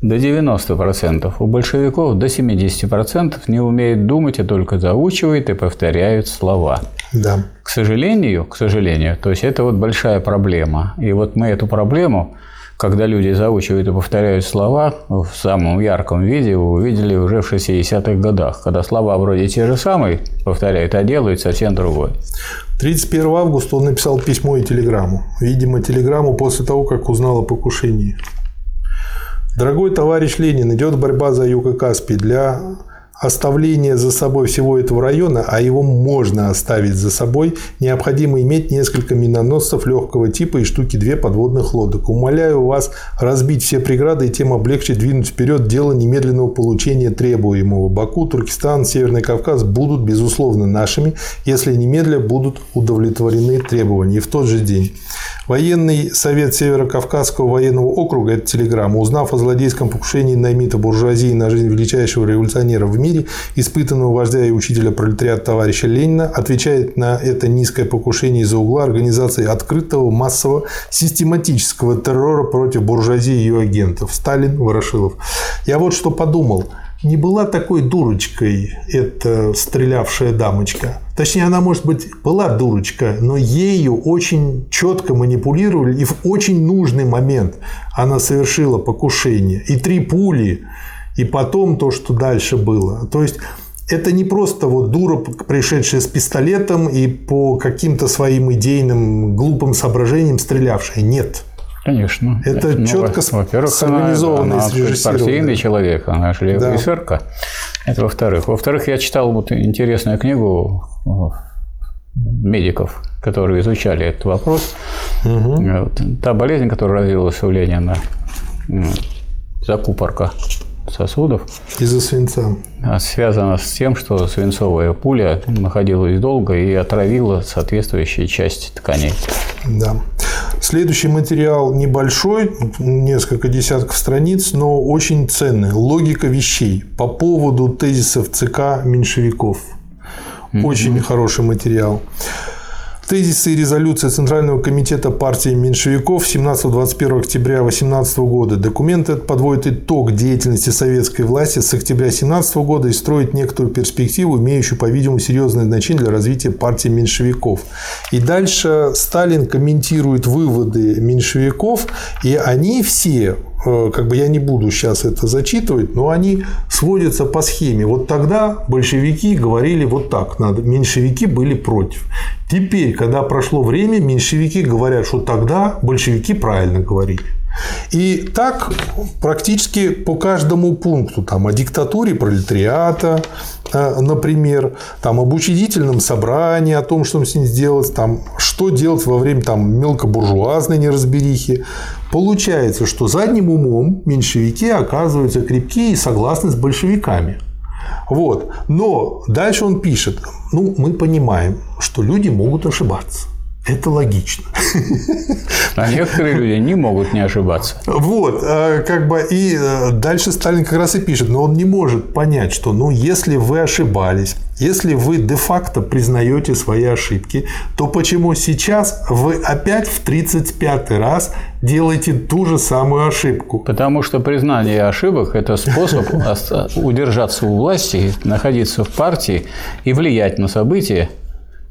до 0.00 0.16
90%, 0.16 1.32
у 1.38 1.46
большевиков 1.46 2.18
до 2.18 2.26
70% 2.26 3.34
не 3.48 3.60
умеют 3.60 4.06
думать, 4.06 4.38
а 4.38 4.44
только 4.44 4.78
заучивают 4.78 5.50
и 5.50 5.54
повторяют 5.54 6.28
слова. 6.28 6.80
Да. 7.12 7.44
К 7.62 7.68
сожалению, 7.68 8.44
к 8.44 8.56
сожалению, 8.56 9.16
то 9.16 9.30
есть 9.30 9.44
это 9.44 9.64
вот 9.64 9.74
большая 9.74 10.20
проблема. 10.20 10.94
И 10.98 11.12
вот 11.12 11.36
мы 11.36 11.48
эту 11.48 11.66
проблему, 11.66 12.36
когда 12.76 13.06
люди 13.06 13.32
заучивают 13.32 13.88
и 13.88 13.92
повторяют 13.92 14.44
слова 14.44 14.94
в 15.08 15.26
самом 15.34 15.80
ярком 15.80 16.22
виде, 16.22 16.56
увидели 16.56 17.16
уже 17.16 17.42
в 17.42 17.52
60-х 17.52 18.14
годах, 18.14 18.62
когда 18.62 18.84
слова 18.84 19.18
вроде 19.18 19.48
те 19.48 19.66
же 19.66 19.76
самые 19.76 20.20
повторяют, 20.44 20.94
а 20.94 21.02
делают 21.02 21.40
совсем 21.40 21.74
другое. 21.74 22.12
31 22.78 23.26
августа 23.26 23.76
он 23.76 23.86
написал 23.86 24.20
письмо 24.20 24.56
и 24.58 24.62
телеграмму. 24.62 25.24
Видимо, 25.40 25.82
телеграмму 25.82 26.34
после 26.34 26.64
того, 26.64 26.84
как 26.84 27.08
узнал 27.08 27.38
о 27.38 27.42
покушении. 27.42 28.16
Дорогой 29.58 29.90
товарищ 29.90 30.38
Ленин, 30.38 30.72
идет 30.72 30.96
борьба 30.96 31.32
за 31.32 31.44
юг 31.44 31.66
и 31.66 31.72
Каспий. 31.72 32.14
Для 32.14 32.60
оставления 33.12 33.96
за 33.96 34.12
собой 34.12 34.46
всего 34.46 34.78
этого 34.78 35.02
района, 35.02 35.44
а 35.48 35.60
его 35.60 35.82
можно 35.82 36.48
оставить 36.48 36.94
за 36.94 37.10
собой, 37.10 37.56
необходимо 37.80 38.40
иметь 38.40 38.70
несколько 38.70 39.16
миноносцев 39.16 39.84
легкого 39.84 40.28
типа 40.28 40.58
и 40.58 40.64
штуки 40.64 40.96
две 40.96 41.16
подводных 41.16 41.74
лодок. 41.74 42.08
Умоляю 42.08 42.64
вас 42.64 42.92
разбить 43.18 43.64
все 43.64 43.80
преграды 43.80 44.28
и 44.28 44.30
тем 44.30 44.52
облегчить 44.52 45.00
двинуть 45.00 45.26
вперед 45.26 45.66
дело 45.66 45.90
немедленного 45.92 46.46
получения 46.46 47.10
требуемого. 47.10 47.88
Баку, 47.88 48.26
Туркестан, 48.26 48.84
Северный 48.84 49.22
Кавказ 49.22 49.64
будут, 49.64 50.02
безусловно, 50.02 50.66
нашими, 50.66 51.14
если 51.44 51.74
немедля 51.74 52.20
будут 52.20 52.60
удовлетворены 52.74 53.58
требования. 53.58 54.18
И 54.18 54.20
в 54.20 54.28
тот 54.28 54.46
же 54.46 54.60
день 54.60 54.92
Военный 55.48 56.10
совет 56.14 56.54
Северо-Кавказского 56.54 57.48
военного 57.48 57.86
округа, 57.86 58.32
это 58.32 58.44
телеграмма, 58.44 58.98
узнав 58.98 59.32
о 59.32 59.38
злодейском 59.38 59.88
покушении 59.88 60.34
наймита 60.34 60.76
буржуазии 60.76 61.32
на 61.32 61.48
жизнь 61.48 61.68
величайшего 61.68 62.26
революционера 62.26 62.84
в 62.84 62.98
мире, 62.98 63.24
испытанного 63.56 64.12
вождя 64.12 64.44
и 64.44 64.50
учителя 64.50 64.90
пролетариата 64.90 65.46
товарища 65.46 65.86
Ленина, 65.86 66.26
отвечает 66.26 66.98
на 66.98 67.16
это 67.16 67.48
низкое 67.48 67.86
покушение 67.86 68.42
из-за 68.42 68.58
угла 68.58 68.84
организации 68.84 69.46
открытого 69.46 70.10
массового 70.10 70.64
систематического 70.90 71.98
террора 71.98 72.44
против 72.44 72.82
буржуазии 72.82 73.32
и 73.32 73.38
ее 73.38 73.60
агентов. 73.60 74.12
Сталин, 74.12 74.58
Ворошилов. 74.58 75.14
Я 75.64 75.78
вот 75.78 75.94
что 75.94 76.10
подумал– 76.10 76.66
не 77.02 77.16
была 77.16 77.44
такой 77.44 77.82
дурочкой 77.82 78.72
эта 78.88 79.52
стрелявшая 79.54 80.32
дамочка. 80.32 81.00
Точнее, 81.16 81.44
она, 81.44 81.60
может 81.60 81.86
быть, 81.86 82.08
была 82.24 82.48
дурочка, 82.48 83.16
но 83.20 83.36
ею 83.36 84.00
очень 84.02 84.68
четко 84.70 85.14
манипулировали, 85.14 86.00
и 86.00 86.04
в 86.04 86.16
очень 86.24 86.64
нужный 86.64 87.04
момент 87.04 87.56
она 87.96 88.18
совершила 88.18 88.78
покушение. 88.78 89.62
И 89.68 89.76
три 89.76 90.00
пули, 90.00 90.62
и 91.16 91.24
потом 91.24 91.78
то, 91.78 91.90
что 91.90 92.14
дальше 92.14 92.56
было. 92.56 93.06
То 93.06 93.22
есть, 93.22 93.36
это 93.88 94.12
не 94.12 94.24
просто 94.24 94.66
вот 94.66 94.90
дура, 94.90 95.16
пришедшая 95.16 96.00
с 96.00 96.06
пистолетом 96.06 96.88
и 96.88 97.06
по 97.06 97.56
каким-то 97.56 98.06
своим 98.06 98.52
идейным 98.52 99.34
глупым 99.34 99.72
соображениям 99.72 100.38
стрелявшая. 100.38 101.02
Нет. 101.02 101.44
Конечно. 101.88 102.42
Это 102.44 102.68
ну, 102.76 102.86
четко 102.86 103.22
во-первых, 103.32 103.70
сорганизованный, 103.70 104.56
она, 104.56 104.66
она 104.66 104.94
партийный 105.02 105.56
человек, 105.56 106.06
она 106.06 106.34
же 106.34 106.58
да. 106.58 106.76
Это 107.86 108.02
во-вторых. 108.02 108.46
Во-вторых, 108.46 108.88
я 108.88 108.98
читал 108.98 109.32
вот 109.32 109.50
интересную 109.50 110.18
книгу 110.18 110.84
медиков, 112.14 113.02
которые 113.22 113.62
изучали 113.62 114.04
этот 114.04 114.26
вопрос. 114.26 114.74
Угу. 115.24 115.90
Та 116.22 116.34
болезнь, 116.34 116.68
которая 116.68 117.00
развилась 117.00 117.42
у 117.42 117.50
Ленина, 117.50 117.96
закупорка 119.66 120.32
сосудов. 120.94 121.46
Из-за 121.78 122.02
свинца. 122.02 122.54
Связана 122.98 123.56
с 123.56 123.72
тем, 123.72 123.96
что 123.96 124.26
свинцовая 124.26 124.92
пуля 124.92 125.40
находилась 125.46 126.20
долго 126.20 126.54
и 126.54 126.74
отравила 126.74 127.40
соответствующие 127.40 128.26
части 128.26 128.70
тканей. 128.74 129.14
Да. 129.66 129.96
Следующий 130.60 131.08
материал 131.08 131.72
небольшой, 131.72 132.50
несколько 132.78 133.48
десятков 133.48 133.96
страниц, 133.96 134.52
но 134.52 134.82
очень 134.82 135.28
ценный. 135.28 135.72
Логика 135.72 136.26
вещей 136.26 136.84
по 136.96 137.08
поводу 137.08 137.68
тезисов 137.68 138.30
ЦК 138.30 138.84
меньшевиков. 138.84 139.58
Очень 140.52 140.96
mm-hmm. 140.96 141.02
хороший 141.02 141.44
материал. 141.44 142.02
Тезисы 143.08 143.54
и 143.54 143.56
резолюция 143.56 144.10
Центрального 144.10 144.60
комитета 144.60 145.10
партии 145.10 145.54
меньшевиков 145.54 146.24
17-21 146.24 147.20
октября 147.20 147.62
18 147.62 148.18
года. 148.18 148.56
Документ 148.56 149.08
этот 149.08 149.26
подводит 149.26 149.66
итог 149.66 150.12
деятельности 150.12 150.68
советской 150.68 151.22
власти 151.22 151.60
с 151.60 151.72
октября 151.72 152.10
17 152.10 152.56
года 152.56 152.88
и 152.88 152.92
строит 152.92 153.32
некоторую 153.32 153.72
перспективу, 153.72 154.36
имеющую, 154.38 154.78
по-видимому, 154.78 155.20
серьезное 155.20 155.64
значение 155.64 156.02
для 156.02 156.12
развития 156.12 156.50
партии 156.50 156.88
меньшевиков. 156.88 157.60
И 158.12 158.20
дальше 158.20 158.90
Сталин 158.94 159.46
комментирует 159.46 160.26
выводы 160.26 161.00
меньшевиков, 161.00 161.86
и 162.22 162.34
они 162.34 162.82
все 162.82 163.36
как 163.64 164.08
бы 164.08 164.16
я 164.16 164.28
не 164.28 164.38
буду 164.38 164.70
сейчас 164.70 165.04
это 165.04 165.26
зачитывать, 165.26 165.94
но 165.94 166.10
они 166.10 166.44
сводятся 166.70 167.24
по 167.24 167.42
схеме. 167.42 167.86
Вот 167.86 168.06
тогда 168.06 168.64
большевики 168.68 169.34
говорили 169.34 169.84
вот 169.84 170.10
так, 170.10 170.38
надо, 170.38 170.62
меньшевики 170.62 171.26
были 171.26 171.54
против. 171.54 172.04
Теперь, 172.50 172.94
когда 172.94 173.22
прошло 173.22 173.62
время, 173.62 174.00
меньшевики 174.00 174.62
говорят, 174.62 175.06
что 175.06 175.20
тогда 175.20 175.78
большевики 175.82 176.34
правильно 176.34 176.80
говорили. 176.80 177.22
И 177.90 178.28
так 178.34 178.72
практически 179.20 179.88
по 179.90 180.14
каждому 180.16 180.74
пункту, 180.76 181.22
там, 181.22 181.46
о 181.46 181.52
диктатуре 181.52 182.14
пролетариата, 182.14 183.22
э, 183.72 184.00
например, 184.00 184.76
там, 185.00 185.20
об 185.20 185.32
учредительном 185.32 186.00
собрании, 186.00 186.74
о 186.74 186.82
том, 186.82 187.04
что 187.04 187.24
с 187.24 187.34
ним 187.34 187.44
сделать, 187.44 187.94
там, 187.94 188.20
что 188.36 188.70
делать 188.70 189.06
во 189.06 189.18
время 189.18 189.42
там, 189.42 189.78
мелкобуржуазной 189.80 190.78
неразберихи. 190.78 191.64
Получается, 192.12 192.86
что 192.86 193.08
задним 193.08 193.50
умом 193.50 194.02
меньшевики 194.04 194.70
оказываются 194.70 195.40
крепкие 195.40 195.92
и 195.92 195.96
согласны 195.96 196.50
с 196.50 196.54
большевиками. 196.54 197.38
Вот. 198.10 198.50
Но 198.68 199.22
дальше 199.28 199.64
он 199.64 199.80
пишет, 199.80 200.20
ну, 200.52 200.74
мы 200.78 200.92
понимаем, 200.92 201.58
что 201.78 202.02
люди 202.02 202.28
могут 202.28 202.66
ошибаться. 202.66 203.28
Это 203.68 203.90
логично. 203.90 204.44
А 205.76 205.92
некоторые 205.92 206.34
люди 206.34 206.60
не 206.60 206.74
могут 206.74 207.12
не 207.12 207.20
ошибаться. 207.20 207.76
Вот, 207.86 208.42
э, 208.42 208.82
как 208.86 209.06
бы 209.08 209.24
и 209.30 209.56
э, 209.56 209.92
дальше 209.92 210.32
Сталин 210.32 210.64
как 210.64 210.78
раз 210.78 210.94
и 210.94 211.00
пишет, 211.00 211.28
но 211.28 211.42
он 211.44 211.52
не 211.52 211.64
может 211.64 212.12
понять, 212.14 212.52
что, 212.52 212.72
ну, 212.72 212.90
если 212.90 213.36
вы 213.36 213.60
ошибались, 213.60 214.36
если 214.58 214.94
вы 214.94 215.18
де-факто 215.18 215.82
признаете 215.82 216.54
свои 216.54 216.84
ошибки, 216.84 217.46
то 217.76 217.86
почему 217.86 218.34
сейчас 218.34 219.04
вы 219.08 219.34
опять 219.36 219.86
в 219.86 220.00
35 220.00 220.90
раз 220.92 221.32
делаете 221.62 222.12
ту 222.12 222.46
же 222.46 222.58
самую 222.58 223.06
ошибку? 223.06 223.60
Потому 223.60 224.02
что 224.02 224.18
признание 224.18 224.84
ошибок– 224.84 225.34
это 225.34 225.56
способ 225.56 226.06
удержаться 226.76 227.46
у 227.46 227.56
власти, 227.56 228.12
находиться 228.24 228.82
в 228.82 228.88
партии 228.88 229.46
и 229.84 229.92
влиять 229.92 230.38
на 230.38 230.48
события, 230.48 231.08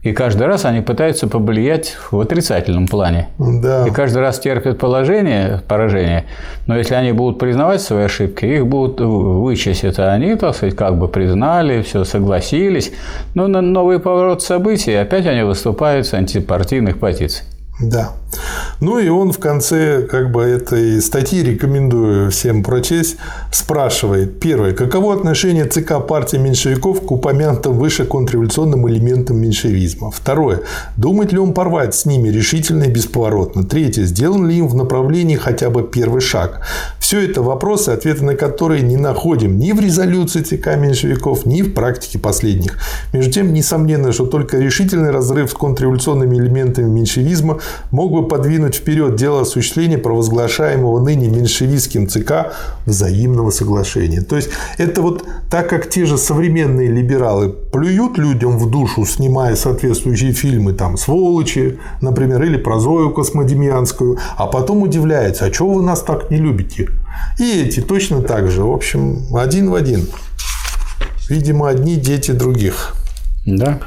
и 0.10 0.14
каждый 0.14 0.48
раз 0.48 0.66
они 0.66 0.82
пытаются 0.82 1.28
повлиять 1.28 1.96
в 2.12 2.20
отрицательном 2.20 2.88
плане. 2.88 3.28
Да. 3.38 3.88
И 3.88 3.92
каждый 3.92 4.20
раз 4.20 4.40
терпят 4.40 4.78
положение, 4.78 5.62
поражение. 5.68 6.26
Но 6.66 6.78
если 6.78 6.96
они 6.96 7.12
будут 7.12 7.40
признавать 7.40 7.82
свои 7.82 8.06
ошибки, 8.06 8.46
их 8.46 8.68
будут 8.68 9.02
вычесть. 9.02 9.84
А 10.00 10.12
они, 10.12 10.36
так 10.36 10.56
сказать, 10.56 10.76
как 10.76 10.98
бы 10.98 11.08
признали, 11.08 11.82
все 11.82 12.04
согласились. 12.04 12.92
Но 13.34 13.48
на 13.48 13.62
новый 13.62 14.00
поворот 14.00 14.42
событий 14.42 14.94
опять 14.94 15.26
они 15.26 15.44
выступают 15.44 16.08
с 16.08 16.14
антипартийных 16.14 17.00
позиций. 17.00 17.44
Да. 17.80 18.14
Ну 18.80 19.00
и 19.00 19.08
он 19.10 19.32
в 19.32 19.40
конце 19.40 20.02
как 20.04 20.32
бы 20.32 20.44
этой 20.44 21.02
статьи, 21.02 21.42
рекомендую 21.42 22.30
всем 22.32 22.64
прочесть, 22.64 23.18
спрашивает. 23.52 24.40
Первое. 24.40 24.74
Каково 24.74 25.16
отношение 25.16 25.66
ЦК 25.66 26.06
партии 26.06 26.38
меньшевиков 26.38 27.02
к 27.02 27.12
упомянутым 27.12 27.74
выше 27.74 28.06
контрреволюционным 28.06 28.88
элементам 28.90 29.38
меньшевизма? 29.38 30.12
Второе. 30.12 30.62
Думает 30.96 31.32
ли 31.32 31.40
он 31.40 31.54
порвать 31.54 31.96
с 31.96 32.06
ними 32.06 32.30
решительно 32.30 32.84
и 32.84 32.92
бесповоротно? 32.92 33.64
Третье. 33.64 34.04
Сделан 34.04 34.48
ли 34.48 34.58
им 34.58 34.68
в 34.68 34.76
направлении 34.76 35.36
хотя 35.36 35.70
бы 35.70 35.84
первый 35.84 36.22
шаг? 36.22 36.62
Все 37.00 37.22
это 37.22 37.42
вопросы, 37.42 37.90
ответы 37.90 38.26
на 38.26 38.36
которые 38.36 38.82
не 38.82 38.98
находим 38.98 39.58
ни 39.58 39.72
в 39.72 39.80
резолюции 39.80 40.42
ЦК 40.42 40.76
меньшевиков, 40.78 41.46
ни 41.46 41.62
в 41.62 41.74
практике 41.74 42.20
последних. 42.20 42.78
Между 43.14 43.32
тем, 43.32 43.54
несомненно, 43.54 44.12
что 44.12 44.26
только 44.26 44.58
решительный 44.58 45.12
разрыв 45.12 45.50
с 45.50 45.54
контрреволюционными 45.54 46.38
элементами 46.38 46.90
меньшевизма 46.90 47.60
мог 47.92 48.12
бы 48.12 48.28
подвинуть 48.28 48.76
вперед 48.76 49.16
дело 49.16 49.42
осуществления 49.42 49.98
провозглашаемого 49.98 51.00
ныне 51.04 51.28
меньшевистским 51.30 52.08
ЦК 52.08 52.54
взаимного 52.86 53.52
соглашения. 53.52 54.22
То 54.22 54.36
есть, 54.36 54.50
это 54.78 55.02
вот 55.02 55.26
так 55.50 55.70
как 55.70 55.90
те 55.90 56.06
же 56.06 56.18
современные 56.18 56.90
либералы 56.90 57.50
плюют 57.50 58.18
людям 58.18 58.58
в 58.58 58.70
душу, 58.70 59.06
снимая 59.06 59.56
соответствующие 59.56 60.34
фильмы, 60.34 60.74
там, 60.74 60.98
«Сволочи», 60.98 61.80
например, 62.02 62.44
или 62.44 62.58
про 62.58 62.80
Зою 62.80 63.12
Космодемьянскую, 63.12 64.18
а 64.36 64.48
потом 64.48 64.84
удивляются, 64.84 65.46
а 65.46 65.52
чего 65.52 65.74
вы 65.74 65.84
нас 65.84 66.02
так 66.02 66.32
не 66.32 66.38
любите? 66.38 66.90
И 67.40 67.62
эти 67.62 67.82
точно 67.82 68.22
так 68.22 68.50
же. 68.50 68.64
В 68.64 68.72
общем, 68.72 69.24
один 69.36 69.70
в 69.70 69.76
один. 69.76 70.08
Видимо, 71.30 71.70
одни 71.70 71.96
дети 71.96 72.32
других. 72.32 72.96
Да. 73.46 73.80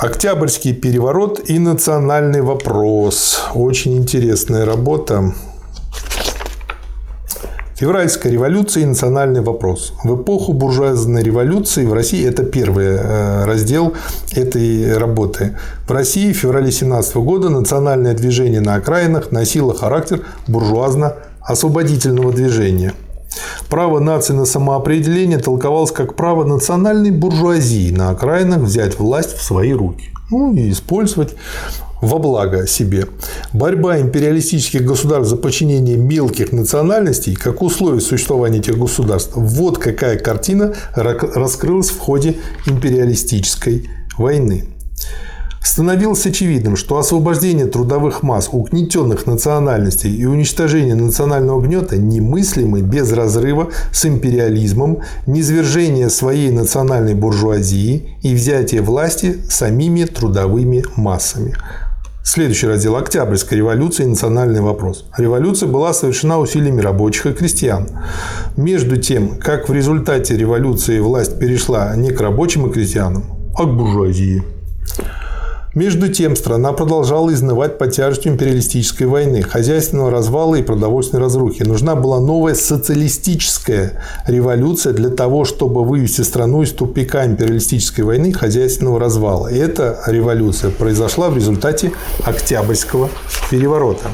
Октябрьский 0.00 0.74
переворот 0.74 1.50
и 1.50 1.58
национальный 1.58 2.40
вопрос. 2.40 3.40
Очень 3.52 3.96
интересная 3.96 4.64
работа. 4.64 5.34
Февральская 7.74 8.30
революция 8.30 8.84
и 8.84 8.86
национальный 8.86 9.40
вопрос. 9.40 9.94
В 10.04 10.14
эпоху 10.14 10.52
буржуазной 10.52 11.24
революции 11.24 11.84
в 11.84 11.92
России 11.92 12.24
это 12.24 12.44
первый 12.44 12.86
э, 12.86 13.44
раздел 13.44 13.94
этой 14.30 14.96
работы. 14.96 15.56
В 15.88 15.90
России 15.90 16.32
в 16.32 16.36
феврале 16.36 16.70
17 16.70 17.16
года 17.16 17.48
национальное 17.48 18.14
движение 18.14 18.60
на 18.60 18.76
окраинах 18.76 19.32
носило 19.32 19.74
характер 19.74 20.24
буржуазно-освободительного 20.46 22.32
движения. 22.32 22.94
Право 23.68 23.98
нации 23.98 24.32
на 24.32 24.46
самоопределение 24.46 25.38
толковалось 25.38 25.92
как 25.92 26.14
право 26.14 26.44
национальной 26.44 27.10
буржуазии 27.10 27.90
на 27.90 28.10
окраинах 28.10 28.60
взять 28.60 28.98
власть 28.98 29.36
в 29.36 29.42
свои 29.42 29.72
руки. 29.72 30.10
Ну 30.30 30.54
и 30.54 30.70
использовать 30.70 31.34
во 32.00 32.18
благо 32.18 32.66
себе. 32.66 33.06
Борьба 33.52 33.98
империалистических 33.98 34.84
государств 34.84 35.30
за 35.30 35.36
подчинение 35.36 35.96
мелких 35.96 36.52
национальностей 36.52 37.34
как 37.34 37.62
условие 37.62 38.00
существования 38.00 38.58
этих 38.58 38.78
государств. 38.78 39.32
Вот 39.34 39.78
какая 39.78 40.18
картина 40.18 40.74
раскрылась 40.94 41.90
в 41.90 41.98
ходе 41.98 42.36
империалистической 42.66 43.90
войны. 44.16 44.66
Становилось 45.62 46.24
очевидным, 46.26 46.76
что 46.76 46.98
освобождение 46.98 47.66
трудовых 47.66 48.22
масс 48.22 48.48
угнетенных 48.52 49.26
национальностей 49.26 50.14
и 50.14 50.24
уничтожение 50.24 50.94
национального 50.94 51.60
гнета 51.60 51.96
немыслимы 51.96 52.80
без 52.80 53.12
разрыва 53.12 53.68
с 53.92 54.06
империализмом, 54.06 55.00
низвержение 55.26 56.10
своей 56.10 56.50
национальной 56.50 57.14
буржуазии 57.14 58.16
и 58.22 58.34
взятие 58.34 58.82
власти 58.82 59.38
самими 59.48 60.04
трудовыми 60.04 60.84
массами. 60.96 61.54
Следующий 62.22 62.66
раздел– 62.66 62.94
Октябрьская 62.96 63.58
революция 63.58 64.04
и 64.04 64.10
национальный 64.10 64.60
вопрос. 64.60 65.06
Революция 65.16 65.66
была 65.66 65.94
совершена 65.94 66.38
усилиями 66.38 66.82
рабочих 66.82 67.24
и 67.24 67.32
крестьян. 67.32 67.88
Между 68.56 68.98
тем, 68.98 69.38
как 69.38 69.70
в 69.70 69.72
результате 69.72 70.36
революции 70.36 71.00
власть 71.00 71.38
перешла 71.38 71.96
не 71.96 72.10
к 72.10 72.20
рабочим 72.20 72.66
и 72.66 72.72
крестьянам, 72.72 73.24
а 73.56 73.64
к 73.64 73.74
буржуазии. 73.74 74.57
Между 75.78 76.08
тем, 76.08 76.34
страна 76.34 76.72
продолжала 76.72 77.32
изнывать 77.32 77.78
под 77.78 77.92
тяжестью 77.92 78.32
империалистической 78.32 79.06
войны, 79.06 79.42
хозяйственного 79.42 80.10
развала 80.10 80.56
и 80.56 80.62
продовольственной 80.64 81.22
разрухи. 81.22 81.62
Нужна 81.62 81.94
была 81.94 82.18
новая 82.18 82.56
социалистическая 82.56 83.92
революция 84.26 84.92
для 84.92 85.08
того, 85.08 85.44
чтобы 85.44 85.84
вывести 85.84 86.22
страну 86.22 86.62
из 86.62 86.72
тупика 86.72 87.24
империалистической 87.24 88.02
войны 88.02 88.30
и 88.30 88.32
хозяйственного 88.32 88.98
развала. 88.98 89.46
И 89.46 89.56
эта 89.56 90.02
революция 90.08 90.72
произошла 90.72 91.30
в 91.30 91.36
результате 91.36 91.92
Октябрьского 92.24 93.08
переворота. 93.48 94.08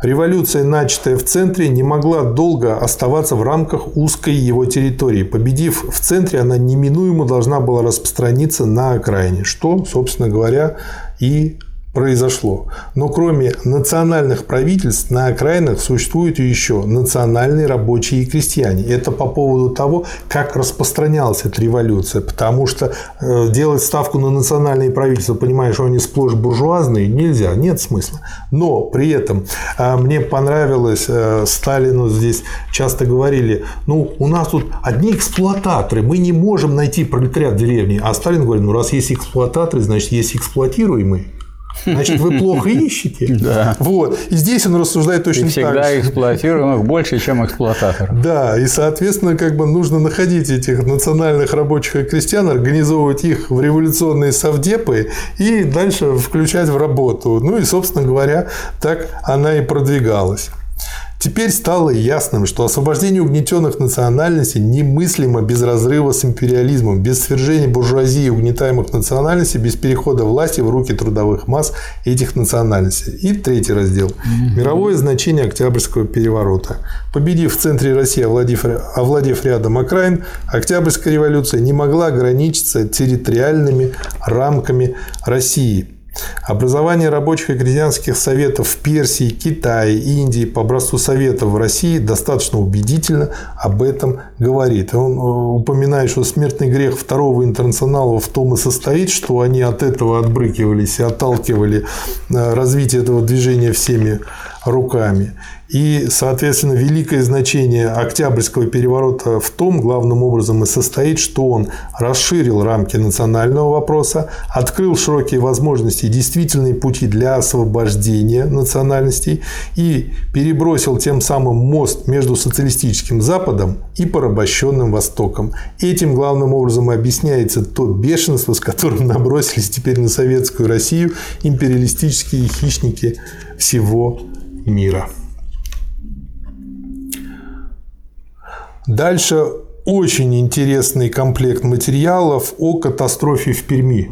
Революция, 0.00 0.62
начатая 0.62 1.16
в 1.16 1.24
центре, 1.24 1.68
не 1.68 1.82
могла 1.82 2.22
долго 2.22 2.78
оставаться 2.78 3.34
в 3.34 3.42
рамках 3.42 3.96
узкой 3.96 4.32
его 4.34 4.64
территории. 4.64 5.24
Победив 5.24 5.92
в 5.92 5.98
центре, 5.98 6.38
она 6.38 6.56
неминуемо 6.56 7.26
должна 7.26 7.58
была 7.58 7.82
распространиться 7.82 8.64
на 8.64 8.92
окраине, 8.92 9.42
что, 9.42 9.84
собственно 9.84 10.28
говоря, 10.28 10.76
и 11.18 11.58
произошло. 11.98 12.66
Но 12.94 13.08
кроме 13.08 13.54
национальных 13.64 14.46
правительств 14.46 15.10
на 15.10 15.26
окраинах 15.26 15.80
существуют 15.80 16.38
еще 16.38 16.84
национальные 16.84 17.66
рабочие 17.66 18.22
и 18.22 18.26
крестьяне. 18.26 18.84
Это 18.84 19.10
по 19.10 19.26
поводу 19.26 19.74
того, 19.74 20.04
как 20.28 20.54
распространялась 20.54 21.44
эта 21.44 21.60
революция. 21.60 22.22
Потому 22.22 22.68
что 22.68 22.92
э, 23.20 23.48
делать 23.50 23.82
ставку 23.82 24.20
на 24.20 24.30
национальные 24.30 24.92
правительства, 24.92 25.34
понимая, 25.34 25.72
что 25.72 25.86
они 25.86 25.98
сплошь 25.98 26.34
буржуазные, 26.34 27.08
нельзя, 27.08 27.52
нет 27.56 27.80
смысла. 27.80 28.20
Но 28.52 28.82
при 28.82 29.10
этом 29.10 29.46
э, 29.76 29.96
мне 29.96 30.20
понравилось, 30.20 31.06
э, 31.08 31.46
Сталину 31.46 32.08
здесь 32.08 32.44
часто 32.70 33.06
говорили, 33.06 33.64
ну, 33.88 34.12
у 34.20 34.28
нас 34.28 34.48
тут 34.48 34.66
одни 34.84 35.10
эксплуататоры, 35.10 36.02
мы 36.02 36.18
не 36.18 36.30
можем 36.30 36.76
найти 36.76 37.02
пролетариат 37.02 37.54
в 37.54 37.56
деревне. 37.56 38.00
А 38.00 38.14
Сталин 38.14 38.44
говорит, 38.44 38.62
ну, 38.62 38.72
раз 38.72 38.92
есть 38.92 39.10
эксплуататоры, 39.10 39.82
значит, 39.82 40.12
есть 40.12 40.36
эксплуатируемые. 40.36 41.24
Значит, 41.84 42.20
вы 42.20 42.38
плохо 42.38 42.68
ищете. 42.68 43.26
Да. 43.38 43.76
Вот. 43.78 44.18
И 44.30 44.36
здесь 44.36 44.66
он 44.66 44.76
рассуждает 44.76 45.24
точно 45.24 45.46
и 45.46 45.48
всегда 45.48 45.72
так 45.74 45.94
же. 45.94 46.00
эксплуатируемых 46.00 46.84
больше, 46.84 47.18
чем 47.18 47.44
эксплуататоров. 47.44 48.20
Да, 48.22 48.58
и, 48.58 48.66
соответственно, 48.66 49.36
как 49.36 49.56
бы 49.56 49.66
нужно 49.66 49.98
находить 49.98 50.50
этих 50.50 50.84
национальных 50.84 51.52
рабочих 51.54 51.96
и 51.96 52.02
крестьян, 52.04 52.48
организовывать 52.48 53.24
их 53.24 53.50
в 53.50 53.60
революционные 53.60 54.32
совдепы 54.32 55.10
и 55.38 55.64
дальше 55.64 56.16
включать 56.16 56.68
в 56.68 56.76
работу. 56.76 57.40
Ну 57.40 57.58
и, 57.58 57.64
собственно 57.64 58.04
говоря, 58.04 58.48
так 58.80 59.08
она 59.22 59.56
и 59.56 59.60
продвигалась. 59.62 60.50
Теперь 61.18 61.50
стало 61.50 61.90
ясным, 61.90 62.46
что 62.46 62.64
освобождение 62.64 63.22
угнетенных 63.22 63.80
национальностей 63.80 64.60
немыслимо 64.60 65.42
без 65.42 65.60
разрыва 65.62 66.12
с 66.12 66.24
империализмом, 66.24 67.02
без 67.02 67.24
свержения 67.24 67.66
буржуазии 67.66 68.28
угнетаемых 68.28 68.92
национальностей, 68.92 69.58
без 69.58 69.74
перехода 69.74 70.22
власти 70.22 70.60
в 70.60 70.70
руки 70.70 70.92
трудовых 70.92 71.48
масс 71.48 71.72
этих 72.04 72.36
национальностей. 72.36 73.14
И 73.14 73.32
третий 73.32 73.72
раздел. 73.72 74.12
Мировое 74.54 74.94
значение 74.96 75.44
Октябрьского 75.44 76.06
переворота. 76.06 76.78
Победив 77.12 77.56
в 77.56 77.60
центре 77.60 77.94
России, 77.94 78.22
овладев, 78.22 78.64
овладев 78.94 79.44
рядом 79.44 79.76
окраин, 79.76 80.24
Октябрьская 80.46 81.12
революция 81.12 81.58
не 81.58 81.72
могла 81.72 82.06
ограничиться 82.06 82.86
территориальными 82.86 83.92
рамками 84.24 84.94
России– 85.24 85.88
Образование 86.46 87.08
рабочих 87.08 87.50
и 87.50 87.58
крестьянских 87.58 88.16
советов 88.16 88.68
в 88.68 88.76
Персии, 88.76 89.28
Китае, 89.28 89.98
Индии 89.98 90.44
по 90.44 90.62
образцу 90.62 90.98
советов 90.98 91.50
в 91.50 91.56
России 91.56 91.98
достаточно 91.98 92.58
убедительно 92.58 93.30
об 93.56 93.82
этом 93.82 94.20
говорит. 94.38 94.94
Он 94.94 95.12
э, 95.12 95.60
упоминает, 95.60 96.10
что 96.10 96.24
смертный 96.24 96.70
грех 96.70 96.98
второго 96.98 97.44
интернационала 97.44 98.18
в 98.18 98.28
том 98.28 98.54
и 98.54 98.56
состоит, 98.56 99.10
что 99.10 99.40
они 99.40 99.62
от 99.62 99.82
этого 99.82 100.20
отбрыкивались 100.20 100.98
и 100.98 101.02
отталкивали 101.02 101.84
э, 102.30 102.54
развитие 102.54 103.02
этого 103.02 103.22
движения 103.22 103.72
всеми 103.72 104.20
руками. 104.68 105.32
И, 105.68 106.06
соответственно, 106.10 106.72
великое 106.72 107.22
значение 107.22 107.88
Октябрьского 107.88 108.66
переворота 108.66 109.38
в 109.38 109.50
том, 109.50 109.82
главным 109.82 110.22
образом, 110.22 110.62
и 110.62 110.66
состоит, 110.66 111.18
что 111.18 111.46
он 111.46 111.68
расширил 111.98 112.62
рамки 112.62 112.96
национального 112.96 113.72
вопроса, 113.72 114.30
открыл 114.48 114.96
широкие 114.96 115.40
возможности 115.40 116.06
и 116.06 116.08
действительные 116.08 116.74
пути 116.74 117.06
для 117.06 117.36
освобождения 117.36 118.46
национальностей 118.46 119.42
и 119.76 120.14
перебросил 120.32 120.96
тем 120.96 121.20
самым 121.20 121.56
мост 121.56 122.08
между 122.08 122.34
социалистическим 122.34 123.20
Западом 123.20 123.78
и 123.96 124.06
порабощенным 124.06 124.90
Востоком. 124.90 125.52
Этим 125.80 126.14
главным 126.14 126.54
образом 126.54 126.90
и 126.90 126.94
объясняется 126.94 127.62
то 127.62 127.86
бешенство, 127.86 128.54
с 128.54 128.60
которым 128.60 129.06
набросились 129.06 129.68
теперь 129.68 130.00
на 130.00 130.08
советскую 130.08 130.66
Россию 130.66 131.12
империалистические 131.42 132.48
хищники 132.48 133.18
всего 133.58 134.22
мира. 134.68 135.08
Дальше 138.86 139.44
очень 139.84 140.38
интересный 140.38 141.08
комплект 141.08 141.64
материалов 141.64 142.54
о 142.58 142.78
катастрофе 142.78 143.52
в 143.52 143.64
Перми. 143.64 144.10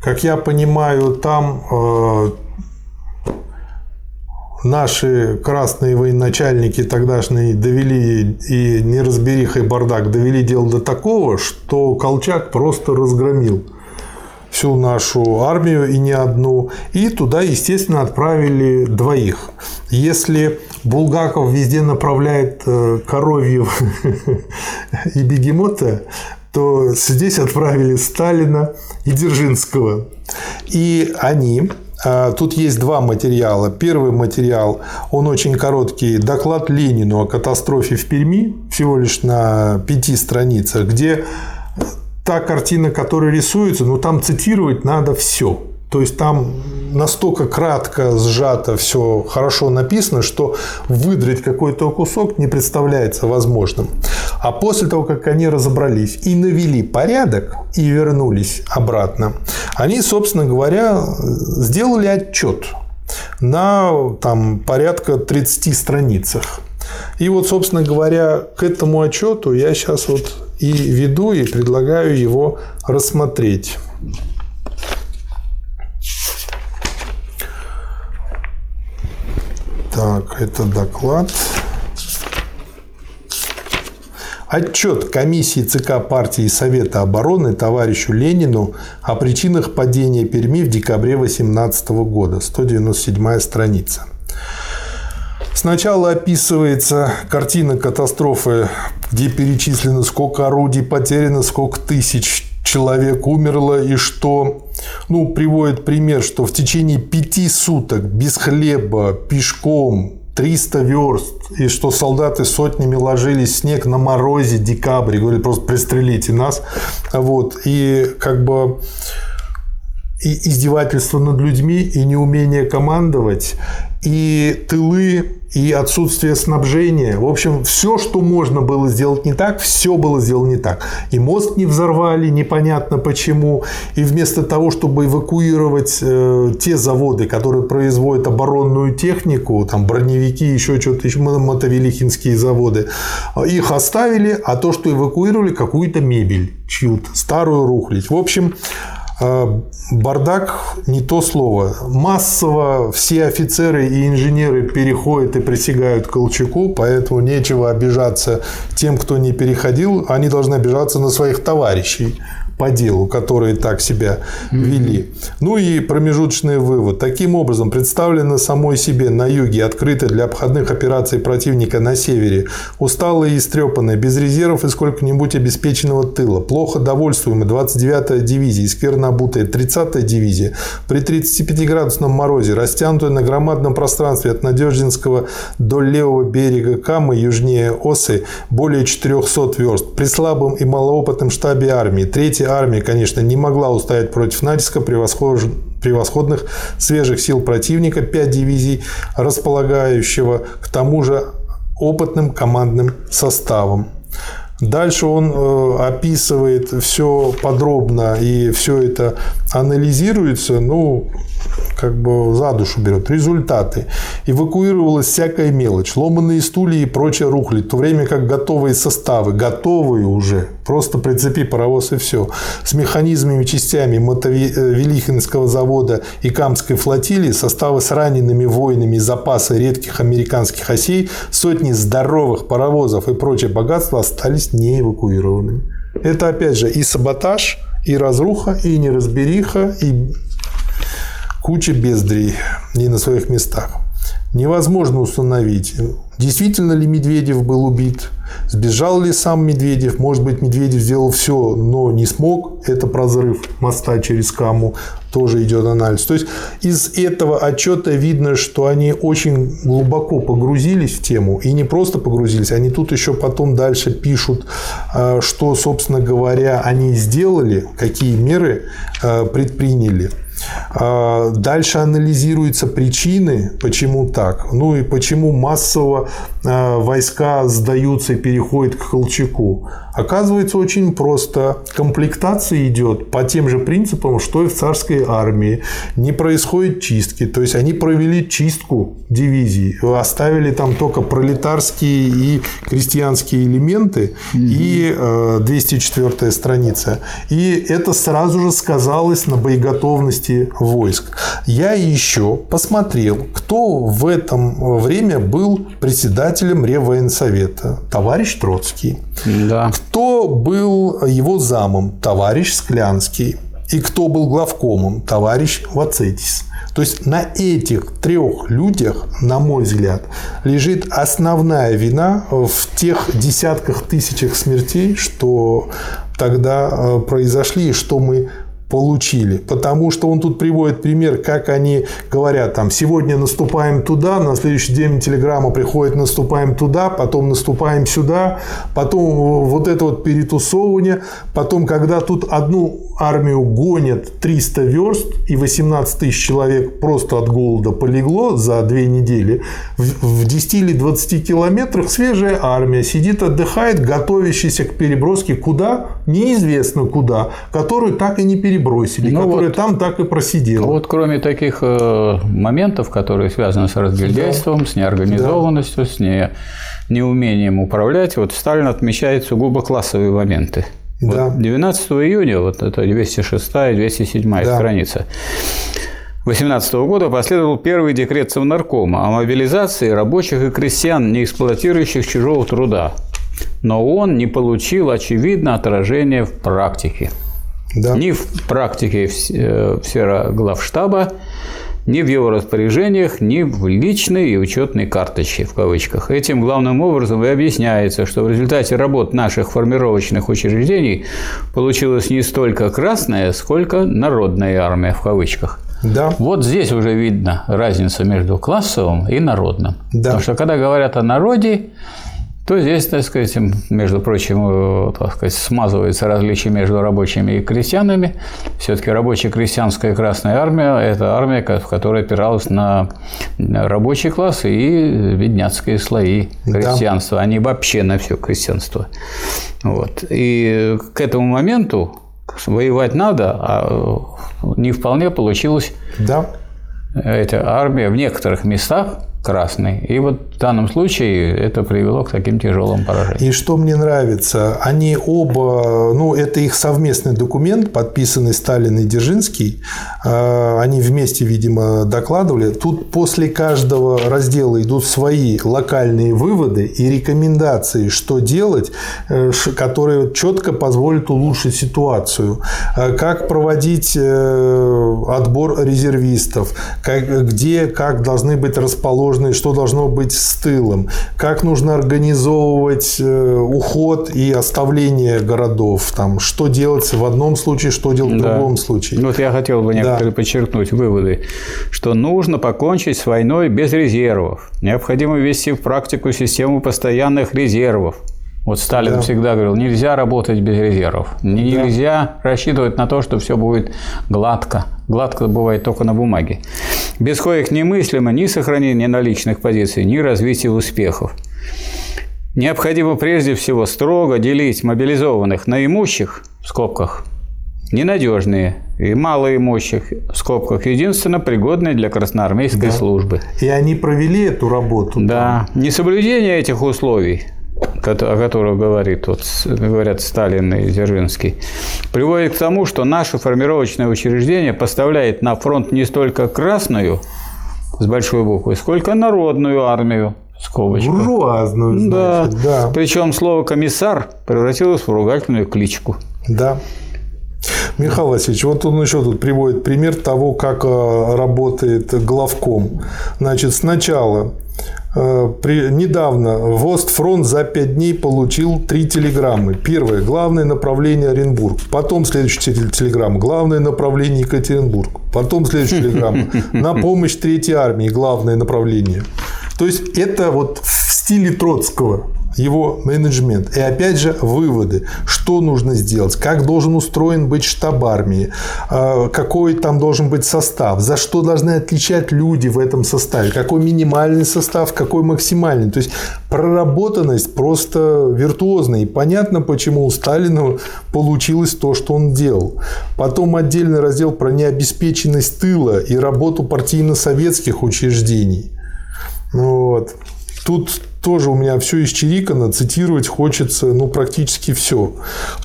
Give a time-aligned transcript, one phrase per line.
[0.00, 2.30] Как я понимаю, там э,
[4.64, 12.50] наши красные военачальники тогдашние довели и неразбериха и бардак довели дело до такого, что Колчак
[12.50, 13.64] просто разгромил
[14.50, 16.70] всю нашу армию и не одну.
[16.92, 19.50] И туда, естественно, отправили двоих.
[19.90, 23.80] Если Булгаков везде направляет э, коровьев
[25.14, 26.02] и бегемота,
[26.52, 28.72] то здесь отправили Сталина
[29.04, 30.06] и Дзержинского.
[30.66, 31.70] И они
[32.04, 33.70] а, Тут есть два материала.
[33.70, 34.80] Первый материал,
[35.10, 41.24] он очень короткий, доклад Ленину о катастрофе в Перми, всего лишь на пяти страницах, где
[42.28, 45.62] та картина, которая рисуется, ну там цитировать надо все.
[45.90, 46.52] То есть там
[46.92, 50.54] настолько кратко, сжато все хорошо написано, что
[50.88, 53.88] выдрать какой-то кусок не представляется возможным.
[54.42, 59.32] А после того, как они разобрались и навели порядок и вернулись обратно,
[59.74, 62.66] они, собственно говоря, сделали отчет
[63.40, 66.60] на там, порядка 30 страницах.
[67.18, 72.58] И вот, собственно говоря, к этому отчету я сейчас вот и веду, и предлагаю его
[72.86, 73.78] рассмотреть.
[79.92, 81.32] Так, это доклад.
[84.48, 91.16] Отчет комиссии ЦК партии и Совета обороны товарищу Ленину о причинах падения Перми в декабре
[91.16, 92.40] 18 года.
[92.40, 94.06] 197 страница.
[95.52, 98.68] Сначала описывается картина катастрофы,
[99.12, 104.68] где перечислено, сколько орудий потеряно, сколько тысяч человек умерло, и что,
[105.08, 111.90] ну, приводит пример, что в течение пяти суток без хлеба, пешком, 300 верст, и что
[111.90, 116.62] солдаты сотнями ложились в снег на морозе, декабре, говорит, просто пристрелите нас.
[117.12, 117.56] Вот.
[117.64, 118.78] И как бы
[120.22, 123.56] и издевательство над людьми, и неумение командовать,
[124.02, 127.16] и тылы, и отсутствие снабжения.
[127.16, 130.84] В общем, все, что можно было сделать не так, все было сделано не так.
[131.10, 133.64] И мост не взорвали, непонятно почему.
[133.96, 140.80] И вместо того, чтобы эвакуировать э, те заводы, которые производят оборонную технику, там броневики, еще
[140.80, 142.88] что-то, еще мотовелихинские заводы,
[143.46, 148.10] их оставили, а то, что эвакуировали, какую-то мебель чью-то, старую рухлить.
[148.10, 148.54] В общем,
[149.20, 150.54] бардак
[150.86, 151.74] не то слово.
[151.88, 158.42] Массово все офицеры и инженеры переходят и присягают Колчаку, поэтому нечего обижаться
[158.76, 160.06] тем, кто не переходил.
[160.08, 162.20] Они должны обижаться на своих товарищей
[162.58, 164.18] по делу, которые так себя
[164.50, 164.98] вели.
[164.98, 165.30] Mm-hmm.
[165.40, 166.98] Ну и промежуточный вывод.
[166.98, 172.46] Таким образом, представлено самой себе на юге, открыто для обходных операций противника на севере,
[172.78, 179.08] усталые и истрепанные, без резервов и сколько-нибудь обеспеченного тыла, плохо довольствуемая 29-я дивизия и скверно
[179.08, 180.56] обутая 30-я дивизия,
[180.88, 185.28] при 35-градусном морозе, растянутая на громадном пространстве от Надеждинского
[185.58, 192.04] до левого берега Камы, южнее Осы, более 400 верст, при слабом и малоопытном штабе армии,
[192.04, 196.44] 3 армия, конечно, не могла устоять против натиска превосходных
[196.78, 198.84] свежих сил противника, 5 дивизий,
[199.16, 201.24] располагающего к тому же
[201.78, 203.88] опытным командным составом.
[204.60, 209.14] Дальше он э, описывает все подробно и все это
[209.52, 211.12] анализируется, ну,
[211.76, 213.10] как бы за душу берет.
[213.10, 213.86] Результаты.
[214.26, 220.06] Эвакуировалась всякая мелочь, ломанные стулья и прочее рухли, в то время как готовые составы, готовые
[220.06, 222.28] уже, просто прицепи паровоз и все,
[222.64, 230.68] с механизмами, частями Мотовелихинского завода и Камской флотилии, составы с ранеными воинами, запасы редких американских
[230.70, 235.62] осей, сотни здоровых паровозов и прочее богатство остались не эвакуированными.
[236.02, 240.12] Это опять же и саботаж, и разруха, и неразбериха, и
[241.48, 242.34] куча бездрей
[242.74, 243.70] не на своих местах.
[244.34, 245.76] Невозможно установить,
[246.18, 248.10] действительно ли Медведев был убит,
[248.50, 249.98] сбежал ли сам Медведев.
[249.98, 252.68] Может быть, Медведев сделал все, но не смог.
[252.68, 254.74] Это прозрыв моста через Каму.
[255.10, 256.04] Тоже идет анализ.
[256.04, 256.26] То есть
[256.60, 261.40] из этого отчета видно, что они очень глубоко погрузились в тему.
[261.42, 264.44] И не просто погрузились, они тут еще потом дальше пишут,
[264.94, 268.64] а, что, собственно говоря, они сделали, какие меры
[269.02, 270.10] а, предприняли.
[270.70, 274.52] А, дальше анализируются причины, почему так.
[274.52, 276.08] Ну и почему массово
[276.44, 279.68] а, войска сдаются и переходят к Колчаку.
[279.98, 281.58] Оказывается, очень просто.
[281.74, 285.62] Комплектация идет по тем же принципам, что и в царской армии.
[285.96, 287.26] Не происходит чистки.
[287.26, 289.76] То есть они провели чистку дивизий.
[289.82, 294.14] Оставили там только пролетарские и крестьянские элементы.
[294.34, 294.42] Угу.
[294.42, 294.94] И
[295.40, 297.00] 204 э, страница.
[297.28, 300.27] И это сразу же сказалось на боеготовности
[300.58, 301.16] войск.
[301.46, 307.80] Я еще посмотрел, кто в этом время был председателем Реввоенсовета.
[307.90, 308.98] Товарищ Троцкий.
[309.24, 309.70] Да.
[309.72, 311.98] Кто был его замом?
[312.00, 313.36] Товарищ Склянский.
[313.70, 315.02] И кто был главкомом?
[315.02, 316.44] Товарищ Вацетис.
[316.74, 320.04] То есть на этих трех людях, на мой взгляд,
[320.44, 325.70] лежит основная вина в тех десятках тысячах смертей, что
[326.16, 328.30] тогда э, произошли, и что мы
[328.68, 329.38] получили.
[329.38, 334.74] Потому что он тут приводит пример, как они говорят, там, сегодня наступаем туда, на следующий
[334.74, 338.40] день телеграмма приходит, наступаем туда, потом наступаем сюда,
[338.74, 341.02] потом вот это вот перетусовывание,
[341.34, 347.70] потом, когда тут одну армию гонят 300 верст и 18 тысяч человек просто от голода
[347.70, 349.42] полегло за две недели,
[349.76, 355.86] в 10 или 20 километрах свежая армия сидит, отдыхает, готовящаяся к переброске куда?
[356.06, 360.66] Неизвестно куда, которую так и не перебросили перебросили, ну которая вот, там так и просидела.
[360.66, 364.66] Вот кроме таких э, моментов, которые связаны с разгильдяйством, да.
[364.66, 365.90] с неорганизованностью, да.
[365.90, 366.30] с не,
[366.88, 370.66] неумением управлять, вот Сталин отмечает сугубо классовые моменты.
[371.00, 371.26] Да.
[371.26, 374.56] Вот 12 июня, вот это 206 и 207 да.
[374.56, 375.06] страница.
[376.24, 382.92] 2018 года последовал первый декрет Совнаркома о мобилизации рабочих и крестьян, не эксплуатирующих чужого труда
[383.62, 387.10] но он не получил, очевидно, отражения в практике.
[387.74, 387.96] Да.
[387.96, 391.12] Ни в практике всего главштаба,
[391.86, 396.10] ни в его распоряжениях, ни в личной и учетной карточке, в кавычках.
[396.10, 401.06] Этим главным образом и объясняется, что в результате работ наших формировочных учреждений
[401.54, 405.60] получилась не столько красная, сколько народная армия, в кавычках.
[405.82, 406.12] Да.
[406.18, 409.76] Вот здесь уже видно разница между классовым и народным.
[409.92, 410.10] Да.
[410.10, 411.70] Потому что когда говорят о народе,
[412.48, 413.36] то здесь, так сказать,
[413.68, 418.14] между прочим, э, так сказать, смазывается различие между рабочими и крестьянами.
[418.58, 422.88] Все-таки рабочая крестьянская Красная Армия– это армия, в которой опиралась на
[423.38, 427.36] рабочий класс и бедняцкие слои крестьянства, да.
[427.36, 428.88] а вообще на все крестьянство.
[429.62, 430.04] Вот.
[430.08, 432.00] И к этому моменту
[432.46, 434.16] воевать надо, а
[434.56, 435.74] не вполне получилось.
[435.98, 436.30] Да.
[436.94, 439.80] Эта армия в некоторых местах красный.
[439.80, 443.28] И вот в данном случае это привело к таким тяжелым поражениям.
[443.28, 449.60] И что мне нравится, они оба, ну, это их совместный документ, подписанный Сталин и Дзержинский,
[450.04, 452.50] а, они вместе, видимо, докладывали.
[452.50, 458.70] Тут после каждого раздела идут свои локальные выводы и рекомендации, что делать,
[459.08, 462.38] э, которые четко позволят улучшить ситуацию.
[462.76, 470.27] А как проводить э, отбор резервистов, как, где, как должны быть расположены, что должно быть
[470.28, 477.36] с тылом, как нужно организовывать э, уход и оставление городов, там, что делать в одном
[477.36, 478.34] случае, что делать в да.
[478.34, 479.00] другом случае.
[479.00, 480.16] Вот я хотел бы некоторые да.
[480.16, 481.24] подчеркнуть выводы,
[481.70, 484.50] что нужно покончить с войной без резервов.
[484.60, 487.96] Необходимо ввести в практику систему постоянных резервов.
[488.48, 489.00] Вот Сталин да.
[489.02, 491.14] всегда говорил, нельзя работать без резервов.
[491.22, 492.30] Нельзя да.
[492.30, 493.74] рассчитывать на то, что все будет
[494.08, 494.64] гладко.
[494.88, 496.38] Гладко бывает только на бумаге.
[496.98, 501.12] Без коих немыслимо ни сохранение наличных позиций, ни развитие успехов.
[502.34, 507.04] Необходимо прежде всего строго делить мобилизованных на имущих, в скобках,
[507.70, 512.72] ненадежные и малоимущих, в скобках, единственно пригодные для красноармейской да.
[512.72, 513.20] службы.
[513.42, 515.00] И они провели эту работу.
[515.00, 515.48] Да.
[515.52, 515.62] Там.
[515.62, 517.26] Несоблюдение этих условий
[517.60, 521.36] о которых говорит, вот, говорят Сталин и Дзержинский,
[521.92, 527.00] приводит к тому, что наше формировочное учреждение поставляет на фронт не столько красную,
[527.78, 530.90] с большой буквы, сколько народную армию, скобочка.
[530.90, 532.64] Буржуазную, значит, да.
[532.64, 532.70] да.
[532.72, 535.96] Причем слово «комиссар» превратилось в ругательную кличку.
[536.28, 536.58] Да.
[537.78, 542.82] Михаил Васильевич, вот он еще тут приводит пример того, как э, работает главком.
[543.20, 544.32] Значит, сначала
[544.94, 549.54] при, недавно Востфронт за пять дней получил три телеграммы.
[549.54, 551.58] Первое– главное направление Оренбург.
[551.70, 554.90] Потом следующая телеграмма– главное направление Екатеринбург.
[555.12, 559.02] Потом следующая телеграмма– на помощь Третьей армии, главное направление.
[559.58, 562.06] То есть, это вот в стиле Троцкого
[562.38, 563.56] его менеджмент.
[563.56, 568.32] И опять же выводы, что нужно сделать, как должен устроен быть штаб армии,
[568.70, 573.60] а, какой там должен быть состав, за что должны отличать люди в этом составе, какой
[573.62, 575.70] минимальный состав, какой максимальный.
[575.70, 575.90] То есть
[576.30, 578.80] проработанность просто виртуозная.
[578.80, 580.58] И понятно, почему у Сталина
[580.92, 582.60] получилось то, что он делал.
[582.96, 588.50] Потом отдельный раздел про необеспеченность тыла и работу партийно-советских учреждений.
[589.32, 589.94] Вот.
[590.44, 594.92] Тут тоже у меня все исчерикано, цитировать хочется ну, практически все.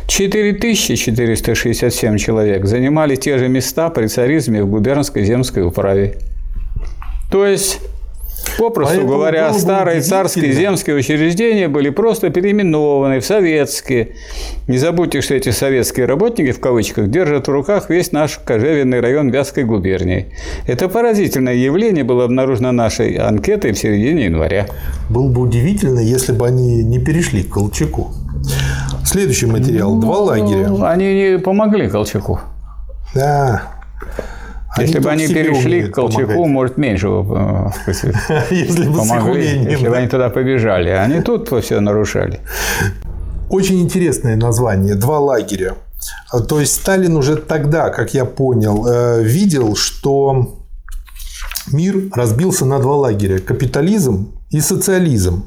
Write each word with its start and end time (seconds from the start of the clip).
4467 0.06 2.18
человек 2.18 2.66
занимали 2.66 3.16
те 3.16 3.39
же 3.39 3.48
места 3.48 3.90
при 3.90 4.06
царизме 4.06 4.62
в 4.62 4.68
губернской 4.68 5.24
земской 5.24 5.64
управе. 5.64 6.14
То 7.32 7.44
есть 7.44 7.80
Попросту 8.59 8.97
Поэтому 8.97 9.09
говоря, 9.16 9.52
старые 9.55 10.01
царские 10.01 10.52
земские 10.52 10.97
учреждения 10.97 11.69
были 11.69 11.90
просто 11.90 12.31
переименованы 12.31 13.20
в 13.20 13.24
советские. 13.24 14.16
Не 14.69 14.78
забудьте, 14.78 15.20
что 15.20 15.35
эти 15.35 15.51
советские 15.51 16.06
работники, 16.06 16.52
в 16.52 16.60
кавычках, 16.60 17.09
держат 17.09 17.48
в 17.48 17.51
руках 17.51 17.90
весь 17.90 18.12
наш 18.12 18.39
кожевенный 18.39 19.01
район 19.01 19.31
Вятской 19.31 19.64
губернии. 19.64 20.32
Это 20.66 20.89
поразительное 20.89 21.55
явление 21.55 22.05
было 22.05 22.24
обнаружено 22.24 22.73
нашей 22.73 23.16
анкетой 23.16 23.73
в 23.73 23.78
середине 23.78 24.27
января. 24.27 24.66
Было 25.09 25.28
бы 25.28 25.43
удивительно, 25.43 26.01
если 26.01 26.32
бы 26.32 26.47
они 26.47 26.85
не 26.85 26.98
перешли 26.98 27.43
к 27.43 27.55
Колчаку. 27.55 28.12
Следующий 29.05 29.47
материал. 29.47 29.97
Два 29.97 30.16
ну, 30.16 30.24
лагеря. 30.24 30.89
Они 30.89 31.14
не 31.14 31.39
помогли 31.39 31.89
Колчаку. 31.89 32.40
Да. 33.14 33.82
Они 34.74 34.86
если 34.86 35.01
бы 35.01 35.11
они 35.11 35.28
перешли 35.28 35.82
к 35.82 35.94
Колчаку, 35.94 36.27
помогать. 36.28 36.51
может, 36.51 36.77
меньше 36.78 37.09
э, 37.09 37.70
если 38.51 38.89
бы 38.89 38.99
помогли, 38.99 39.70
если 39.70 39.89
бы 39.89 39.97
они 39.97 40.09
туда 40.09 40.31
побежали. 40.31 40.89
Они 40.89 41.20
тут 41.20 41.53
все 41.62 41.81
нарушали. 41.81 42.40
Очень 43.51 43.82
интересное 43.82 44.36
название 44.36 44.94
«Два 44.94 45.19
лагеря». 45.19 45.74
То 46.49 46.59
есть 46.61 46.74
Сталин 46.74 47.16
уже 47.16 47.36
тогда, 47.36 47.90
как 47.90 48.15
я 48.15 48.24
понял, 48.24 48.86
э, 48.86 49.23
видел, 49.23 49.77
что 49.77 50.59
мир 51.70 52.05
разбился 52.15 52.65
на 52.65 52.78
два 52.78 52.97
лагеря– 52.97 53.39
капитализм 53.47 54.32
и 54.51 54.61
социализм. 54.61 55.44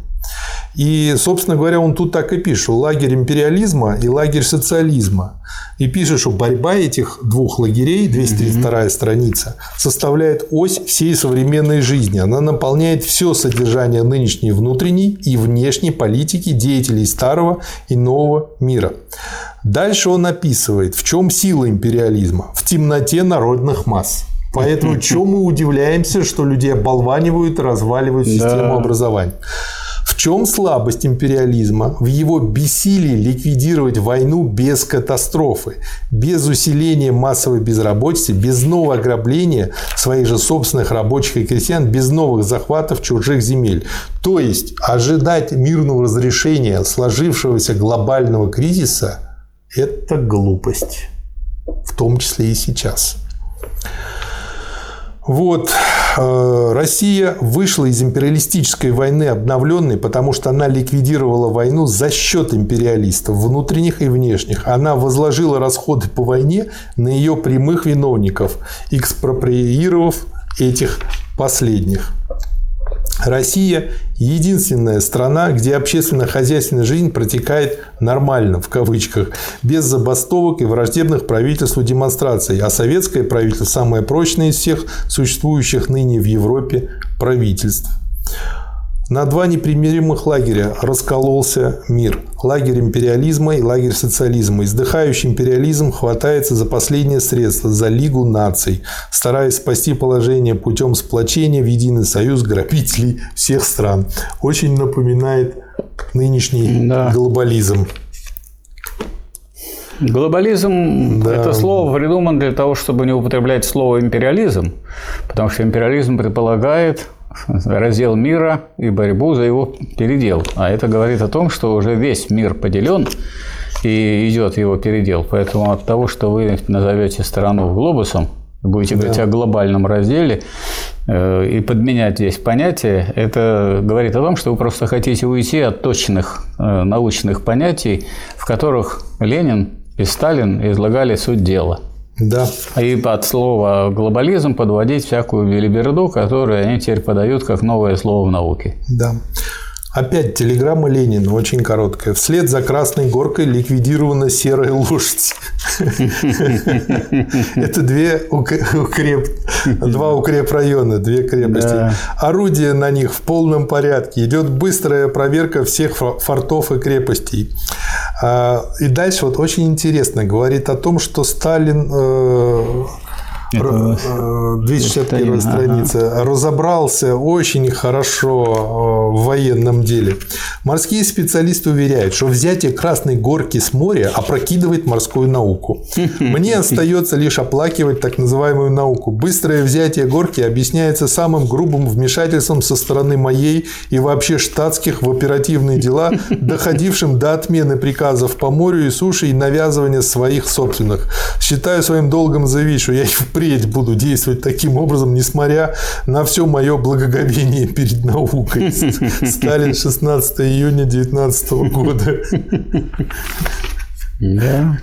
И, 0.76 1.16
собственно 1.18 1.56
говоря, 1.56 1.80
он 1.80 1.96
тут 1.96 2.12
так 2.12 2.34
и 2.34 2.38
пишет, 2.38 2.70
лагерь 2.70 3.14
империализма 3.14 3.98
и 4.02 4.08
лагерь 4.08 4.44
социализма. 4.44 5.42
И 5.78 5.88
пишет, 5.88 6.20
что 6.20 6.32
борьба 6.32 6.76
этих 6.76 7.20
двух 7.24 7.60
лагерей, 7.60 8.08
232 8.08 8.90
страница, 8.90 9.56
составляет 9.78 10.48
ось 10.52 10.80
всей 10.86 11.16
современной 11.16 11.82
жизни. 11.82 12.20
Она 12.20 12.42
наполняет 12.42 13.04
все 13.04 13.34
содержание 13.34 14.04
нынешней 14.04 14.52
внутренней 14.52 15.12
и 15.12 15.38
внешней 15.38 15.92
политики 15.92 16.52
деятелей 16.52 17.06
старого 17.06 17.62
и 17.88 17.96
нового 17.96 18.50
мира. 18.60 18.94
Дальше 19.64 20.10
он 20.10 20.26
описывает, 20.26 20.96
в 20.96 21.04
чем 21.04 21.30
сила 21.30 21.68
империализма. 21.68 22.52
В 22.54 22.66
темноте 22.66 23.24
народных 23.24 23.86
масс. 23.86 24.26
Поэтому 24.54 25.00
чем 25.00 25.28
мы 25.28 25.44
удивляемся, 25.44 26.24
что 26.24 26.46
людей 26.46 26.74
оболванивают 26.74 27.60
разваливают 27.60 28.28
систему 28.28 28.76
да. 28.76 28.76
образования. 28.76 29.34
В 30.06 30.16
чем 30.16 30.46
слабость 30.46 31.04
империализма? 31.04 31.98
В 32.00 32.06
его 32.06 32.40
бессилии 32.40 33.16
ликвидировать 33.16 33.98
войну 33.98 34.44
без 34.48 34.84
катастрофы, 34.84 35.78
без 36.12 36.46
усиления 36.46 37.12
массовой 37.12 37.60
безработицы, 37.60 38.34
без 38.34 38.64
нового 38.64 38.94
ограбления 38.94 39.72
своих 39.98 40.28
же 40.28 40.38
собственных 40.38 40.92
рабочих 40.92 41.38
и 41.38 41.46
крестьян, 41.46 41.88
без 41.88 42.12
новых 42.12 42.44
захватов 42.46 43.02
чужих 43.02 43.42
земель. 43.42 43.88
То 44.22 44.40
есть 44.40 44.76
ожидать 44.80 45.52
мирного 45.52 46.04
разрешения 46.04 46.84
сложившегося 46.84 47.74
глобального 47.74 48.52
кризиса– 48.52 49.20
это 49.76 50.18
глупость, 50.18 51.10
в 51.66 51.96
том 51.96 52.20
числе 52.20 52.52
и 52.52 52.56
сейчас. 52.56 53.18
Вот. 55.26 55.72
Э, 56.18 56.72
Россия 56.74 57.36
вышла 57.42 57.86
из 57.86 58.02
империалистической 58.02 58.92
войны 58.92 59.26
обновленной, 59.26 59.98
потому 59.98 60.34
что 60.34 60.50
она 60.50 60.68
ликвидировала 60.68 61.50
войну 61.52 61.88
за 61.88 62.10
счет 62.10 62.54
империалистов, 62.54 63.36
внутренних 63.36 64.02
и 64.02 64.08
внешних. 64.08 64.68
Она 64.68 64.96
возложила 64.96 65.60
расходы 65.60 66.08
по 66.08 66.24
войне 66.24 66.68
на 66.96 67.10
ее 67.10 67.36
прямых 67.36 67.86
виновников, 67.86 68.58
экспроприировав 68.92 70.26
этих 70.60 71.00
последних. 71.38 72.14
Россия– 73.26 73.92
единственная 74.18 75.00
страна, 75.00 75.52
где 75.52 75.76
общественно-хозяйственная 75.76 76.84
жизнь 76.84 77.12
протекает 77.12 77.80
«нормально», 78.00 78.62
в 78.62 78.70
кавычках, 78.70 79.30
без 79.64 79.84
забастовок 79.86 80.62
и 80.62 80.66
враждебных 80.66 81.28
правительству 81.28 81.84
демонстраций, 81.84 82.60
а 82.60 82.70
советское 82.70 83.24
правительство– 83.24 83.66
самое 83.66 84.04
прочное 84.04 84.50
из 84.50 84.56
всех 84.56 84.86
существующих 85.08 85.90
ныне 85.90 86.20
в 86.20 86.26
Европе 86.26 86.90
правительств. 87.20 87.90
На 89.08 89.26
два 89.26 89.46
непримиримых 89.46 90.26
лагеря 90.26 90.74
раскололся 90.82 91.84
мир. 91.88 92.22
Лагерь 92.42 92.80
империализма 92.80 93.56
и 93.56 93.62
лагерь 93.62 93.92
социализма. 93.92 94.64
Издыхающий 94.64 95.30
империализм 95.30 95.92
хватается 95.92 96.56
за 96.56 96.66
последнее 96.66 97.20
средство, 97.20 97.70
за 97.70 97.90
Лигу 97.90 98.26
наций, 98.26 98.82
стараясь 99.12 99.58
спасти 99.58 99.94
положение 99.94 100.56
путем 100.56 100.96
сплочения 100.96 101.62
в 101.62 101.68
единый 101.68 102.04
союз 102.04 102.42
грабителей 102.42 103.22
всех 103.36 103.64
стран. 103.64 104.08
Очень 104.42 104.76
напоминает 104.76 105.56
нынешний 106.16 106.88
да. 106.88 107.12
глобализм. 107.14 107.86
Глобализм 110.00 111.22
да. 111.24 111.36
это 111.36 111.54
слово 111.54 111.96
придумано 111.96 112.40
для 112.40 112.54
того, 112.54 112.74
чтобы 112.74 113.06
не 113.06 113.14
употреблять 113.14 113.66
слово 113.66 114.00
империализм, 114.00 114.74
потому 115.28 115.50
что 115.50 115.62
империализм 115.62 116.18
предполагает 116.18 117.08
раздел 117.48 118.16
мира 118.16 118.62
и 118.78 118.90
борьбу 118.90 119.34
за 119.34 119.44
его 119.44 119.66
передел. 119.98 120.44
А 120.56 120.70
это 120.70 120.88
говорит 120.88 121.22
о 121.22 121.28
том, 121.28 121.50
что 121.50 121.76
уже 121.76 121.96
весь 121.96 122.30
мир 122.30 122.54
поделен 122.54 123.08
и 123.84 124.28
идет 124.30 124.58
его 124.58 124.78
передел. 124.78 125.26
Поэтому 125.30 125.72
от 125.72 125.86
того, 125.86 126.08
что 126.08 126.32
вы 126.32 126.58
назовете 126.68 127.24
страну 127.24 127.74
глобусом, 127.74 128.28
будете 128.64 128.96
говорить 128.96 129.18
да. 129.18 129.24
о 129.24 129.28
глобальном 129.28 129.86
разделе 129.86 130.42
э, 131.08 131.48
и 131.48 131.62
подменять 131.62 132.18
здесь 132.18 132.38
понятия, 132.38 133.12
это 133.16 133.80
говорит 133.84 134.16
о 134.16 134.22
том, 134.22 134.36
что 134.36 134.52
вы 134.52 134.58
просто 134.58 134.88
хотите 134.88 135.26
уйти 135.28 135.60
от 135.60 135.82
точных 135.82 136.46
э, 136.58 136.84
научных 136.84 137.44
понятий, 137.44 138.06
в 138.38 138.46
которых 138.46 139.04
Ленин 139.20 139.70
и 139.98 140.04
Сталин 140.04 140.72
излагали 140.72 141.16
суть 141.16 141.44
дела. 141.44 141.82
Да. 142.20 142.48
И 142.78 142.96
под 142.96 143.26
слово 143.26 143.92
глобализм 143.92 144.56
подводить 144.56 145.06
всякую 145.06 145.50
белиберду, 145.50 146.08
которую 146.08 146.66
они 146.66 146.80
теперь 146.80 147.02
подают 147.02 147.44
как 147.44 147.62
новое 147.62 147.96
слово 147.98 148.28
в 148.28 148.32
науке. 148.32 148.78
Да. 148.90 149.16
Опять 149.96 150.36
телеграмма 150.36 150.90
Ленина, 150.90 151.34
очень 151.34 151.64
короткая. 151.64 152.14
Вслед 152.14 152.50
за 152.50 152.62
Красной 152.62 153.10
Горкой 153.10 153.46
ликвидирована 153.46 154.30
серая 154.30 154.74
лошадь. 154.74 155.34
Это 157.56 157.82
две 157.82 158.22
укреп, 158.30 159.30
два 159.66 160.14
укрепрайона, 160.14 161.00
две 161.00 161.24
крепости. 161.24 161.94
Орудия 162.18 162.74
на 162.74 162.92
них 162.92 163.14
в 163.14 163.22
полном 163.22 163.70
порядке. 163.70 164.26
Идет 164.26 164.50
быстрая 164.50 165.08
проверка 165.08 165.64
всех 165.64 165.96
фортов 165.96 166.74
и 166.74 166.80
крепостей. 166.80 167.56
А, 168.22 168.66
и 168.82 168.90
дальше 168.90 169.26
вот 169.26 169.40
очень 169.40 169.64
интересно. 169.68 170.26
Говорит 170.26 170.68
о 170.68 170.76
том, 170.76 171.00
что 171.00 171.24
Сталин 171.24 171.90
э, 171.90 172.86
261 173.52 175.42
страница. 175.42 176.12
Ага. 176.12 176.24
Разобрался 176.24 177.16
очень 177.16 177.70
хорошо 177.72 178.44
э, 178.46 179.18
в 179.18 179.26
военном 179.26 179.84
деле. 179.84 180.18
Морские 180.64 181.04
специалисты 181.04 181.70
уверяют, 181.70 182.14
что 182.14 182.28
взятие 182.28 182.72
Красной 182.72 183.16
Горки 183.16 183.60
с 183.60 183.74
моря 183.74 184.12
опрокидывает 184.14 184.86
морскую 184.86 185.30
науку. 185.30 185.86
Мне 186.20 186.56
остается 186.58 187.16
лишь 187.18 187.40
оплакивать 187.40 188.00
так 188.00 188.18
называемую 188.18 188.72
науку. 188.72 189.12
Быстрое 189.12 189.64
взятие 189.64 190.06
Горки 190.06 190.42
объясняется 190.42 191.08
самым 191.08 191.46
грубым 191.46 191.88
вмешательством 191.88 192.62
со 192.62 192.76
стороны 192.76 193.18
моей 193.18 193.68
и 193.90 194.00
вообще 194.00 194.38
штатских 194.38 195.02
в 195.02 195.12
оперативные 195.12 195.80
дела, 195.80 196.12
доходившим 196.30 197.20
до 197.20 197.34
отмены 197.34 197.78
приказов 197.78 198.36
по 198.36 198.50
морю 198.50 198.88
и 198.88 198.90
суше 198.90 199.28
и 199.28 199.34
навязывания 199.34 200.02
своих 200.02 200.50
собственных. 200.50 201.10
Считаю 201.40 201.84
своим 201.84 202.10
долгом 202.10 202.48
заявить, 202.48 202.82
что 202.82 202.94
я 202.94 203.04
и 203.04 203.08
впредь 203.36 203.70
буду 203.70 203.96
действовать 203.96 204.42
таким 204.42 204.78
образом, 204.78 205.14
несмотря 205.14 205.76
на 206.06 206.24
все 206.24 206.46
мое 206.46 206.78
благоговение 206.78 207.68
перед 207.68 208.06
наукой. 208.06 208.72
Сталин, 208.72 209.74
16 209.74 210.40
июня 210.40 210.86
19 210.86 211.52
года. 211.74 212.22
Да. 214.22 214.80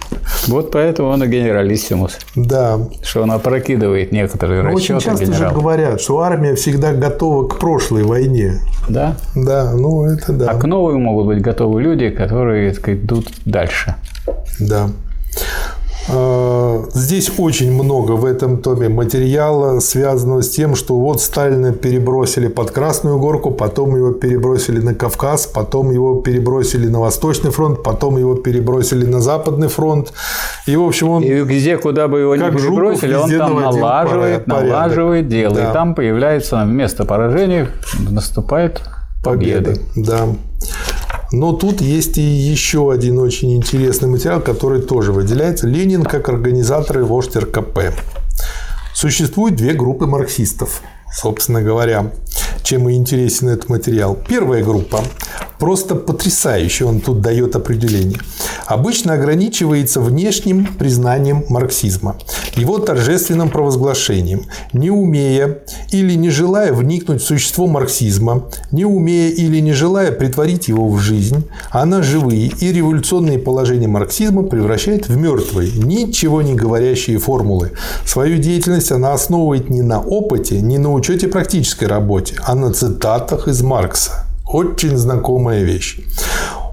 Вот 0.49 0.70
поэтому 0.70 1.09
он 1.09 1.24
и 1.24 1.27
генералиссимус. 1.27 2.19
Да. 2.37 2.79
Что 3.03 3.23
он 3.23 3.33
опрокидывает 3.33 4.12
некоторые 4.12 4.62
Но 4.62 4.69
расчеты 4.69 4.97
Очень 4.97 5.11
часто 5.11 5.24
генерала. 5.24 5.49
же 5.49 5.55
говорят, 5.59 6.01
что 6.03 6.20
армия 6.20 6.55
всегда 6.55 6.93
готова 6.93 7.49
к 7.49 7.59
прошлой 7.59 8.03
войне. 8.03 8.61
Да? 8.91 9.16
Да, 9.35 9.73
ну 9.73 10.05
это 10.05 10.35
да. 10.35 10.51
А 10.51 10.55
к 10.59 10.65
новой 10.65 10.99
могут 10.99 11.29
быть 11.29 11.41
готовы 11.41 11.81
люди, 11.81 12.11
которые 12.11 12.74
так, 12.74 12.91
идут 12.91 13.33
дальше. 13.47 13.95
Да. 14.61 14.91
А, 16.09 16.85
здесь 16.95 17.31
очень 17.39 17.73
много 17.73 18.12
в 18.12 18.24
этом 18.24 18.59
томе 18.59 18.89
материала, 18.89 19.81
связанного 19.81 20.43
с 20.43 20.51
тем, 20.51 20.74
что 20.74 20.97
вот 20.97 21.20
Сталина 21.20 21.73
перебросили 21.73 22.49
под 22.49 22.70
Красную 22.70 23.19
Горку, 23.19 23.51
потом 23.53 23.97
его 23.97 24.12
перебросили 24.12 24.81
на 24.81 24.95
Кавказ, 24.95 25.47
потом 25.47 25.91
его 25.93 26.20
перебросили 26.20 26.89
на 26.89 27.01
Восточный 27.01 27.51
фронт, 27.51 27.83
потом 27.83 28.19
его 28.19 28.35
перебросили 28.35 29.07
на 29.07 29.20
Западный 29.20 29.69
фронт. 29.69 30.12
И, 30.66 30.77
в 30.77 30.83
общем, 30.83 31.09
он... 31.09 31.23
И 31.23 31.29
везде, 31.29 31.79
куда 31.79 32.09
бы 32.09 32.20
его 32.20 32.37
ни 32.37 32.41
перебросили, 32.41 33.15
он 33.15 33.31
там 33.31 33.61
налаживает, 33.61 34.45
порядок. 34.45 34.70
налаживает 34.70 35.29
дело. 35.29 35.55
Да. 35.55 35.70
И 35.70 35.73
там 35.73 35.95
появляется 35.95 36.62
вместо 36.65 37.05
поражения 37.05 37.69
наступает 38.11 38.83
победа. 39.23 39.70
победа. 39.70 39.81
Да. 39.97 40.29
Но 41.32 41.54
тут 41.54 41.80
есть 41.80 42.18
и 42.18 42.22
еще 42.22 42.92
один 42.92 43.18
очень 43.18 43.56
интересный 43.56 44.09
материал, 44.09 44.40
который 44.40 44.82
тоже 44.82 45.12
выделяется. 45.12 45.66
Ленин 45.66 46.02
как 46.04 46.28
организатор 46.28 46.98
и 46.98 47.02
вождь 47.02 47.34
РКП. 47.34 47.94
Существует 48.94 49.56
две 49.56 49.72
группы 49.72 50.04
марксистов, 50.04 50.82
собственно 51.10 51.62
говоря 51.62 52.12
чем 52.62 52.89
и 52.89 52.95
интересен 52.95 53.49
этот 53.49 53.69
материал. 53.69 54.16
Первая 54.29 54.62
группа 54.62 55.03
просто 55.62 55.95
потрясающе, 55.95 56.87
он 56.87 56.99
тут 56.99 57.20
дает 57.20 57.55
определение. 57.55 58.19
Обычно 58.66 59.12
ограничивается 59.12 60.01
внешним 60.01 60.66
признанием 60.66 61.45
марксизма, 61.49 62.16
его 62.57 62.79
торжественным 62.79 63.49
провозглашением, 63.49 64.47
не 64.73 64.91
умея 64.91 65.59
или 65.93 66.15
не 66.15 66.31
желая 66.31 66.73
вникнуть 66.73 67.23
в 67.23 67.24
существо 67.24 67.69
марксизма, 67.69 68.47
не 68.73 68.85
умея 68.85 69.31
или 69.31 69.61
не 69.61 69.73
желая 69.73 70.11
притворить 70.11 70.66
его 70.66 70.89
в 70.89 70.99
жизнь, 70.99 71.47
она 71.70 72.03
живые 72.03 72.49
и 72.49 72.73
революционные 72.73 73.39
положения 73.39 73.87
марксизма 73.87 74.43
превращает 74.43 75.09
в 75.09 75.16
мертвые, 75.16 75.70
ничего 75.70 76.43
не 76.43 76.55
говорящие 76.55 77.19
формулы. 77.19 77.70
Свою 78.05 78.39
деятельность 78.39 78.91
она 78.91 79.12
основывает 79.12 79.70
не 79.70 79.83
на 79.83 80.01
опыте, 80.01 80.61
не 80.61 80.79
на 80.79 80.93
учете 80.93 81.29
практической 81.29 81.85
работе, 81.85 82.35
а 82.44 82.55
на 82.55 82.73
цитатах 82.73 83.48
из 83.48 83.62
Маркса. 83.62 84.27
Очень 84.47 84.97
знакомая 84.97 85.62
вещь. 85.62 86.01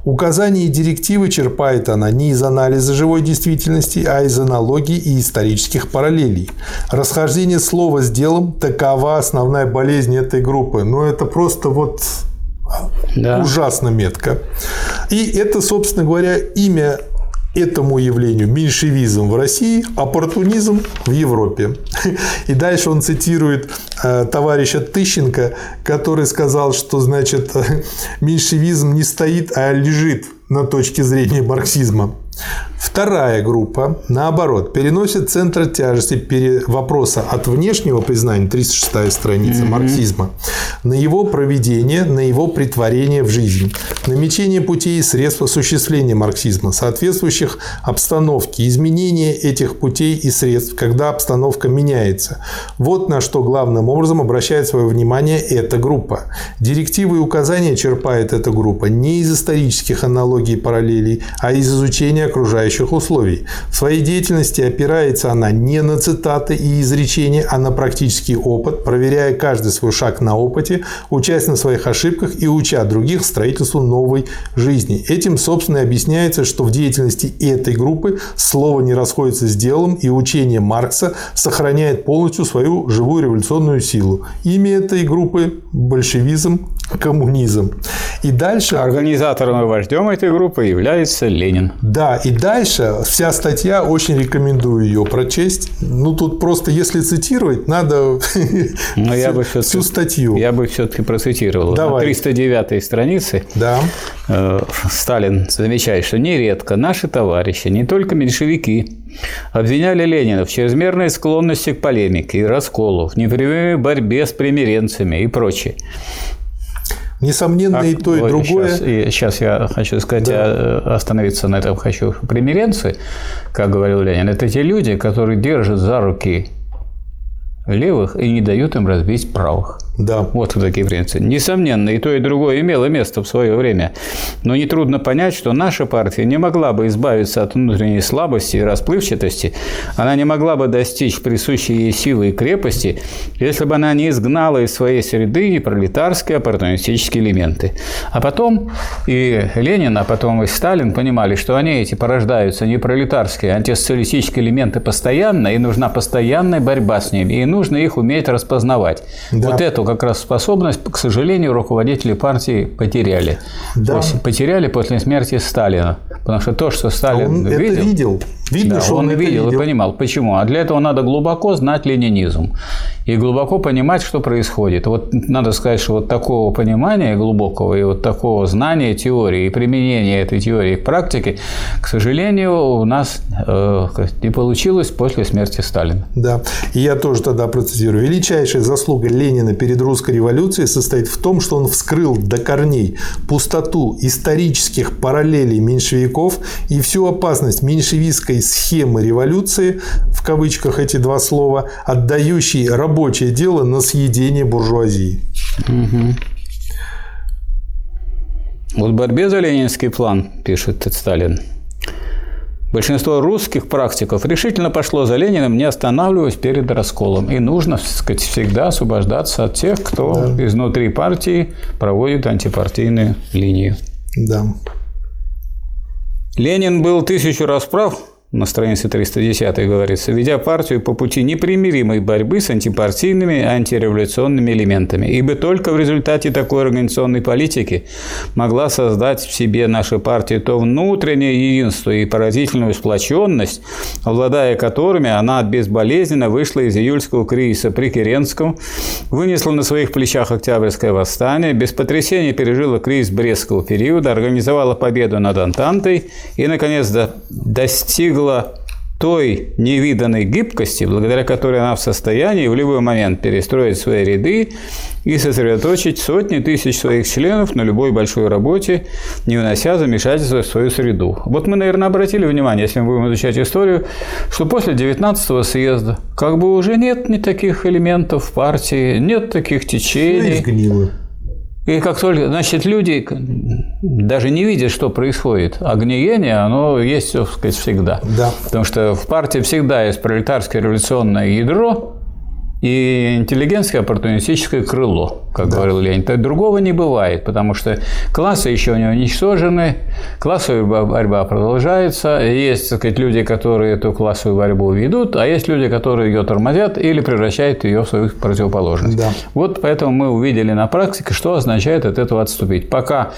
Указания 0.05 0.65
и 0.65 0.69
директивы 0.69 1.29
черпает 1.29 1.89
она 1.89 2.09
не 2.09 2.31
из 2.31 2.41
анализа 2.41 2.93
живой 2.93 3.21
действительности, 3.21 4.05
а 4.07 4.23
из 4.23 4.39
аналогий 4.39 4.97
и 4.97 5.19
исторических 5.19 5.89
параллелей. 5.89 6.49
Расхождение 6.89 7.59
слова 7.59 8.01
с 8.01 8.09
делом– 8.09 8.53
такова 8.59 9.17
основная 9.17 9.65
болезнь 9.65 10.15
этой 10.15 10.41
группы. 10.41 10.83
Но 10.83 11.05
это 11.05 11.25
просто 11.25 11.69
вот 11.69 12.01
да. 13.15 13.39
ужасно 13.39 13.89
метко. 13.89 14.39
И 15.09 15.31
это, 15.31 15.61
собственно 15.61 16.05
говоря, 16.05 16.37
имя 16.37 16.99
этому 17.55 17.97
явлению 17.97 18.47
меньшевизм 18.47 19.27
в 19.27 19.35
России, 19.35 19.83
оппортунизм 19.95 20.81
в 21.05 21.11
Европе. 21.11 21.75
И 22.47 22.53
дальше 22.53 22.89
он 22.89 23.01
цитирует 23.01 23.69
э, 24.03 24.25
товарища 24.31 24.79
Тыщенко, 24.79 25.53
который 25.83 26.25
сказал, 26.25 26.73
что 26.73 26.99
значит 26.99 27.51
меньшевизм 28.21 28.93
не 28.93 29.03
стоит, 29.03 29.51
а 29.55 29.73
лежит 29.73 30.25
на 30.49 30.65
точке 30.65 31.03
зрения 31.03 31.41
марксизма. 31.41 32.15
Вторая 32.77 33.43
группа, 33.43 34.01
наоборот, 34.07 34.73
переносит 34.73 35.29
центр 35.29 35.67
тяжести 35.67 36.63
вопроса 36.65 37.21
от 37.29 37.47
внешнего 37.47 37.99
признания, 37.99 38.47
306 38.47 39.11
страница 39.11 39.63
mm-hmm. 39.63 39.65
марксизма, 39.67 40.31
на 40.83 40.93
его 40.93 41.25
проведение, 41.25 42.05
на 42.05 42.21
его 42.21 42.47
притворение 42.47 43.23
в 43.23 43.29
жизнь, 43.29 43.73
намечение 44.07 44.61
путей 44.61 44.99
и 44.99 45.01
средств 45.01 45.41
осуществления 45.41 46.15
марксизма, 46.15 46.71
соответствующих 46.71 47.59
обстановке, 47.83 48.65
изменение 48.67 49.35
этих 49.35 49.77
путей 49.77 50.15
и 50.15 50.31
средств, 50.31 50.75
когда 50.75 51.09
обстановка 51.09 51.67
меняется. 51.67 52.43
Вот 52.77 53.09
на 53.09 53.19
что 53.19 53.43
главным 53.43 53.89
образом 53.89 54.21
обращает 54.21 54.67
свое 54.67 54.87
внимание 54.87 55.39
эта 55.39 55.77
группа. 55.77 56.25
Директивы 56.61 57.17
и 57.17 57.19
указания 57.19 57.75
черпает 57.75 58.31
эта 58.31 58.51
группа 58.51 58.85
не 58.85 59.19
из 59.19 59.33
исторических 59.33 60.05
аналогий 60.05 60.53
и 60.53 60.57
параллелей, 60.57 61.23
а 61.39 61.51
из 61.51 61.67
изучения 61.67 62.28
окружающих 62.29 62.91
условий. 62.91 63.45
В 63.69 63.75
своей 63.75 64.01
деятельности 64.01 64.61
опирается 64.61 65.31
она 65.31 65.51
не 65.51 65.81
на 65.81 65.97
цитаты 65.97 66.55
и 66.55 66.81
изречения, 66.81 67.45
а 67.49 67.57
на 67.57 67.71
практический 67.71 68.35
опыт, 68.35 68.83
проверяя 68.83 69.33
каждый 69.33 69.71
свой 69.71 69.91
шаг 69.91 70.21
на 70.21 70.37
опыте, 70.37 70.85
учась 71.09 71.47
на 71.47 71.55
своих 71.55 71.87
ошибках 71.87 72.41
и 72.41 72.47
уча 72.47 72.83
других 72.83 73.25
строительству 73.25 73.81
новой 73.81 74.25
жизни. 74.55 75.03
Этим, 75.07 75.37
собственно, 75.37 75.79
и 75.79 75.83
объясняется, 75.83 76.45
что 76.45 76.63
в 76.63 76.71
деятельности 76.71 77.33
этой 77.39 77.73
группы 77.73 78.19
слово 78.35 78.81
не 78.81 78.93
расходится 78.93 79.47
с 79.47 79.55
делом, 79.55 79.95
и 79.95 80.09
учение 80.09 80.59
Маркса 80.59 81.13
сохраняет 81.35 82.05
полностью 82.05 82.45
свою 82.45 82.89
живую 82.89 83.23
революционную 83.23 83.81
силу. 83.81 84.25
Имя 84.43 84.77
этой 84.77 85.03
группы– 85.03 85.61
большевизм 85.71 86.69
коммунизм. 86.97 87.73
И 88.23 88.31
дальше... 88.31 88.75
Организатором 88.75 89.61
и 89.61 89.65
вождем 89.65 90.09
этой 90.09 90.31
группы 90.31 90.65
является 90.65 91.27
Ленин. 91.27 91.71
Да, 91.81 92.17
и 92.17 92.31
дальше 92.31 92.95
вся 93.05 93.31
статья, 93.31 93.83
очень 93.83 94.17
рекомендую 94.17 94.85
ее 94.85 95.05
прочесть. 95.05 95.71
Ну, 95.81 96.15
тут 96.15 96.39
просто, 96.39 96.71
если 96.71 97.01
цитировать, 97.01 97.67
надо 97.67 98.19
Но 98.95 99.15
я 99.15 99.31
бы 99.31 99.43
всю 99.43 99.81
статью. 99.81 100.35
Я 100.37 100.51
бы 100.51 100.67
все-таки 100.67 101.01
процитировал. 101.01 101.73
Давай. 101.73 102.05
На 102.05 102.13
309 102.13 102.83
странице 102.83 103.43
Да. 103.55 103.79
э, 104.27 104.61
Сталин 104.89 105.47
замечает, 105.49 106.05
что 106.05 106.17
нередко 106.17 106.75
наши 106.75 107.07
товарищи, 107.07 107.67
не 107.67 107.85
только 107.85 108.15
меньшевики, 108.15 108.97
обвиняли 109.51 110.05
Ленина 110.05 110.45
в 110.45 110.49
чрезмерной 110.49 111.09
склонности 111.09 111.73
к 111.73 111.81
полемике 111.81 112.39
и 112.39 112.43
расколу, 112.43 113.07
в 113.07 113.17
непрямой 113.17 113.77
борьбе 113.77 114.25
с 114.25 114.33
примиренцами 114.33 115.23
и 115.23 115.27
прочее. 115.27 115.75
Несомненно, 117.21 117.81
и 117.81 117.95
то, 117.95 118.15
и 118.15 118.21
Вот 118.21 118.29
другое. 118.29 118.69
Сейчас, 118.69 118.81
и 118.81 119.05
сейчас 119.11 119.41
я 119.41 119.67
хочу 119.73 119.99
сказать, 119.99 120.23
Да. 120.25 120.33
я 120.33 120.43
э, 120.45 120.77
остановиться 120.95 121.47
на 121.49 121.57
этом 121.57 121.75
хочу. 121.75 122.13
Примиренцы, 122.27 122.95
как 123.51 123.69
говорил 123.71 124.01
Ленин, 124.01 124.29
это 124.29 124.47
те 124.47 124.63
люди, 124.63 124.95
которые 124.95 125.37
держат 125.39 125.79
за 125.79 125.99
руки 125.99 126.47
левых 127.67 128.15
и 128.15 128.31
не 128.31 128.41
дают 128.41 128.75
им 128.75 128.87
разбить 128.87 129.33
правых. 129.33 129.79
Да. 129.99 130.21
Вот 130.33 130.53
такие 130.53 130.85
принципы. 130.85 131.23
Несомненно, 131.23 131.89
и 131.89 131.97
то, 131.97 132.15
и 132.15 132.19
другое 132.19 132.61
имело 132.61 132.85
место 132.85 133.21
в 133.21 133.27
свое 133.27 133.55
время. 133.55 133.91
Но 134.43 134.55
нетрудно 134.55 134.97
понять, 134.97 135.35
что 135.35 135.51
наша 135.51 135.85
партия 135.85 136.23
не 136.23 136.37
могла 136.37 136.71
бы 136.71 136.87
избавиться 136.87 137.43
от 137.43 137.55
внутренней 137.55 137.99
слабости 137.99 138.57
и 138.57 138.61
расплывчатости, 138.61 139.53
она 139.97 140.15
не 140.15 140.23
могла 140.23 140.55
бы 140.55 140.67
достичь 140.67 141.21
присущей 141.21 141.73
ей 141.73 141.91
силы 141.91 142.29
и 142.29 142.31
крепости, 142.31 143.01
если 143.35 143.65
бы 143.65 143.75
она 143.75 143.93
не 143.93 144.07
изгнала 144.07 144.63
из 144.63 144.73
своей 144.73 145.03
среды 145.03 145.49
и 145.49 145.59
пролетарские 145.59 146.37
оппортунистические 146.37 147.21
элементы. 147.21 147.73
А 148.11 148.21
потом 148.21 148.71
и 149.05 149.49
Ленин, 149.55 149.97
а 149.97 150.05
потом 150.05 150.43
и 150.43 150.47
Сталин 150.47 150.93
понимали, 150.93 151.35
что 151.35 151.57
они 151.57 151.81
эти 151.81 151.95
порождаются 151.95 152.65
не 152.65 152.77
пролетарские, 152.77 153.51
а 153.51 153.57
антисоциалистические 153.57 154.45
элементы 154.45 154.79
постоянно, 154.79 155.49
и 155.49 155.57
нужна 155.57 155.89
постоянная 155.89 156.61
борьба 156.61 157.01
с 157.01 157.11
ними, 157.11 157.33
и 157.33 157.45
нужно 157.45 157.75
их 157.75 157.97
уметь 157.97 158.29
распознавать. 158.29 159.03
Да. 159.33 159.49
Вот 159.49 159.59
эту 159.59 159.88
как 159.93 160.03
раз 160.03 160.19
способность, 160.19 160.81
к 160.83 160.97
сожалению, 160.97 161.53
руководители 161.53 162.13
партии 162.13 162.65
потеряли. 162.65 163.39
Да. 163.75 163.95
После- 163.95 164.19
Потеряли 164.19 164.67
после 164.67 164.99
смерти 164.99 165.37
Сталина. 165.39 165.97
Потому 166.21 166.41
что 166.41 166.53
то, 166.53 166.71
что 166.71 166.87
А 166.89 166.91
Сталин 166.91 167.27
он 167.29 167.47
это 167.47 167.55
видел, 167.61 167.83
видел. 167.83 168.21
Видно, 168.51 168.75
да, 168.75 168.81
что 168.81 168.95
он, 168.95 169.05
он, 169.05 169.11
это 169.11 169.19
видел, 169.19 169.45
видел. 169.45 169.59
и 169.59 169.63
понимал. 169.63 169.93
Почему? 169.93 170.35
А 170.37 170.45
для 170.45 170.61
этого 170.61 170.79
надо 170.79 171.01
глубоко 171.03 171.55
знать 171.55 171.85
ленинизм 171.85 172.53
и 173.05 173.15
глубоко 173.15 173.59
понимать, 173.59 174.01
что 174.01 174.19
происходит. 174.21 174.87
Вот 174.87 175.09
надо 175.13 175.51
сказать, 175.51 175.79
что 175.79 175.93
вот 175.93 176.07
такого 176.07 176.51
понимания 176.51 177.15
глубокого 177.15 177.75
и 177.75 177.83
вот 177.83 178.01
такого 178.01 178.47
знания 178.47 178.95
теории 178.95 179.45
и 179.45 179.49
применения 179.49 180.21
этой 180.21 180.39
теории 180.39 180.75
к 180.75 180.83
практике, 180.83 181.37
к 181.81 181.87
сожалению, 181.87 182.55
у 182.79 182.85
нас 182.85 183.21
э, 183.47 183.87
не 184.23 184.31
получилось 184.31 184.89
после 184.89 185.25
смерти 185.25 185.61
Сталина. 185.61 186.07
Да. 186.15 186.41
И 186.73 186.79
я 186.79 186.95
тоже 186.95 187.21
тогда 187.21 187.47
процитирую. 187.47 188.03
Величайшая 188.03 188.61
заслуга 188.63 189.07
Ленина 189.09 189.53
перед 189.53 189.78
русской 189.81 190.15
революцией 190.15 190.67
состоит 190.67 191.07
в 191.07 191.17
том, 191.17 191.41
что 191.41 191.57
он 191.57 191.67
вскрыл 191.67 192.15
до 192.17 192.37
корней 192.37 192.97
пустоту 193.27 193.97
исторических 194.01 194.97
параллелей 194.99 195.59
меньшевиков 195.59 196.39
и 196.69 196.81
всю 196.81 197.05
опасность 197.05 197.63
меньшевистской 197.63 198.41
схемы 198.41 199.03
революции, 199.03 199.81
в 200.13 200.23
кавычках 200.23 200.79
эти 200.79 200.97
два 200.97 201.19
слова, 201.19 201.69
отдающей 201.85 202.69
рабочее 202.69 203.31
дело 203.31 203.63
на 203.63 203.81
съедение 203.81 204.45
буржуазии. 204.45 205.21
Вот 208.75 208.91
в 208.91 208.93
борьбе 208.93 209.29
за 209.29 209.39
ленинский 209.39 209.89
план, 209.89 210.29
пишет 210.43 210.87
Сталин, 210.91 211.39
большинство 212.71 213.21
русских 213.21 213.67
практиков 213.69 214.25
решительно 214.25 214.69
пошло 214.69 215.05
за 215.05 215.15
Лениным, 215.15 215.57
не 215.57 215.63
останавливаясь 215.63 216.35
перед 216.35 216.69
расколом. 216.71 217.31
И 217.31 217.39
нужно, 217.39 217.77
так 217.77 217.87
сказать, 217.87 218.21
всегда 218.21 218.67
освобождаться 218.67 219.45
от 219.45 219.55
тех, 219.55 219.81
кто 219.81 220.35
изнутри 220.37 220.89
партии 220.89 221.53
проводит 221.79 222.27
антипартийную 222.27 223.15
линию. 223.33 223.75
Да. 224.15 224.45
Ленин 226.37 226.81
был 226.81 227.01
тысячу 227.01 227.45
раз 227.45 227.65
прав, 227.65 227.99
на 228.31 228.45
странице 228.45 228.89
310 228.89 229.67
говорится, 229.67 230.11
ведя 230.11 230.37
партию 230.37 230.81
по 230.81 230.93
пути 230.93 231.23
непримиримой 231.23 231.99
борьбы 231.99 232.39
с 232.39 232.51
антипартийными 232.51 233.39
и 233.39 233.41
антиреволюционными 233.41 234.51
элементами, 234.51 235.07
ибо 235.07 235.33
только 235.33 235.71
в 235.71 235.79
результате 235.79 236.29
такой 236.29 236.61
организационной 236.61 237.23
политики 237.23 237.85
могла 238.35 238.69
создать 238.69 239.21
в 239.21 239.33
себе 239.33 239.65
наша 239.65 239.97
партия 239.97 240.39
то 240.39 240.59
внутреннее 240.59 241.57
единство 241.57 241.89
и 241.89 242.05
поразительную 242.05 242.75
сплоченность, 242.75 243.63
обладая 244.03 244.55
которыми 244.55 245.09
она 245.09 245.41
безболезненно 245.41 246.29
вышла 246.29 246.59
из 246.59 246.77
июльского 246.77 247.25
кризиса 247.25 247.71
при 247.71 247.89
Керенском, 247.89 248.59
вынесла 249.09 249.51
на 249.51 249.63
своих 249.63 249.91
плечах 249.91 250.29
Октябрьское 250.31 250.93
восстание, 250.93 251.53
без 251.53 251.71
потрясения 251.71 252.33
пережила 252.33 252.77
кризис 252.77 253.11
Брестского 253.11 253.65
периода, 253.65 254.11
организовала 254.11 254.75
победу 254.75 255.17
над 255.17 255.35
Антантой 255.39 256.11
и, 256.37 256.45
наконец, 256.45 256.89
до- 256.89 257.15
достигла 258.19 258.53
той 258.99 259.53
невиданной 259.57 260.25
гибкости, 260.25 260.83
благодаря 260.83 261.23
которой 261.23 261.61
она 261.61 261.73
в 261.73 261.79
состоянии 261.79 262.49
в 262.49 262.55
любой 262.55 262.81
момент 262.81 263.21
перестроить 263.21 263.77
свои 263.77 264.03
ряды 264.03 264.49
и 265.05 265.17
сосредоточить 265.17 265.99
сотни 265.99 266.39
тысяч 266.39 266.79
своих 266.79 267.07
членов 267.07 267.55
на 267.55 267.61
любой 267.61 267.93
большой 267.93 268.27
работе, 268.27 268.87
не 269.25 269.37
унося 269.37 269.77
замешательства 269.77 270.41
в 270.41 270.45
свою 270.45 270.69
среду. 270.69 271.17
Вот 271.25 271.47
мы, 271.47 271.55
наверное, 271.55 271.87
обратили 271.87 272.25
внимание, 272.25 272.63
если 272.63 272.81
мы 272.81 272.87
будем 272.87 273.07
изучать 273.07 273.37
историю, 273.37 273.85
что 274.29 274.45
после 274.45 274.73
19 274.73 275.45
съезда 275.45 275.97
как 276.17 276.37
бы 276.37 276.53
уже 276.53 276.75
нет 276.75 277.07
ни 277.07 277.19
таких 277.19 277.65
элементов 277.65 278.33
партии, 278.33 278.97
нет 278.99 279.29
таких 279.29 279.65
течений. 279.65 280.39
изгнило. 280.39 280.91
И 281.69 281.81
как 281.81 281.99
только, 281.99 282.29
значит, 282.29 282.65
люди 282.65 283.07
даже 283.83 284.31
не 284.31 284.43
видят, 284.43 284.71
что 284.71 284.89
происходит, 284.89 285.57
а 285.59 285.75
гниение, 285.75 286.37
оно 286.37 286.79
есть, 286.79 287.13
так 287.13 287.29
сказать, 287.29 287.55
всегда. 287.55 288.01
Да. 288.17 288.31
Потому 288.43 288.63
что 288.63 288.95
в 288.95 289.05
партии 289.05 289.39
всегда 289.39 289.83
есть 289.83 290.01
пролетарское 290.01 290.63
революционное 290.63 291.27
ядро 291.27 291.98
и 292.61 293.15
интеллигентское 293.17 293.81
оппортунистическое 293.81 294.63
крыло, 294.63 295.23
как 295.33 295.47
говорил 295.47 295.79
Ленин. 295.79 296.03
То 296.03 296.17
Другого 296.17 296.57
не 296.57 296.73
бывает, 296.73 297.23
потому 297.23 297.53
что 297.53 297.79
классы 298.13 298.49
еще 298.49 298.77
не 298.77 298.85
уничтожены, 298.85 299.77
классовая 300.19 300.63
борьба- 300.63 301.23
продолжается, 301.23 302.19
есть, 302.19 302.69
так 302.69 302.79
сказать, 302.79 302.99
люди, 302.99 303.23
которые 303.23 303.75
эту 303.75 303.93
классовую 303.93 304.37
борьбу 304.37 304.71
ведут, 304.73 305.15
а 305.15 305.25
есть 305.25 305.47
люди, 305.47 305.69
которые 305.69 306.11
ее 306.11 306.23
тормозят 306.23 306.77
или 306.77 306.99
превращают 306.99 307.63
ее 307.63 307.83
в 307.83 307.87
свою 307.87 308.09
противоположность. 308.09 308.97
Да. 308.97 309.09
Вот 309.33 309.61
поэтому 309.61 309.91
мы 309.91 310.09
увидели 310.09 310.51
на 310.51 310.67
практике, 310.67 311.13
что 311.13 311.35
означает 311.35 311.85
от 311.85 311.97
этого 311.97 312.21
отступить. 312.21 312.69
Пока 312.69 313.11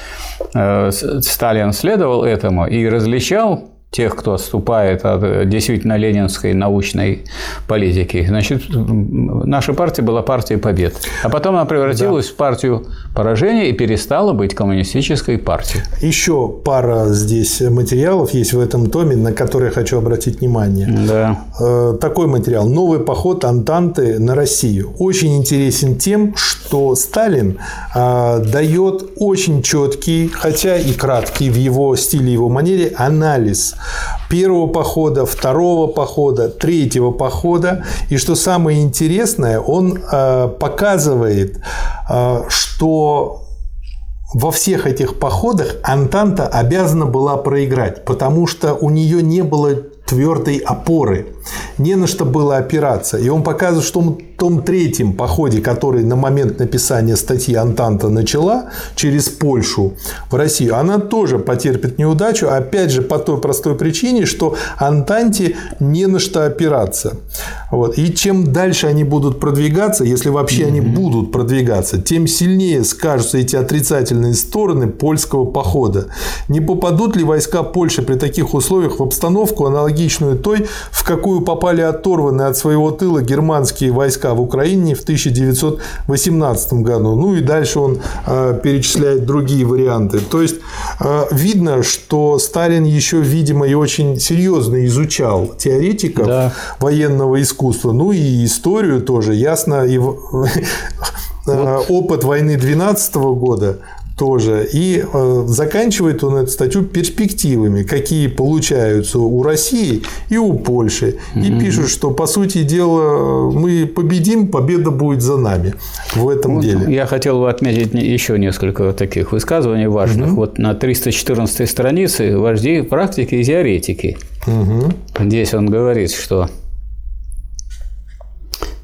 э, 0.53 0.91
Сталин 0.91 1.73
следовал 1.73 2.23
этому 2.23 2.68
и 2.68 2.88
различал 2.88 3.72
тех, 3.91 4.15
кто 4.15 4.35
отступает 4.35 5.03
от 5.03 5.22
э, 5.22 5.45
действительно 5.45 5.97
ленинской 5.97 6.53
научной 6.53 7.26
политики, 7.68 8.26
значит, 8.26 8.63
наша 8.69 9.73
партия 9.73 10.01
была 10.01 10.22
партией 10.22 10.61
побед. 10.61 10.95
А 11.23 11.30
потом 11.30 11.55
она 11.55 11.65
превратилась 11.65 12.30
в 12.30 12.35
партию 12.35 12.85
поражения 13.13 13.69
и 13.69 13.73
перестала 13.73 14.31
быть 14.31 14.55
коммунистической 14.55 15.38
партией. 15.38 15.84
Еще 15.99 16.47
пара 16.47 17.07
здесь 17.09 17.59
материалов 17.59 18.34
есть 18.34 18.53
в 18.53 18.59
этом 18.61 18.89
томе, 18.89 19.18
на 19.18 19.34
которые 19.34 19.68
я 19.68 19.73
хочу 19.73 19.97
обратить 19.97 20.39
внимание. 20.39 20.88
Да. 21.05 21.41
Э, 21.59 21.97
такой 21.99 22.27
материал 22.27 22.69
«Новый 22.69 23.01
поход 23.01 23.43
Антанты 23.43 24.19
на 24.19 24.35
Россию». 24.35 24.93
Очень 24.99 25.35
интересен 25.35 25.97
тем, 25.97 26.34
что 26.38 26.95
Сталин 26.95 27.59
э, 27.93 28.43
дает 28.53 29.11
очень 29.18 29.61
четкий, 29.61 30.30
хотя 30.30 30.77
и 30.77 30.93
краткий 30.93 31.49
в 31.49 31.57
его 31.57 31.93
стиле, 31.97 32.31
его 32.31 32.47
манере 32.47 32.93
анализ 32.95 33.76
первого 34.30 34.68
похода, 34.68 35.26
второго 35.26 35.88
похода, 35.88 36.49
третьего 36.49 37.12
похода. 37.12 37.84
И 38.10 38.18
что 38.18 38.36
самое 38.36 38.82
интересное, 38.82 39.60
он 39.60 39.98
э, 40.12 40.49
показывает, 40.60 41.60
э, 42.10 42.44
что 42.49 43.41
во 44.34 44.52
всех 44.52 44.88
этих 44.88 45.20
походах 45.20 45.76
Антанта 45.84 46.48
обязана 46.48 47.06
была 47.06 47.38
проиграть, 47.38 48.06
потому 48.06 48.48
что 48.48 48.74
у 48.74 48.90
нее 48.90 49.22
не 49.22 49.41
было 49.41 49.76
твердой 50.06 50.58
опоры, 50.58 51.28
не 51.77 51.95
на 51.95 52.07
что 52.07 52.26
было 52.26 52.57
опираться. 52.57 53.18
И 53.18 53.30
он 53.30 53.43
показывает, 53.43 53.85
что 53.85 54.18
том 54.41 54.63
третьем 54.63 55.13
походе, 55.13 55.61
который 55.61 56.03
на 56.03 56.15
момент 56.15 56.57
написания 56.57 57.15
статьи 57.15 57.53
Антанта 57.53 58.09
начала 58.09 58.72
через 58.95 59.30
Польшу 59.30 59.93
в 60.31 60.35
Россию, 60.35 60.77
она 60.77 60.97
тоже 60.97 61.38
потерпит 61.38 61.99
неудачу, 61.99 62.49
опять 62.49 62.89
же, 62.89 63.03
по 63.03 63.19
той 63.19 63.39
простой 63.39 63.76
причине, 63.76 64.26
что 64.26 64.55
Антанте 64.77 65.57
не 65.80 66.07
на 66.07 66.18
что 66.18 66.43
опираться. 66.43 67.18
Вот. 67.69 67.99
И 67.99 68.13
чем 68.15 68.51
дальше 68.51 68.88
они 68.88 69.03
будут 69.03 69.39
продвигаться, 69.39 70.03
если 70.03 70.30
вообще 70.30 70.63
mm-hmm. 70.63 70.68
они 70.68 70.81
будут 70.81 71.31
продвигаться, 71.31 72.01
тем 72.01 72.27
сильнее 72.27 72.84
скажутся 72.84 73.38
эти 73.38 73.55
отрицательные 73.55 74.34
стороны 74.34 74.88
польского 74.88 75.45
похода. 75.45 76.07
Не 76.49 76.61
попадут 76.61 77.15
ли 77.15 77.23
войска 77.23 77.61
Польши 77.61 78.01
при 78.01 78.15
таких 78.15 78.55
условиях 78.55 78.99
в 78.99 79.03
обстановку, 79.03 79.68
аналогичную 79.68 80.38
той, 80.38 80.68
в 80.91 81.03
какую 81.05 81.31
попали 81.40 81.82
оторванные 81.82 82.48
от 82.48 82.58
своего 82.58 82.91
тыла 82.91 83.22
германские 83.22 83.91
войска 83.91 84.34
в 84.34 84.41
Украине 84.41 84.95
в 84.95 85.03
1918 85.03 86.74
году? 86.74 87.16
Ну 87.16 87.36
и 87.36 87.41
дальше 87.41 87.80
он 87.80 87.99
э, 88.28 88.60
перечисляет 88.62 89.26
другие 89.26 89.66
варианты. 89.66 90.20
То 90.20 90.41
есть 90.41 90.58
э, 90.99 91.24
видно, 91.32 91.84
что 91.84 92.38
Сталин 92.40 92.84
еще, 92.84 93.22
видимо, 93.22 93.66
и 93.68 93.74
очень 93.74 94.20
серьезно 94.20 94.86
изучал 94.86 95.53
теоретиков 95.58 96.28
да. 96.28 96.53
военного 96.80 97.41
искусства, 97.41 97.94
ну 97.94 98.12
и 98.12 98.44
историю 98.44 99.02
тоже. 99.02 99.34
Ясно, 99.34 99.86
и 99.86 99.98
вот. 101.45 101.86
опыт 101.90 102.24
войны 102.24 102.58
12 102.58 103.16
года 103.16 103.80
тоже. 104.22 104.69
И 104.72 105.03
э, 105.11 105.43
заканчивает 105.48 106.23
он 106.23 106.35
эту 106.35 106.52
статью 106.52 106.84
перспективами, 106.84 107.81
какие 107.81 108.27
получаются 108.27 109.18
у 109.18 109.41
России 109.41 110.03
и 110.30 110.38
у 110.38 110.53
Польши. 110.53 111.15
И 111.34 111.39
mm-hmm. 111.39 111.60
пишут, 111.60 111.89
что, 111.89 112.11
по 112.11 112.27
сути 112.27 112.61
дела, 112.61 113.49
мы 113.49 113.88
победим, 113.88 114.49
победа 114.49 114.91
будет 114.91 115.23
за 115.23 115.38
нами 115.38 115.73
в 116.14 116.30
этом 116.30 116.57
вот 116.57 116.64
деле. 116.64 116.93
Я 116.93 117.07
хотел 117.07 117.39
бы 117.39 117.49
отметить 117.49 117.95
еще 117.95 118.38
несколько 118.38 118.93
таких 118.93 119.31
высказываний 119.31 119.88
важных. 119.88 120.30
Mm-hmm. 120.30 120.35
Вот 120.35 120.60
на 120.60 120.76
314 120.76 121.68
странице 121.68 122.38
вожди 122.38 122.84
практики 122.84 123.34
и 123.34 123.43
теоретики. 123.43 124.19
Mm-hmm. 124.45 124.93
Здесь 125.19 125.56
он 125.56 125.65
говорит, 125.65 126.11
что 126.11 126.48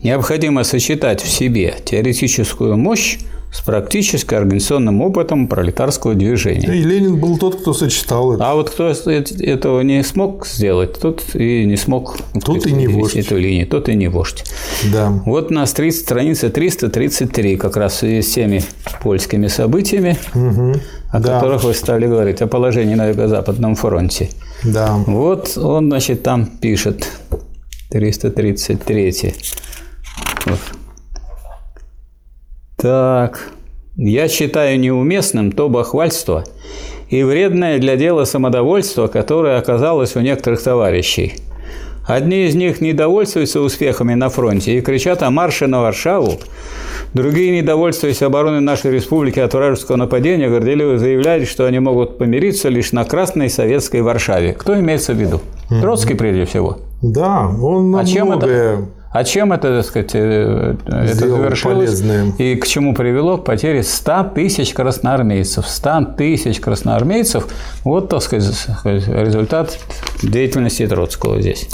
необходимо 0.02 0.64
сочетать 0.64 1.22
в 1.22 1.30
себе 1.30 1.76
теоретическую 1.86 2.76
мощь 2.76 3.20
с 3.52 3.62
практически 3.62 4.34
организационным 4.34 5.02
опытом 5.02 5.48
пролетарского 5.48 6.16
движения. 6.16 6.68
И 6.68 6.82
Ленин 6.82 7.20
был 7.20 7.38
тот, 7.38 7.62
кто 7.62 7.74
сочетал 7.74 8.34
это. 8.34 8.50
А 8.50 8.56
вот 8.56 8.70
кто 8.70 8.90
этого 8.90 9.82
не 9.82 10.04
смог 10.04 10.46
сделать, 10.46 11.00
тот 11.00 11.24
и 11.34 11.66
не 11.66 11.78
смог 11.78 12.18
тот 12.44 12.66
и 12.66 12.72
не 12.72 12.88
вождь. 12.88 13.16
эту 13.16 13.38
линию, 13.38 13.66
тот 13.68 13.90
и 13.90 13.96
не 13.96 14.10
вождь. 14.10 14.44
Да. 14.92 15.10
Вот 15.26 15.50
на 15.50 15.66
странице 15.66 16.50
333 16.50 17.58
как 17.58 17.78
раз 17.78 18.04
с 18.04 18.28
теми 18.28 18.64
польскими 19.02 19.48
событиями, 19.48 20.18
угу. 20.36 20.80
о 21.12 21.20
да. 21.20 21.36
которых 21.36 21.64
вы 21.64 21.74
стали 21.74 22.06
говорить, 22.06 22.42
о 22.42 22.48
положении 22.48 22.96
на 22.96 23.08
Юго-Западном 23.08 23.76
фронте. 23.76 24.30
Да. 24.64 24.98
Вот 25.08 25.58
он, 25.58 25.88
значит, 25.88 26.24
там 26.24 26.46
пишет 26.46 27.08
333. 27.92 29.34
Вот. 30.46 30.60
Так, 32.80 33.54
я 33.96 34.28
считаю 34.28 34.80
неуместным 34.80 35.52
то 35.52 35.68
бахвальство 35.68 36.44
и 37.10 37.24
вредное 37.24 37.80
для 37.80 37.96
дела 37.96 38.24
самодовольство, 38.26 39.08
которое 39.08 39.58
оказалось 39.58 40.16
у 40.16 40.20
некоторых 40.20 40.62
товарищей. 40.62 41.34
Одни 42.08 42.46
из 42.46 42.54
них 42.54 42.80
недовольствуются 42.80 43.62
успехами 43.62 44.14
на 44.14 44.30
фронте 44.30 44.78
и 44.78 44.82
кричат 44.82 45.24
о 45.24 45.32
марше 45.32 45.66
на 45.66 45.82
Варшаву, 45.82 46.34
другие, 47.16 47.60
недовольствуясь 47.60 48.22
обороной 48.22 48.62
нашей 48.62 48.92
республики 48.92 49.40
от 49.40 49.56
вражеского 49.56 49.96
нападения, 49.96 50.48
горделиво 50.48 51.00
заявляют, 51.00 51.50
что 51.50 51.66
они 51.66 51.80
могут 51.80 52.20
помириться 52.20 52.70
лишь 52.70 52.92
на 52.92 53.06
Красной 53.06 53.50
Советской 53.50 54.04
Варшаве. 54.04 54.54
Кто 54.54 54.80
имеется 54.80 55.14
в 55.14 55.18
виду? 55.18 55.42
Троцкий 55.82 56.14
прежде 56.14 56.46
всего. 56.46 56.78
Да, 57.02 57.50
он 57.60 57.90
на 57.90 58.02
а 58.02 58.06
чем 58.06 58.32
это, 58.32 58.86
а 59.12 59.24
чем 59.24 59.54
это, 59.54 59.78
так 59.78 59.86
сказать, 59.86 60.12
э, 60.14 60.76
это 60.86 61.16
завершилось? 61.16 62.04
И 62.38 62.56
к 62.56 62.68
чему 62.68 62.94
привело? 62.94 63.38
К 63.38 63.46
потере 63.46 63.84
100 63.84 64.32
тысяч 64.36 64.74
красноармейцев. 64.74 65.68
100 65.68 66.16
тысяч 66.18 66.60
красноармейцев– 66.60 67.48
вот, 67.84 68.10
так 68.10 68.22
сказать, 68.22 68.68
результат 68.84 69.78
деятельности 70.22 70.88
Троцкого 70.88 71.42
здесь. 71.42 71.68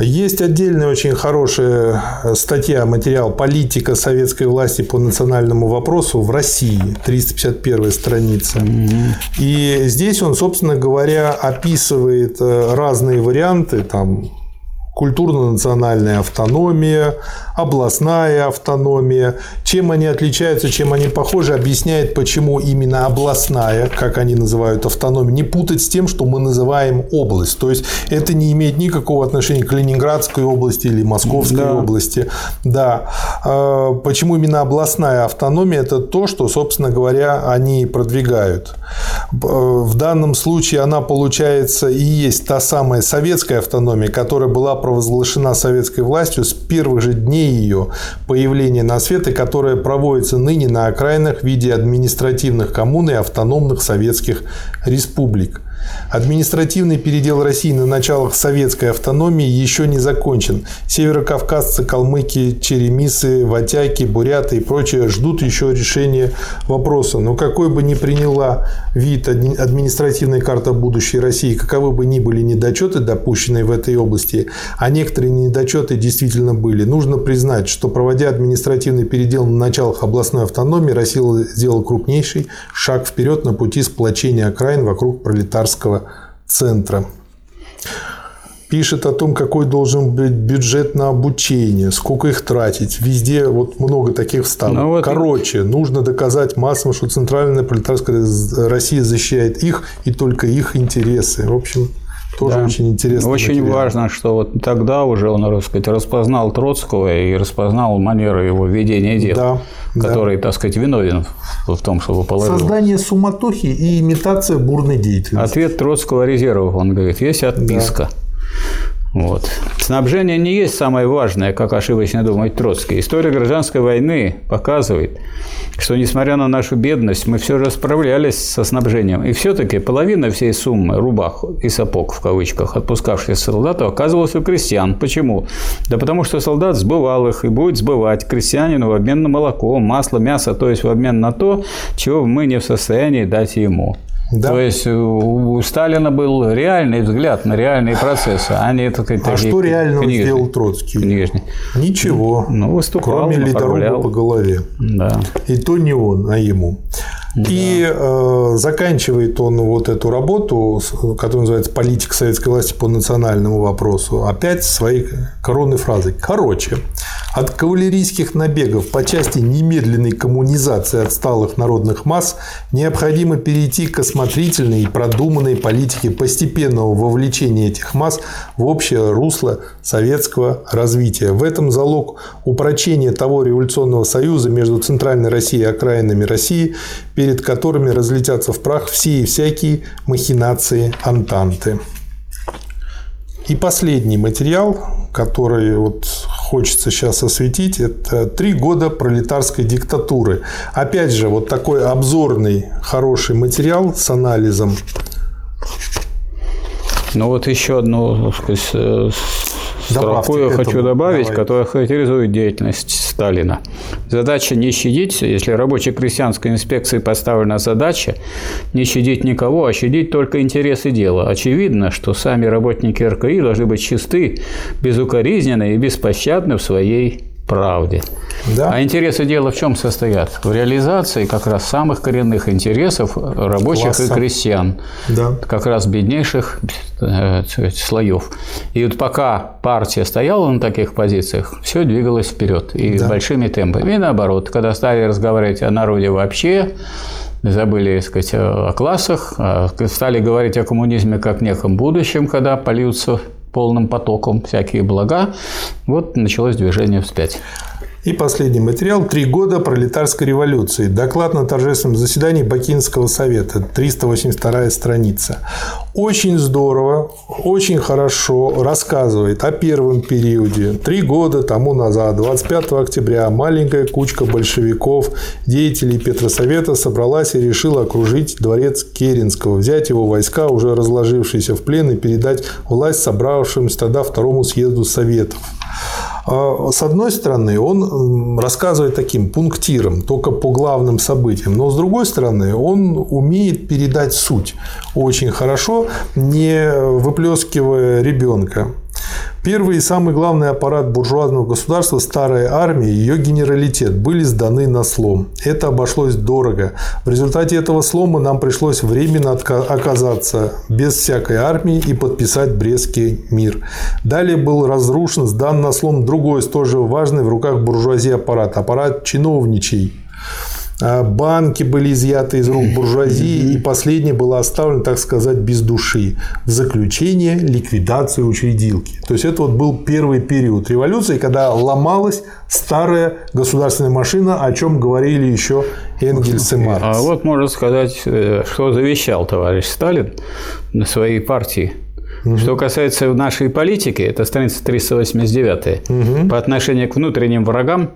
Есть 0.00 0.40
отдельная 0.40 0.88
очень 0.88 1.14
хорошая 1.14 2.02
статья, 2.34 2.84
материал 2.84 3.30
«Политика 3.30 3.94
советской 3.94 4.48
власти 4.48 4.82
по 4.82 4.98
национальному 4.98 5.68
вопросу 5.68 6.20
в 6.20 6.32
России», 6.32 6.82
351 7.04 7.92
страница. 7.92 8.60
И 9.38 9.82
здесь 9.84 10.20
он, 10.20 10.34
собственно 10.34 10.74
говоря, 10.74 11.30
описывает 11.30 12.40
э, 12.40 12.74
разные 12.74 13.22
варианты, 13.22 13.84
там, 13.84 14.30
культурно-национальная 14.94 16.20
автономия, 16.20 17.16
областная 17.56 18.46
автономия. 18.46 19.34
Чем 19.64 19.90
они 19.90 20.06
отличаются, 20.06 20.70
чем 20.70 20.92
они 20.92 21.08
похожи, 21.08 21.52
объясняет, 21.52 22.14
почему 22.14 22.60
именно 22.60 23.06
областная, 23.06 23.88
как 23.88 24.18
они 24.18 24.36
называют 24.36 24.86
автономию, 24.86 25.34
не 25.34 25.42
путать 25.42 25.82
с 25.82 25.88
тем, 25.88 26.06
что 26.06 26.24
мы 26.24 26.38
называем 26.38 27.04
область. 27.10 27.58
То 27.58 27.70
есть 27.70 27.84
это 28.08 28.34
не 28.34 28.52
имеет 28.52 28.78
никакого 28.78 29.26
отношения 29.26 29.64
к 29.64 29.72
Ленинградской 29.72 30.44
области 30.44 30.86
или 30.86 31.02
Московской 31.02 31.64
да. 31.64 31.74
области. 31.74 32.30
Да. 32.62 33.10
А, 33.44 33.94
почему 33.94 34.36
именно 34.36 34.60
областная 34.60 35.24
автономия? 35.24 35.80
Это 35.80 35.98
то, 35.98 36.28
что, 36.28 36.48
собственно 36.48 36.90
говоря, 36.90 37.50
они 37.50 37.84
продвигают. 37.86 38.76
В 39.32 39.94
данном 39.94 40.34
случае 40.34 40.82
она 40.82 41.00
получается 41.00 41.88
и 41.88 42.02
есть 42.02 42.46
та 42.46 42.60
самая 42.60 43.02
советская 43.02 43.58
автономия, 43.58 44.08
которая 44.08 44.48
была 44.48 44.83
провозглашена 44.84 45.54
советской 45.54 46.02
властью 46.02 46.44
с 46.44 46.52
первых 46.52 47.00
же 47.00 47.14
дней 47.14 47.50
ее 47.54 47.88
появления 48.26 48.82
на 48.82 49.00
свет 49.00 49.26
и 49.26 49.32
которая 49.32 49.76
проводится 49.76 50.36
ныне 50.36 50.68
на 50.68 50.88
окраинах 50.88 51.40
в 51.40 51.42
виде 51.42 51.72
административных 51.72 52.70
коммун 52.70 53.08
и 53.08 53.14
автономных 53.14 53.82
советских 53.82 54.42
республик. 54.84 55.62
Административный 56.10 56.96
передел 56.96 57.42
России 57.42 57.72
на 57.72 57.86
началах 57.86 58.34
советской 58.34 58.90
автономии 58.90 59.46
еще 59.46 59.86
не 59.86 59.98
закончен. 59.98 60.64
Северокавказцы, 60.86 61.84
калмыки, 61.84 62.58
черемисы, 62.60 63.44
ватяки, 63.44 64.04
буряты 64.04 64.56
и 64.56 64.60
прочие 64.60 65.08
ждут 65.08 65.42
еще 65.42 65.72
решения 65.72 66.32
вопроса. 66.68 67.18
Но 67.18 67.34
какой 67.34 67.68
бы 67.68 67.82
ни 67.82 67.94
приняла 67.94 68.68
вид 68.94 69.28
административная 69.28 70.40
карта 70.40 70.72
будущей 70.72 71.20
России, 71.20 71.54
каковы 71.54 71.92
бы 71.92 72.06
ни 72.06 72.20
были 72.20 72.40
недочеты, 72.40 73.00
допущенные 73.00 73.64
в 73.64 73.70
этой 73.70 73.96
области, 73.96 74.46
а 74.78 74.90
некоторые 74.90 75.30
недочеты 75.30 75.96
действительно 75.96 76.54
были, 76.54 76.84
нужно 76.84 77.18
признать, 77.18 77.68
что 77.68 77.88
проводя 77.88 78.28
административный 78.28 79.04
передел 79.04 79.44
на 79.46 79.58
началах 79.58 80.02
областной 80.02 80.44
автономии, 80.44 80.92
Россия 80.92 81.22
сделала 81.54 81.82
крупнейший 81.82 82.46
шаг 82.72 83.06
вперед 83.06 83.44
на 83.44 83.52
пути 83.52 83.82
сплочения 83.82 84.48
окраин 84.48 84.84
вокруг 84.84 85.22
пролетарского 85.22 85.73
Волгоградского 85.74 86.04
центра. 86.46 87.04
Пишет 88.68 89.06
о 89.06 89.12
том, 89.12 89.34
какой 89.34 89.66
должен 89.66 90.16
быть 90.16 90.32
бюджет 90.32 90.94
на 90.96 91.08
обучение, 91.08 91.92
сколько 91.92 92.28
их 92.28 92.40
тратить. 92.40 93.00
Везде 93.00 93.46
вот 93.46 93.78
много 93.78 94.12
таких 94.12 94.44
вставок. 94.44 94.74
Ну, 94.74 94.88
вот 94.88 95.04
Короче, 95.04 95.60
и... 95.60 95.62
нужно 95.62 96.02
доказать 96.02 96.56
массам, 96.56 96.92
что 96.92 97.08
Центральная 97.08 97.62
пролетарская 97.62 98.26
Россия 98.68 99.02
защищает 99.02 99.62
их 99.62 99.84
и 100.04 100.12
только 100.12 100.48
их 100.48 100.74
интересы. 100.74 101.46
В 101.46 101.54
общем, 101.54 101.90
тоже 102.38 102.58
да. 102.58 102.64
очень 102.64 102.88
интересно. 102.90 103.30
Очень 103.30 103.60
материал. 103.60 103.74
важно, 103.74 104.08
что 104.08 104.34
вот 104.34 104.62
тогда 104.62 105.04
уже 105.04 105.30
он, 105.30 105.42
так 105.42 105.64
сказать, 105.64 105.88
распознал 105.88 106.50
Троцкого 106.50 107.14
и 107.16 107.34
распознал 107.36 107.98
манеры 107.98 108.44
его 108.46 108.66
ведения 108.66 109.18
дел, 109.18 109.36
да, 109.36 109.58
который, 110.00 110.36
да. 110.36 110.42
так 110.42 110.54
сказать, 110.54 110.76
виновен 110.76 111.26
в 111.66 111.76
том, 111.78 112.00
чтобы 112.00 112.24
положил. 112.24 112.58
Создание 112.58 112.98
суматохи 112.98 113.66
и 113.66 114.00
имитация 114.00 114.58
бурной 114.58 114.98
деятельности. 114.98 115.50
Ответ 115.50 115.76
Троцкого 115.76 116.24
резерва, 116.24 116.76
он 116.76 116.94
говорит, 116.94 117.20
есть 117.20 117.42
отписка. 117.42 118.08
Да. 118.10 119.03
Вот. 119.14 119.48
Снабжение 119.78 120.38
не 120.38 120.52
есть 120.52 120.74
самое 120.74 121.06
важное, 121.06 121.52
как 121.52 121.72
ошибочно 121.72 122.24
думает 122.24 122.56
Троцкий. 122.56 122.98
История 122.98 123.30
гражданской 123.30 123.80
войны 123.80 124.34
показывает, 124.48 125.20
что 125.78 125.94
несмотря 125.96 126.34
на 126.34 126.48
нашу 126.48 126.74
бедность, 126.74 127.28
мы 127.28 127.38
все 127.38 127.58
же 127.58 127.70
справлялись 127.70 128.36
со 128.36 128.64
снабжением. 128.64 129.22
И 129.22 129.32
все-таки 129.32 129.78
половина 129.78 130.30
всей 130.30 130.52
суммы 130.52 130.96
рубах 130.96 131.44
и 131.62 131.68
сапог, 131.68 132.12
в 132.12 132.20
кавычках, 132.20 132.76
отпускавшихся 132.76 133.36
солдату, 133.40 133.86
оказывалась 133.86 134.34
у 134.34 134.42
крестьян. 134.42 134.94
Почему? 134.94 135.46
Да 135.88 135.96
потому 135.96 136.24
что 136.24 136.40
солдат 136.40 136.74
сбывал 136.74 137.28
их 137.28 137.44
и 137.44 137.48
будет 137.48 137.76
сбывать 137.76 138.26
крестьянину 138.26 138.88
в 138.88 138.94
обмен 138.94 139.22
на 139.22 139.28
молоко, 139.28 139.78
масло, 139.78 140.18
мясо, 140.18 140.54
то 140.54 140.68
есть 140.68 140.82
в 140.82 140.88
обмен 140.88 141.20
на 141.20 141.30
то, 141.30 141.64
чего 141.94 142.26
мы 142.26 142.46
не 142.46 142.58
в 142.58 142.64
состоянии 142.64 143.24
дать 143.24 143.54
ему. 143.54 143.96
Да. 144.34 144.50
То 144.50 144.60
есть 144.60 144.86
у 144.86 145.60
Сталина 145.62 146.10
был 146.10 146.50
реальный 146.50 147.02
взгляд 147.02 147.44
на 147.44 147.54
реальные 147.54 147.96
процессы, 147.96 148.50
а 148.50 148.72
не 148.72 148.90
только 148.90 149.14
А 149.24 149.36
что 149.36 149.60
реально 149.60 150.00
книжные. 150.00 150.22
сделал 150.22 150.46
Троцкий? 150.48 150.98
Книжный. 150.98 151.42
Ничего. 151.76 152.46
Ну, 152.48 152.74
выступал, 152.74 153.18
Кроме 153.18 153.36
ледорубы 153.36 154.02
по 154.02 154.08
голове. 154.10 154.60
Да. 154.78 155.20
И 155.46 155.56
то 155.56 155.78
не 155.78 155.92
он, 155.92 156.30
а 156.30 156.38
ему. 156.38 156.80
Да. 157.36 157.50
И 157.50 157.84
э, 157.88 158.52
заканчивает 158.56 159.40
он 159.40 159.60
вот 159.60 159.88
эту 159.88 160.10
работу, 160.10 160.80
которая 161.18 161.40
называется 161.40 161.72
«Политика 161.72 162.14
советской 162.14 162.48
власти 162.48 162.74
по 162.74 162.86
национальному 162.86 163.60
вопросу», 163.60 164.24
опять 164.26 164.62
своей 164.62 165.08
коронной 165.42 165.78
фразой. 165.78 166.14
Короче, 166.18 166.76
от 167.34 167.50
кавалерийских 167.50 168.34
набегов 168.34 168.90
по 168.90 169.04
части 169.04 169.40
немедленной 169.40 170.12
коммунизации 170.12 171.02
отсталых 171.04 171.56
народных 171.56 172.04
масс 172.04 172.36
необходимо 172.70 173.36
перейти 173.36 173.88
к 173.88 173.98
осмотрительной 173.98 174.82
и 174.82 174.86
продуманной 174.86 175.56
политике 175.56 176.10
постепенного 176.10 176.94
вовлечения 176.94 177.68
этих 177.68 177.92
масс 177.94 178.20
в 178.56 178.64
общее 178.64 179.10
русло 179.12 179.60
советского 179.82 180.62
развития. 180.70 181.32
В 181.32 181.42
этом 181.42 181.72
залог 181.72 182.20
упрочения 182.44 183.10
того 183.10 183.42
революционного 183.42 184.04
союза 184.04 184.48
между 184.48 184.78
Центральной 184.78 185.28
Россией 185.28 185.62
и 185.62 185.66
окраинами 185.66 186.22
России, 186.22 186.76
перед 187.16 187.42
которыми 187.42 187.90
разлетятся 187.90 188.52
в 188.52 188.60
прах 188.60 188.86
все 188.86 189.22
и 189.22 189.24
всякие 189.24 189.80
махинации 190.06 190.94
Антанты. 191.02 191.80
И 193.46 193.56
последний 193.56 194.16
материал, 194.16 194.78
который 195.12 195.76
вот 195.76 196.06
хочется 196.28 196.90
сейчас 196.90 197.22
осветить, 197.22 197.78
это 197.78 198.26
три 198.26 198.54
года 198.54 198.88
пролетарской 198.88 199.64
диктатуры. 199.64 200.42
Опять 200.72 201.12
же, 201.12 201.28
вот 201.28 201.48
такой 201.48 201.84
обзорный 201.84 202.70
хороший 202.82 203.36
материал 203.36 203.94
с 203.94 204.08
анализом. 204.08 204.76
Ну 207.12 207.26
вот 207.26 207.46
еще 207.46 207.78
одну 207.78 208.32
сказать, 208.32 209.14
строку 209.88 210.38
я 210.38 210.50
хочу 210.50 210.82
добавить, 210.82 211.26
Давай. 211.26 211.36
которая 211.36 211.64
характеризует 211.64 212.32
деятельность 212.32 212.90
Сталина. 212.90 213.60
Задача 214.08 214.54
не 214.56 214.70
щадить, 214.70 215.22
если 215.22 215.52
рабоче-крестьянской 215.52 216.50
инспекции 216.50 216.98
поставлена 216.98 217.58
задача, 217.58 218.16
не 218.72 218.84
щадить 218.84 219.24
никого, 219.24 219.66
а 219.66 219.72
щадить 219.72 220.10
только 220.10 220.40
интересы 220.40 220.90
дела. 220.90 221.28
Очевидно, 221.28 221.90
что 221.90 222.14
сами 222.14 222.46
работники 222.46 223.02
РКИ 223.02 223.40
должны 223.40 223.66
быть 223.66 223.80
чисты, 223.80 224.40
безукоризненны 224.80 225.74
и 225.74 225.76
беспощадны 225.76 226.56
в 226.56 226.62
своей 226.62 227.33
правде. 227.46 228.02
Да. 228.56 228.70
А 228.72 228.82
интересы 228.82 229.24
дела 229.24 229.50
в 229.50 229.56
чем 229.56 229.76
состоят? 229.76 230.40
В 230.44 230.52
реализации 230.52 231.24
как 231.24 231.46
раз 231.46 231.64
самых 231.64 232.02
коренных 232.02 232.48
интересов 232.48 233.16
рабочих 233.16 233.84
Класса. 233.84 234.04
и 234.04 234.08
крестьян, 234.08 234.80
да. 235.08 235.32
как 235.46 235.66
раз 235.66 235.86
беднейших 235.86 236.60
э, 237.00 237.42
слоев. 237.74 238.30
И 238.74 238.84
вот 238.84 238.98
пока 238.98 239.38
партия 239.62 240.04
стояла 240.04 240.50
на 240.50 240.60
таких 240.60 240.94
позициях, 240.94 241.54
все 241.62 241.84
двигалось 241.84 242.28
вперед 242.28 242.74
и 242.74 242.98
да. 242.98 243.08
большими 243.08 243.48
темпами. 243.48 243.94
И 243.94 243.98
наоборот, 243.98 244.50
когда 244.50 244.74
стали 244.74 245.04
разговаривать 245.04 245.62
о 245.62 245.70
народе 245.70 246.10
вообще, 246.10 246.72
забыли 247.42 248.00
сказать, 248.00 248.30
о 248.34 248.72
классах, 248.72 249.34
а 249.38 249.68
стали 249.86 250.18
говорить 250.18 250.56
о 250.56 250.64
коммунизме 250.64 251.18
как 251.18 251.40
неком 251.40 251.76
будущем, 251.76 252.26
когда 252.26 252.56
польются 252.56 253.20
полным 253.54 253.88
потоком 253.88 254.42
всякие 254.42 254.82
блага, 254.82 255.34
вот 255.86 256.16
началось 256.16 256.56
движение 256.56 257.00
вспять. 257.00 257.40
И 258.04 258.12
последний 258.12 258.60
материал 258.60 259.06
«Три 259.06 259.24
года 259.24 259.60
пролетарской 259.60 260.26
революции». 260.26 260.88
Доклад 260.88 261.32
на 261.32 261.46
торжественном 261.46 261.96
заседании 261.96 262.42
Бакинского 262.42 263.06
совета. 263.06 263.60
382 263.60 264.68
страница. 264.68 265.38
Очень 265.94 266.38
здорово, 266.38 267.12
очень 267.28 267.78
хорошо 267.78 268.62
рассказывает 268.62 269.42
о 269.42 269.52
первом 269.52 270.02
периоде. 270.02 270.74
Три 270.74 271.00
года 271.00 271.42
тому 271.42 271.72
назад, 271.72 272.16
25 272.16 272.72
октября, 272.72 273.30
маленькая 273.30 273.86
кучка 273.86 274.26
большевиков, 274.26 275.08
деятелей 275.46 275.96
Петросовета 275.96 276.74
собралась 276.74 277.34
и 277.34 277.40
решила 277.40 277.84
окружить 277.84 278.36
дворец 278.38 278.84
Керенского, 278.84 279.56
взять 279.56 279.88
его 279.88 280.06
войска, 280.06 280.48
уже 280.48 280.74
разложившиеся 280.74 281.54
в 281.54 281.62
плен, 281.62 281.90
и 281.92 281.96
передать 281.96 282.44
власть 282.68 283.02
собравшимся 283.02 283.78
тогда 283.78 284.02
Второму 284.02 284.44
съезду 284.44 284.84
Советов. 284.84 285.38
А, 286.26 286.70
с 286.72 286.82
одной 286.82 287.10
стороны, 287.12 287.58
он 287.58 288.38
рассказывает 288.38 288.94
таким 288.94 289.30
пунктиром, 289.30 290.02
только 290.02 290.30
по 290.30 290.50
главным 290.50 290.98
событиям, 290.98 291.56
но 291.56 291.70
с 291.70 291.76
другой 291.76 292.06
стороны, 292.06 292.54
он 292.54 293.06
умеет 293.10 293.68
передать 293.68 294.12
суть 294.12 294.54
очень 294.94 295.30
хорошо, 295.30 295.86
не 296.14 296.70
выплескивая 296.72 298.02
ребенка. 298.02 298.68
Первый 299.44 299.76
и 299.76 299.80
самый 299.80 300.14
главный 300.14 300.48
аппарат 300.48 300.90
буржуазного 300.90 301.44
государства, 301.44 301.98
старая 301.98 302.50
армия, 302.50 302.88
ее 302.88 303.18
генералитет 303.18 303.94
были 303.94 304.22
сданы 304.22 304.66
на 304.66 304.84
слом. 304.84 305.28
Это 305.44 305.66
обошлось 305.66 306.14
дорого. 306.14 306.72
В 307.04 307.10
результате 307.10 307.56
этого 307.56 307.82
слома 307.82 308.20
нам 308.20 308.40
пришлось 308.40 308.82
временно 308.82 309.32
оказаться 309.32 310.54
без 310.70 310.94
всякой 310.94 311.36
армии 311.36 311.78
и 311.78 311.92
подписать 311.92 312.54
Брестский 312.54 313.26
мир. 313.30 313.66
Далее 314.02 314.38
был 314.38 314.66
разрушен, 314.66 315.26
сдан 315.26 315.60
на 315.60 315.72
слом 315.72 316.06
другой, 316.06 316.40
тоже 316.40 316.78
важный 316.78 317.22
в 317.22 317.28
руках 317.28 317.60
буржуазии 317.60 318.12
аппарат, 318.12 318.56
аппарат 318.56 319.04
чиновничий 319.04 319.92
банки 320.80 321.62
были 321.62 321.92
изъяты 321.92 322.38
из 322.38 322.48
рук 322.48 322.64
буржуазии, 322.74 323.52
и 323.52 323.58
последнее 323.58 324.14
было 324.14 324.38
оставлено, 324.38 324.82
так 324.82 324.98
сказать, 324.98 325.38
без 325.38 325.60
души. 325.60 326.16
В 326.46 326.50
заключение 326.50 327.36
ликвидации 327.36 328.22
учредилки. 328.22 328.98
То 329.06 329.14
есть, 329.14 329.24
это 329.24 329.42
вот 329.42 329.52
был 329.52 329.78
первый 329.78 330.20
период 330.20 330.70
революции, 330.70 331.18
когда 331.18 331.52
ломалась 331.52 332.22
старая 332.48 333.18
государственная 333.32 333.90
машина, 333.90 334.44
о 334.44 334.52
чем 334.52 334.80
говорили 334.80 335.26
еще 335.26 335.64
Энгельс 336.00 336.52
и 336.52 336.56
Маркс. 336.56 336.84
А 336.84 337.00
вот 337.00 337.24
можно 337.24 337.46
сказать, 337.48 338.02
э, 338.06 338.42
что 338.50 338.72
завещал 338.72 339.26
товарищ 339.26 339.66
Сталин 339.66 340.12
на 340.72 340.86
своей 340.86 341.20
партии. 341.20 341.72
Угу. 342.24 342.38
Что 342.38 342.56
касается 342.56 343.12
нашей 343.12 343.50
политики, 343.50 344.02
это 344.02 344.24
страница 344.24 344.64
389. 344.64 345.90
Угу. 345.90 346.28
По 346.28 346.38
отношению 346.38 346.88
к 346.88 346.96
внутренним 346.96 347.44
врагам 347.44 347.90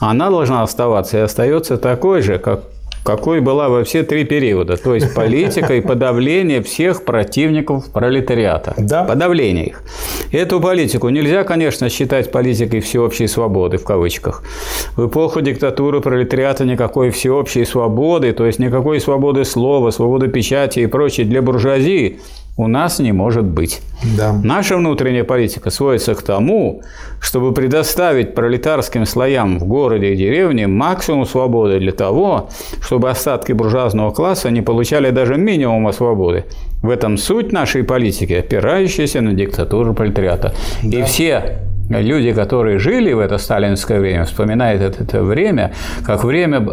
она 0.00 0.30
должна 0.30 0.62
оставаться 0.62 1.18
и 1.18 1.20
остается 1.20 1.76
такой 1.76 2.22
же, 2.22 2.38
как 2.38 2.62
какой 3.04 3.40
была 3.40 3.68
во 3.68 3.82
все 3.82 4.02
три 4.02 4.24
периода. 4.24 4.76
То 4.76 4.94
есть 4.94 5.14
политика 5.14 5.74
и 5.74 5.80
подавление 5.80 6.62
всех 6.62 7.04
противников 7.04 7.90
пролетариата. 7.90 8.74
Да. 8.76 9.04
Подавление 9.04 9.66
их. 9.68 9.82
Эту 10.32 10.60
политику 10.60 11.08
нельзя, 11.08 11.44
конечно, 11.44 11.88
считать 11.88 12.30
политикой 12.30 12.80
всеобщей 12.80 13.26
свободы, 13.26 13.78
в 13.78 13.84
кавычках. 13.84 14.42
В 14.96 15.06
эпоху 15.06 15.40
диктатуры 15.40 16.00
пролетариата 16.00 16.64
никакой 16.64 17.10
всеобщей 17.10 17.64
свободы, 17.64 18.32
то 18.32 18.46
есть 18.46 18.58
никакой 18.58 19.00
свободы 19.00 19.44
слова, 19.44 19.90
свободы 19.90 20.28
печати 20.28 20.80
и 20.80 20.86
прочее 20.86 21.26
для 21.26 21.40
буржуазии 21.40 22.20
у 22.56 22.66
нас 22.66 22.98
не 22.98 23.12
может 23.12 23.44
быть. 23.44 23.80
Да. 24.16 24.32
Наша 24.42 24.76
внутренняя 24.76 25.24
политика 25.24 25.70
сводится 25.70 26.14
к 26.14 26.22
тому, 26.22 26.82
чтобы 27.20 27.52
предоставить 27.54 28.34
пролетарским 28.34 29.06
слоям 29.06 29.58
в 29.58 29.64
городе 29.64 30.12
и 30.12 30.16
деревне 30.16 30.66
максимум 30.66 31.26
свободы 31.26 31.78
для 31.78 31.92
того, 31.92 32.48
чтобы 32.80 33.10
остатки 33.10 33.52
буржуазного 33.52 34.10
класса 34.10 34.50
не 34.50 34.62
получали 34.62 35.10
даже 35.10 35.36
минимума 35.36 35.92
свободы. 35.92 36.44
В 36.82 36.90
этом 36.90 37.18
суть 37.18 37.52
нашей 37.52 37.82
политики, 37.82 38.32
опирающаяся 38.32 39.20
на 39.20 39.34
диктатуру 39.34 39.94
пролетариата. 39.94 40.54
Да. 40.82 40.98
И 40.98 41.02
все 41.02 41.58
люди, 41.90 42.32
которые 42.32 42.78
жили 42.78 43.12
в 43.12 43.18
это 43.18 43.38
сталинское 43.38 44.00
время, 44.00 44.24
вспоминают 44.24 44.82
это, 44.82 45.02
это 45.02 45.22
время 45.22 45.72
как 46.04 46.24
время 46.24 46.64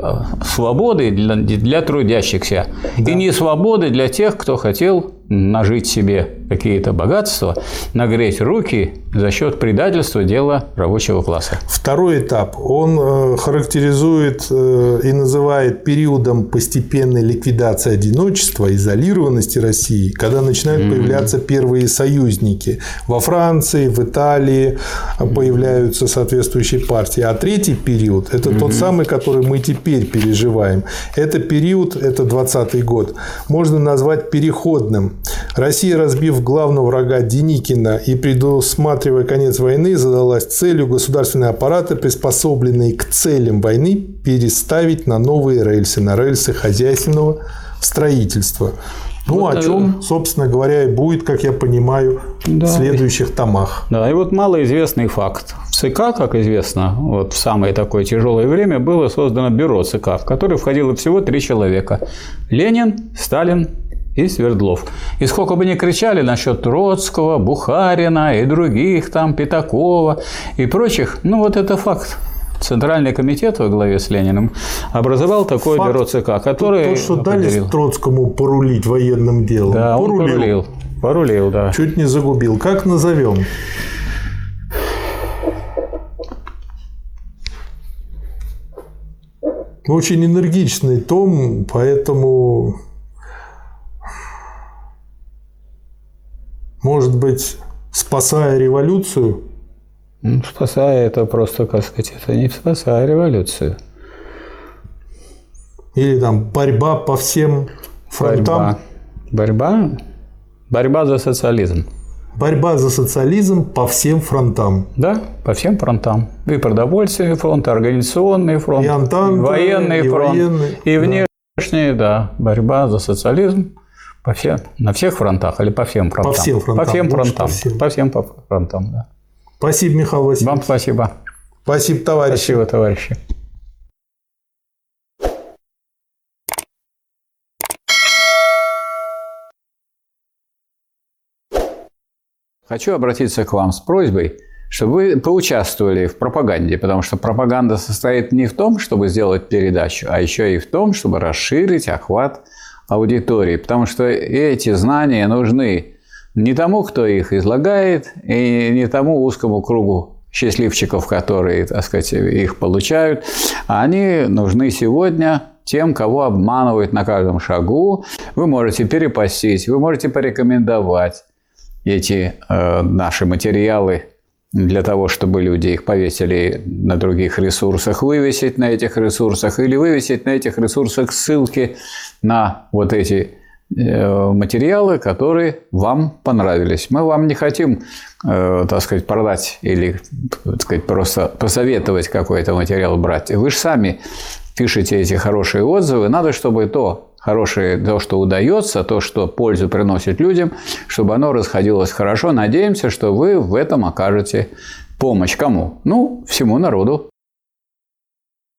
свободы 0.44 1.12
для, 1.12 1.36
для 1.36 1.82
трудящихся 1.82 2.68
да. 2.98 3.12
и 3.12 3.16
не 3.16 3.32
свободы 3.32 3.90
для 3.90 4.08
тех, 4.08 4.38
кто 4.38 4.58
хотел 4.58 5.14
нажить 5.30 5.88
себе 5.88 6.38
какие-то 6.50 6.94
богатства, 6.94 7.56
нагреть 7.94 8.40
руки 8.40 8.94
за 9.14 9.32
счет 9.32 9.60
предательства 9.60 10.24
дела 10.24 10.66
рабочего 10.76 11.22
класса. 11.22 11.60
Второй 11.68 12.20
этап. 12.20 12.56
Он 12.58 13.00
э, 13.00 13.38
характеризует 13.38 14.48
э, 14.50 15.00
и 15.04 15.12
называет 15.12 15.84
периодом 15.84 16.46
постепенной 16.46 17.24
ликвидации 17.24 17.94
одиночества, 17.94 18.74
изолированности 18.74 19.60
России, 19.60 20.12
когда 20.12 20.42
начинают 20.42 20.84
mm-hmm. 20.84 20.90
появляться 20.90 21.40
первые 21.40 21.88
союзники. 21.88 22.80
Во 23.08 23.20
Франции, 23.20 23.88
в 23.88 24.00
Италии 24.00 24.78
появляются 25.20 26.08
соответствующие 26.08 26.82
партии. 26.82 27.22
А 27.22 27.34
третий 27.34 27.76
период– 27.76 28.30
это 28.34 28.50
mm-hmm. 28.50 28.60
тот 28.60 28.74
самый, 28.74 29.06
который 29.06 29.46
мы 29.46 29.60
теперь 29.60 30.06
переживаем. 30.06 30.84
Это 31.16 31.40
период, 31.40 31.96
это 31.96 32.24
20 32.24 32.86
год, 32.86 33.16
можно 33.50 33.80
назвать 33.80 34.30
переходным. 34.32 35.17
Россия, 35.56 35.98
разбив 35.98 36.44
главного 36.44 36.88
врага 36.88 37.22
Деникина 37.22 37.98
и 37.98 38.16
предусматривая 38.16 39.24
конец 39.24 39.60
войны, 39.60 39.96
задалась 39.98 40.46
целью 40.46 40.88
государственные 40.88 41.50
аппараты, 41.50 41.96
приспособленные 41.96 42.94
к 42.94 43.06
целям 43.06 43.62
войны, 43.62 43.96
переставить 44.24 45.08
на 45.08 45.20
новые 45.20 45.64
рельсы, 45.64 46.02
на 46.02 46.16
рельсы 46.16 46.54
хозяйственного 46.54 47.40
строительства. 47.82 48.72
Ну, 49.28 49.40
Вот, 49.42 49.56
о 49.56 49.60
э, 49.60 49.62
чем, 49.62 50.02
собственно 50.02 50.48
говоря, 50.48 50.84
и 50.84 50.88
будет, 50.88 51.24
как 51.24 51.44
я 51.44 51.52
понимаю, 51.52 52.22
Да. 52.46 52.66
в 52.66 52.70
следующих 52.70 53.36
томах. 53.36 53.86
Да, 53.90 54.10
и 54.10 54.14
вот 54.14 54.32
малоизвестный 54.32 55.08
факт. 55.08 55.54
В 55.70 55.76
ЦК, 55.76 56.16
как 56.18 56.34
известно, 56.36 56.96
вот 56.98 57.34
в 57.34 57.38
самое 57.38 57.74
такое 57.74 58.06
тяжелое 58.06 58.48
время 58.48 58.80
было 58.80 59.10
создано 59.10 59.50
бюро 59.50 59.84
ЦК, 59.84 60.20
в 60.20 60.26
которое 60.26 60.56
входило 60.56 60.96
всего 60.96 61.20
три 61.22 61.42
человека. 61.42 62.08
Ленин, 62.50 63.12
Сталин 63.20 63.68
и 64.18 64.28
Свердлов. 64.28 64.84
И 65.20 65.28
сколько 65.28 65.56
бы 65.56 65.66
ни 65.66 65.76
кричали 65.76 66.22
насчет 66.22 66.62
Троцкого, 66.64 67.38
Бухарина 67.38 68.40
и 68.40 68.46
других 68.46 69.12
там, 69.12 69.34
Пятакова 69.34 70.20
и 70.58 70.66
прочих, 70.66 71.20
ну 71.24 71.38
вот 71.40 71.56
это 71.56 71.78
факт. 71.78 72.18
Центральный 72.60 73.14
комитет 73.14 73.60
во 73.60 73.70
главе 73.70 74.00
с 74.00 74.10
Лениным 74.10 74.52
образовал 74.92 75.46
такое 75.46 75.78
Факт. 75.78 75.94
бюро 75.94 76.06
ЦК, 76.06 76.44
которое 76.44 76.90
То, 76.90 76.96
что 76.96 77.16
дали. 77.18 77.62
Троцкому 77.70 78.32
порулить 78.32 78.88
военным 78.88 79.46
делом. 79.46 79.74
Да, 79.74 79.98
он 79.98 80.18
порулил. 80.18 80.66
Порулил, 81.00 81.52
да. 81.52 81.72
Чуть 81.72 81.96
не 81.98 82.06
загубил. 82.06 82.58
Как 82.58 82.88
назовем? 82.88 83.46
Очень 89.88 90.26
энергичный 90.26 91.00
том, 91.00 91.66
поэтому, 91.72 92.76
может 96.88 97.14
быть, 97.18 97.58
спасая 97.92 98.58
революцию, 98.58 99.42
Ну, 100.22 100.42
Спасая 100.44 101.06
это 101.08 101.26
просто, 101.26 101.66
как 101.66 101.84
сказать, 101.84 102.14
это 102.18 102.34
не 102.36 102.48
спасая 102.50 103.06
революцию. 103.06 103.76
или 105.96 106.20
там 106.20 106.44
борьба 106.44 106.96
по 106.96 107.16
всем 107.18 107.68
фронтам, 108.10 108.46
Борьба. 108.56 108.80
Борьба. 109.32 109.98
Борьба 110.70 111.06
за 111.06 111.18
социализм. 111.18 111.86
борьба 112.36 112.78
за 112.78 112.90
социализм 112.90 113.64
по 113.66 113.86
всем 113.88 114.22
фронтам. 114.22 114.86
Да, 114.96 115.22
по 115.44 115.54
всем 115.54 115.78
фронтам. 115.78 116.30
И 116.46 116.58
продовольственный 116.58 117.36
фронт, 117.36 117.68
и 117.68 117.72
организационный 117.72 118.58
фронт, 118.60 118.86
И 118.86 118.90
Антанта, 118.90 119.42
военный 119.42 120.00
и 120.06 120.10
фронт, 120.10 120.30
военный, 120.30 120.78
и 120.86 120.96
да. 120.98 121.02
внешний, 121.58 121.94
да. 121.94 122.32
Борьба 122.38 122.88
за 122.88 123.00
социализм 123.00 123.74
по 124.28 124.34
всем, 124.34 124.58
на 124.78 124.92
всех 124.92 125.16
фронтах 125.16 125.62
или 125.62 125.70
по 125.70 125.86
всем 125.86 126.12
фронтам? 126.12 126.34
всем 126.34 126.60
фронтам, 126.60 126.86
По 126.86 126.92
всем 126.92 127.10
фронтам. 127.10 127.36
по 127.38 127.48
всем. 127.48 127.78
По 127.78 127.90
всем 127.90 128.10
по- 128.12 128.24
фронтам, 128.50 128.92
да. 128.92 129.08
Спасибо, 129.58 129.96
Михаил 129.96 130.24
Васильевич. 130.26 130.48
Вам 130.54 130.64
спасибо. 130.64 131.12
Спасибо, 131.64 132.04
товарищи. 132.04 132.42
Спасибо, 132.44 132.66
товарищи. 132.66 133.18
Хочу 142.68 142.94
обратиться 142.94 143.46
к 143.46 143.54
вам 143.54 143.72
с 143.72 143.80
просьбой, 143.80 144.38
чтобы 144.70 144.94
вы 144.94 145.18
поучаствовали 145.22 146.08
в 146.08 146.18
пропаганде, 146.18 146.78
потому 146.78 147.02
что 147.02 147.16
пропаганда 147.16 147.78
состоит 147.78 148.34
не 148.34 148.48
в 148.48 148.54
том, 148.54 148.78
чтобы 148.80 149.08
сделать 149.08 149.48
передачу, 149.48 150.08
а 150.10 150.20
еще 150.20 150.54
и 150.54 150.58
в 150.60 150.70
том, 150.70 150.94
чтобы 150.94 151.20
расширить 151.22 151.88
охват 151.88 152.42
аудитории, 152.88 153.58
потому 153.58 153.86
что 153.86 154.04
эти 154.06 154.74
знания 154.74 155.28
нужны 155.28 155.96
не 156.36 156.54
тому, 156.54 156.84
кто 156.84 157.06
их 157.06 157.34
излагает, 157.34 158.14
и 158.24 158.70
не 158.72 158.88
тому 158.88 159.24
узкому 159.24 159.62
кругу 159.62 160.18
счастливчиков, 160.32 161.08
которые, 161.08 161.66
так 161.66 161.84
сказать, 161.84 162.14
их 162.14 162.60
получают, 162.60 163.26
они 163.66 164.26
нужны 164.28 164.70
сегодня 164.70 165.44
тем, 165.64 165.94
кого 165.94 166.24
обманывают 166.24 166.94
на 166.94 167.04
каждом 167.04 167.40
шагу. 167.40 168.06
Вы 168.36 168.48
можете 168.48 168.86
перепостить, 168.86 169.68
вы 169.68 169.80
можете 169.80 170.10
порекомендовать 170.10 171.26
эти 171.84 172.36
э, 172.48 172.82
наши 172.84 173.26
материалы 173.26 174.04
для 174.66 174.82
того, 174.82 175.08
чтобы 175.08 175.44
люди 175.44 175.68
их 175.68 175.86
повесили 175.86 176.62
на 176.66 176.96
других 176.96 177.38
ресурсах, 177.38 178.02
вывесить 178.02 178.58
на 178.58 178.72
этих 178.72 178.98
ресурсах 178.98 179.60
или 179.60 179.76
вывесить 179.76 180.26
на 180.26 180.32
этих 180.32 180.58
ресурсах 180.58 181.12
ссылки 181.12 181.78
на 182.24 182.68
вот 182.72 182.92
эти 182.92 183.36
э, 183.78 184.32
материалы, 184.34 184.98
которые 184.98 185.60
вам 185.72 186.18
понравились. 186.24 186.88
Мы 186.90 187.04
вам 187.04 187.28
не 187.28 187.36
хотим, 187.36 187.84
э, 188.28 188.66
так 188.68 188.82
сказать, 188.82 189.06
продать 189.06 189.60
или, 189.62 190.02
так 190.44 190.62
сказать, 190.64 190.88
просто 190.88 191.28
посоветовать 191.28 192.08
какой-то 192.08 192.56
материал 192.56 192.98
брать. 192.98 193.30
Вы 193.30 193.52
же 193.52 193.58
сами 193.58 194.00
пишете 194.56 195.00
эти 195.00 195.14
хорошие 195.14 195.64
отзывы. 195.64 196.10
Надо, 196.10 196.32
чтобы 196.32 196.66
то 196.66 197.07
хорошее, 197.20 197.78
то, 197.78 198.00
что 198.00 198.20
удается, 198.20 198.84
то, 198.84 199.00
что 199.00 199.28
пользу 199.28 199.70
приносит 199.70 200.20
людям, 200.20 200.54
чтобы 200.88 201.16
оно 201.16 201.34
расходилось 201.34 201.92
хорошо. 201.92 202.32
Надеемся, 202.32 202.90
что 202.90 203.14
вы 203.14 203.40
в 203.40 203.56
этом 203.56 203.86
окажете 203.86 204.50
помощь. 204.98 205.36
Кому? 205.36 205.82
Ну, 205.84 206.24
всему 206.28 206.58
народу. 206.58 207.10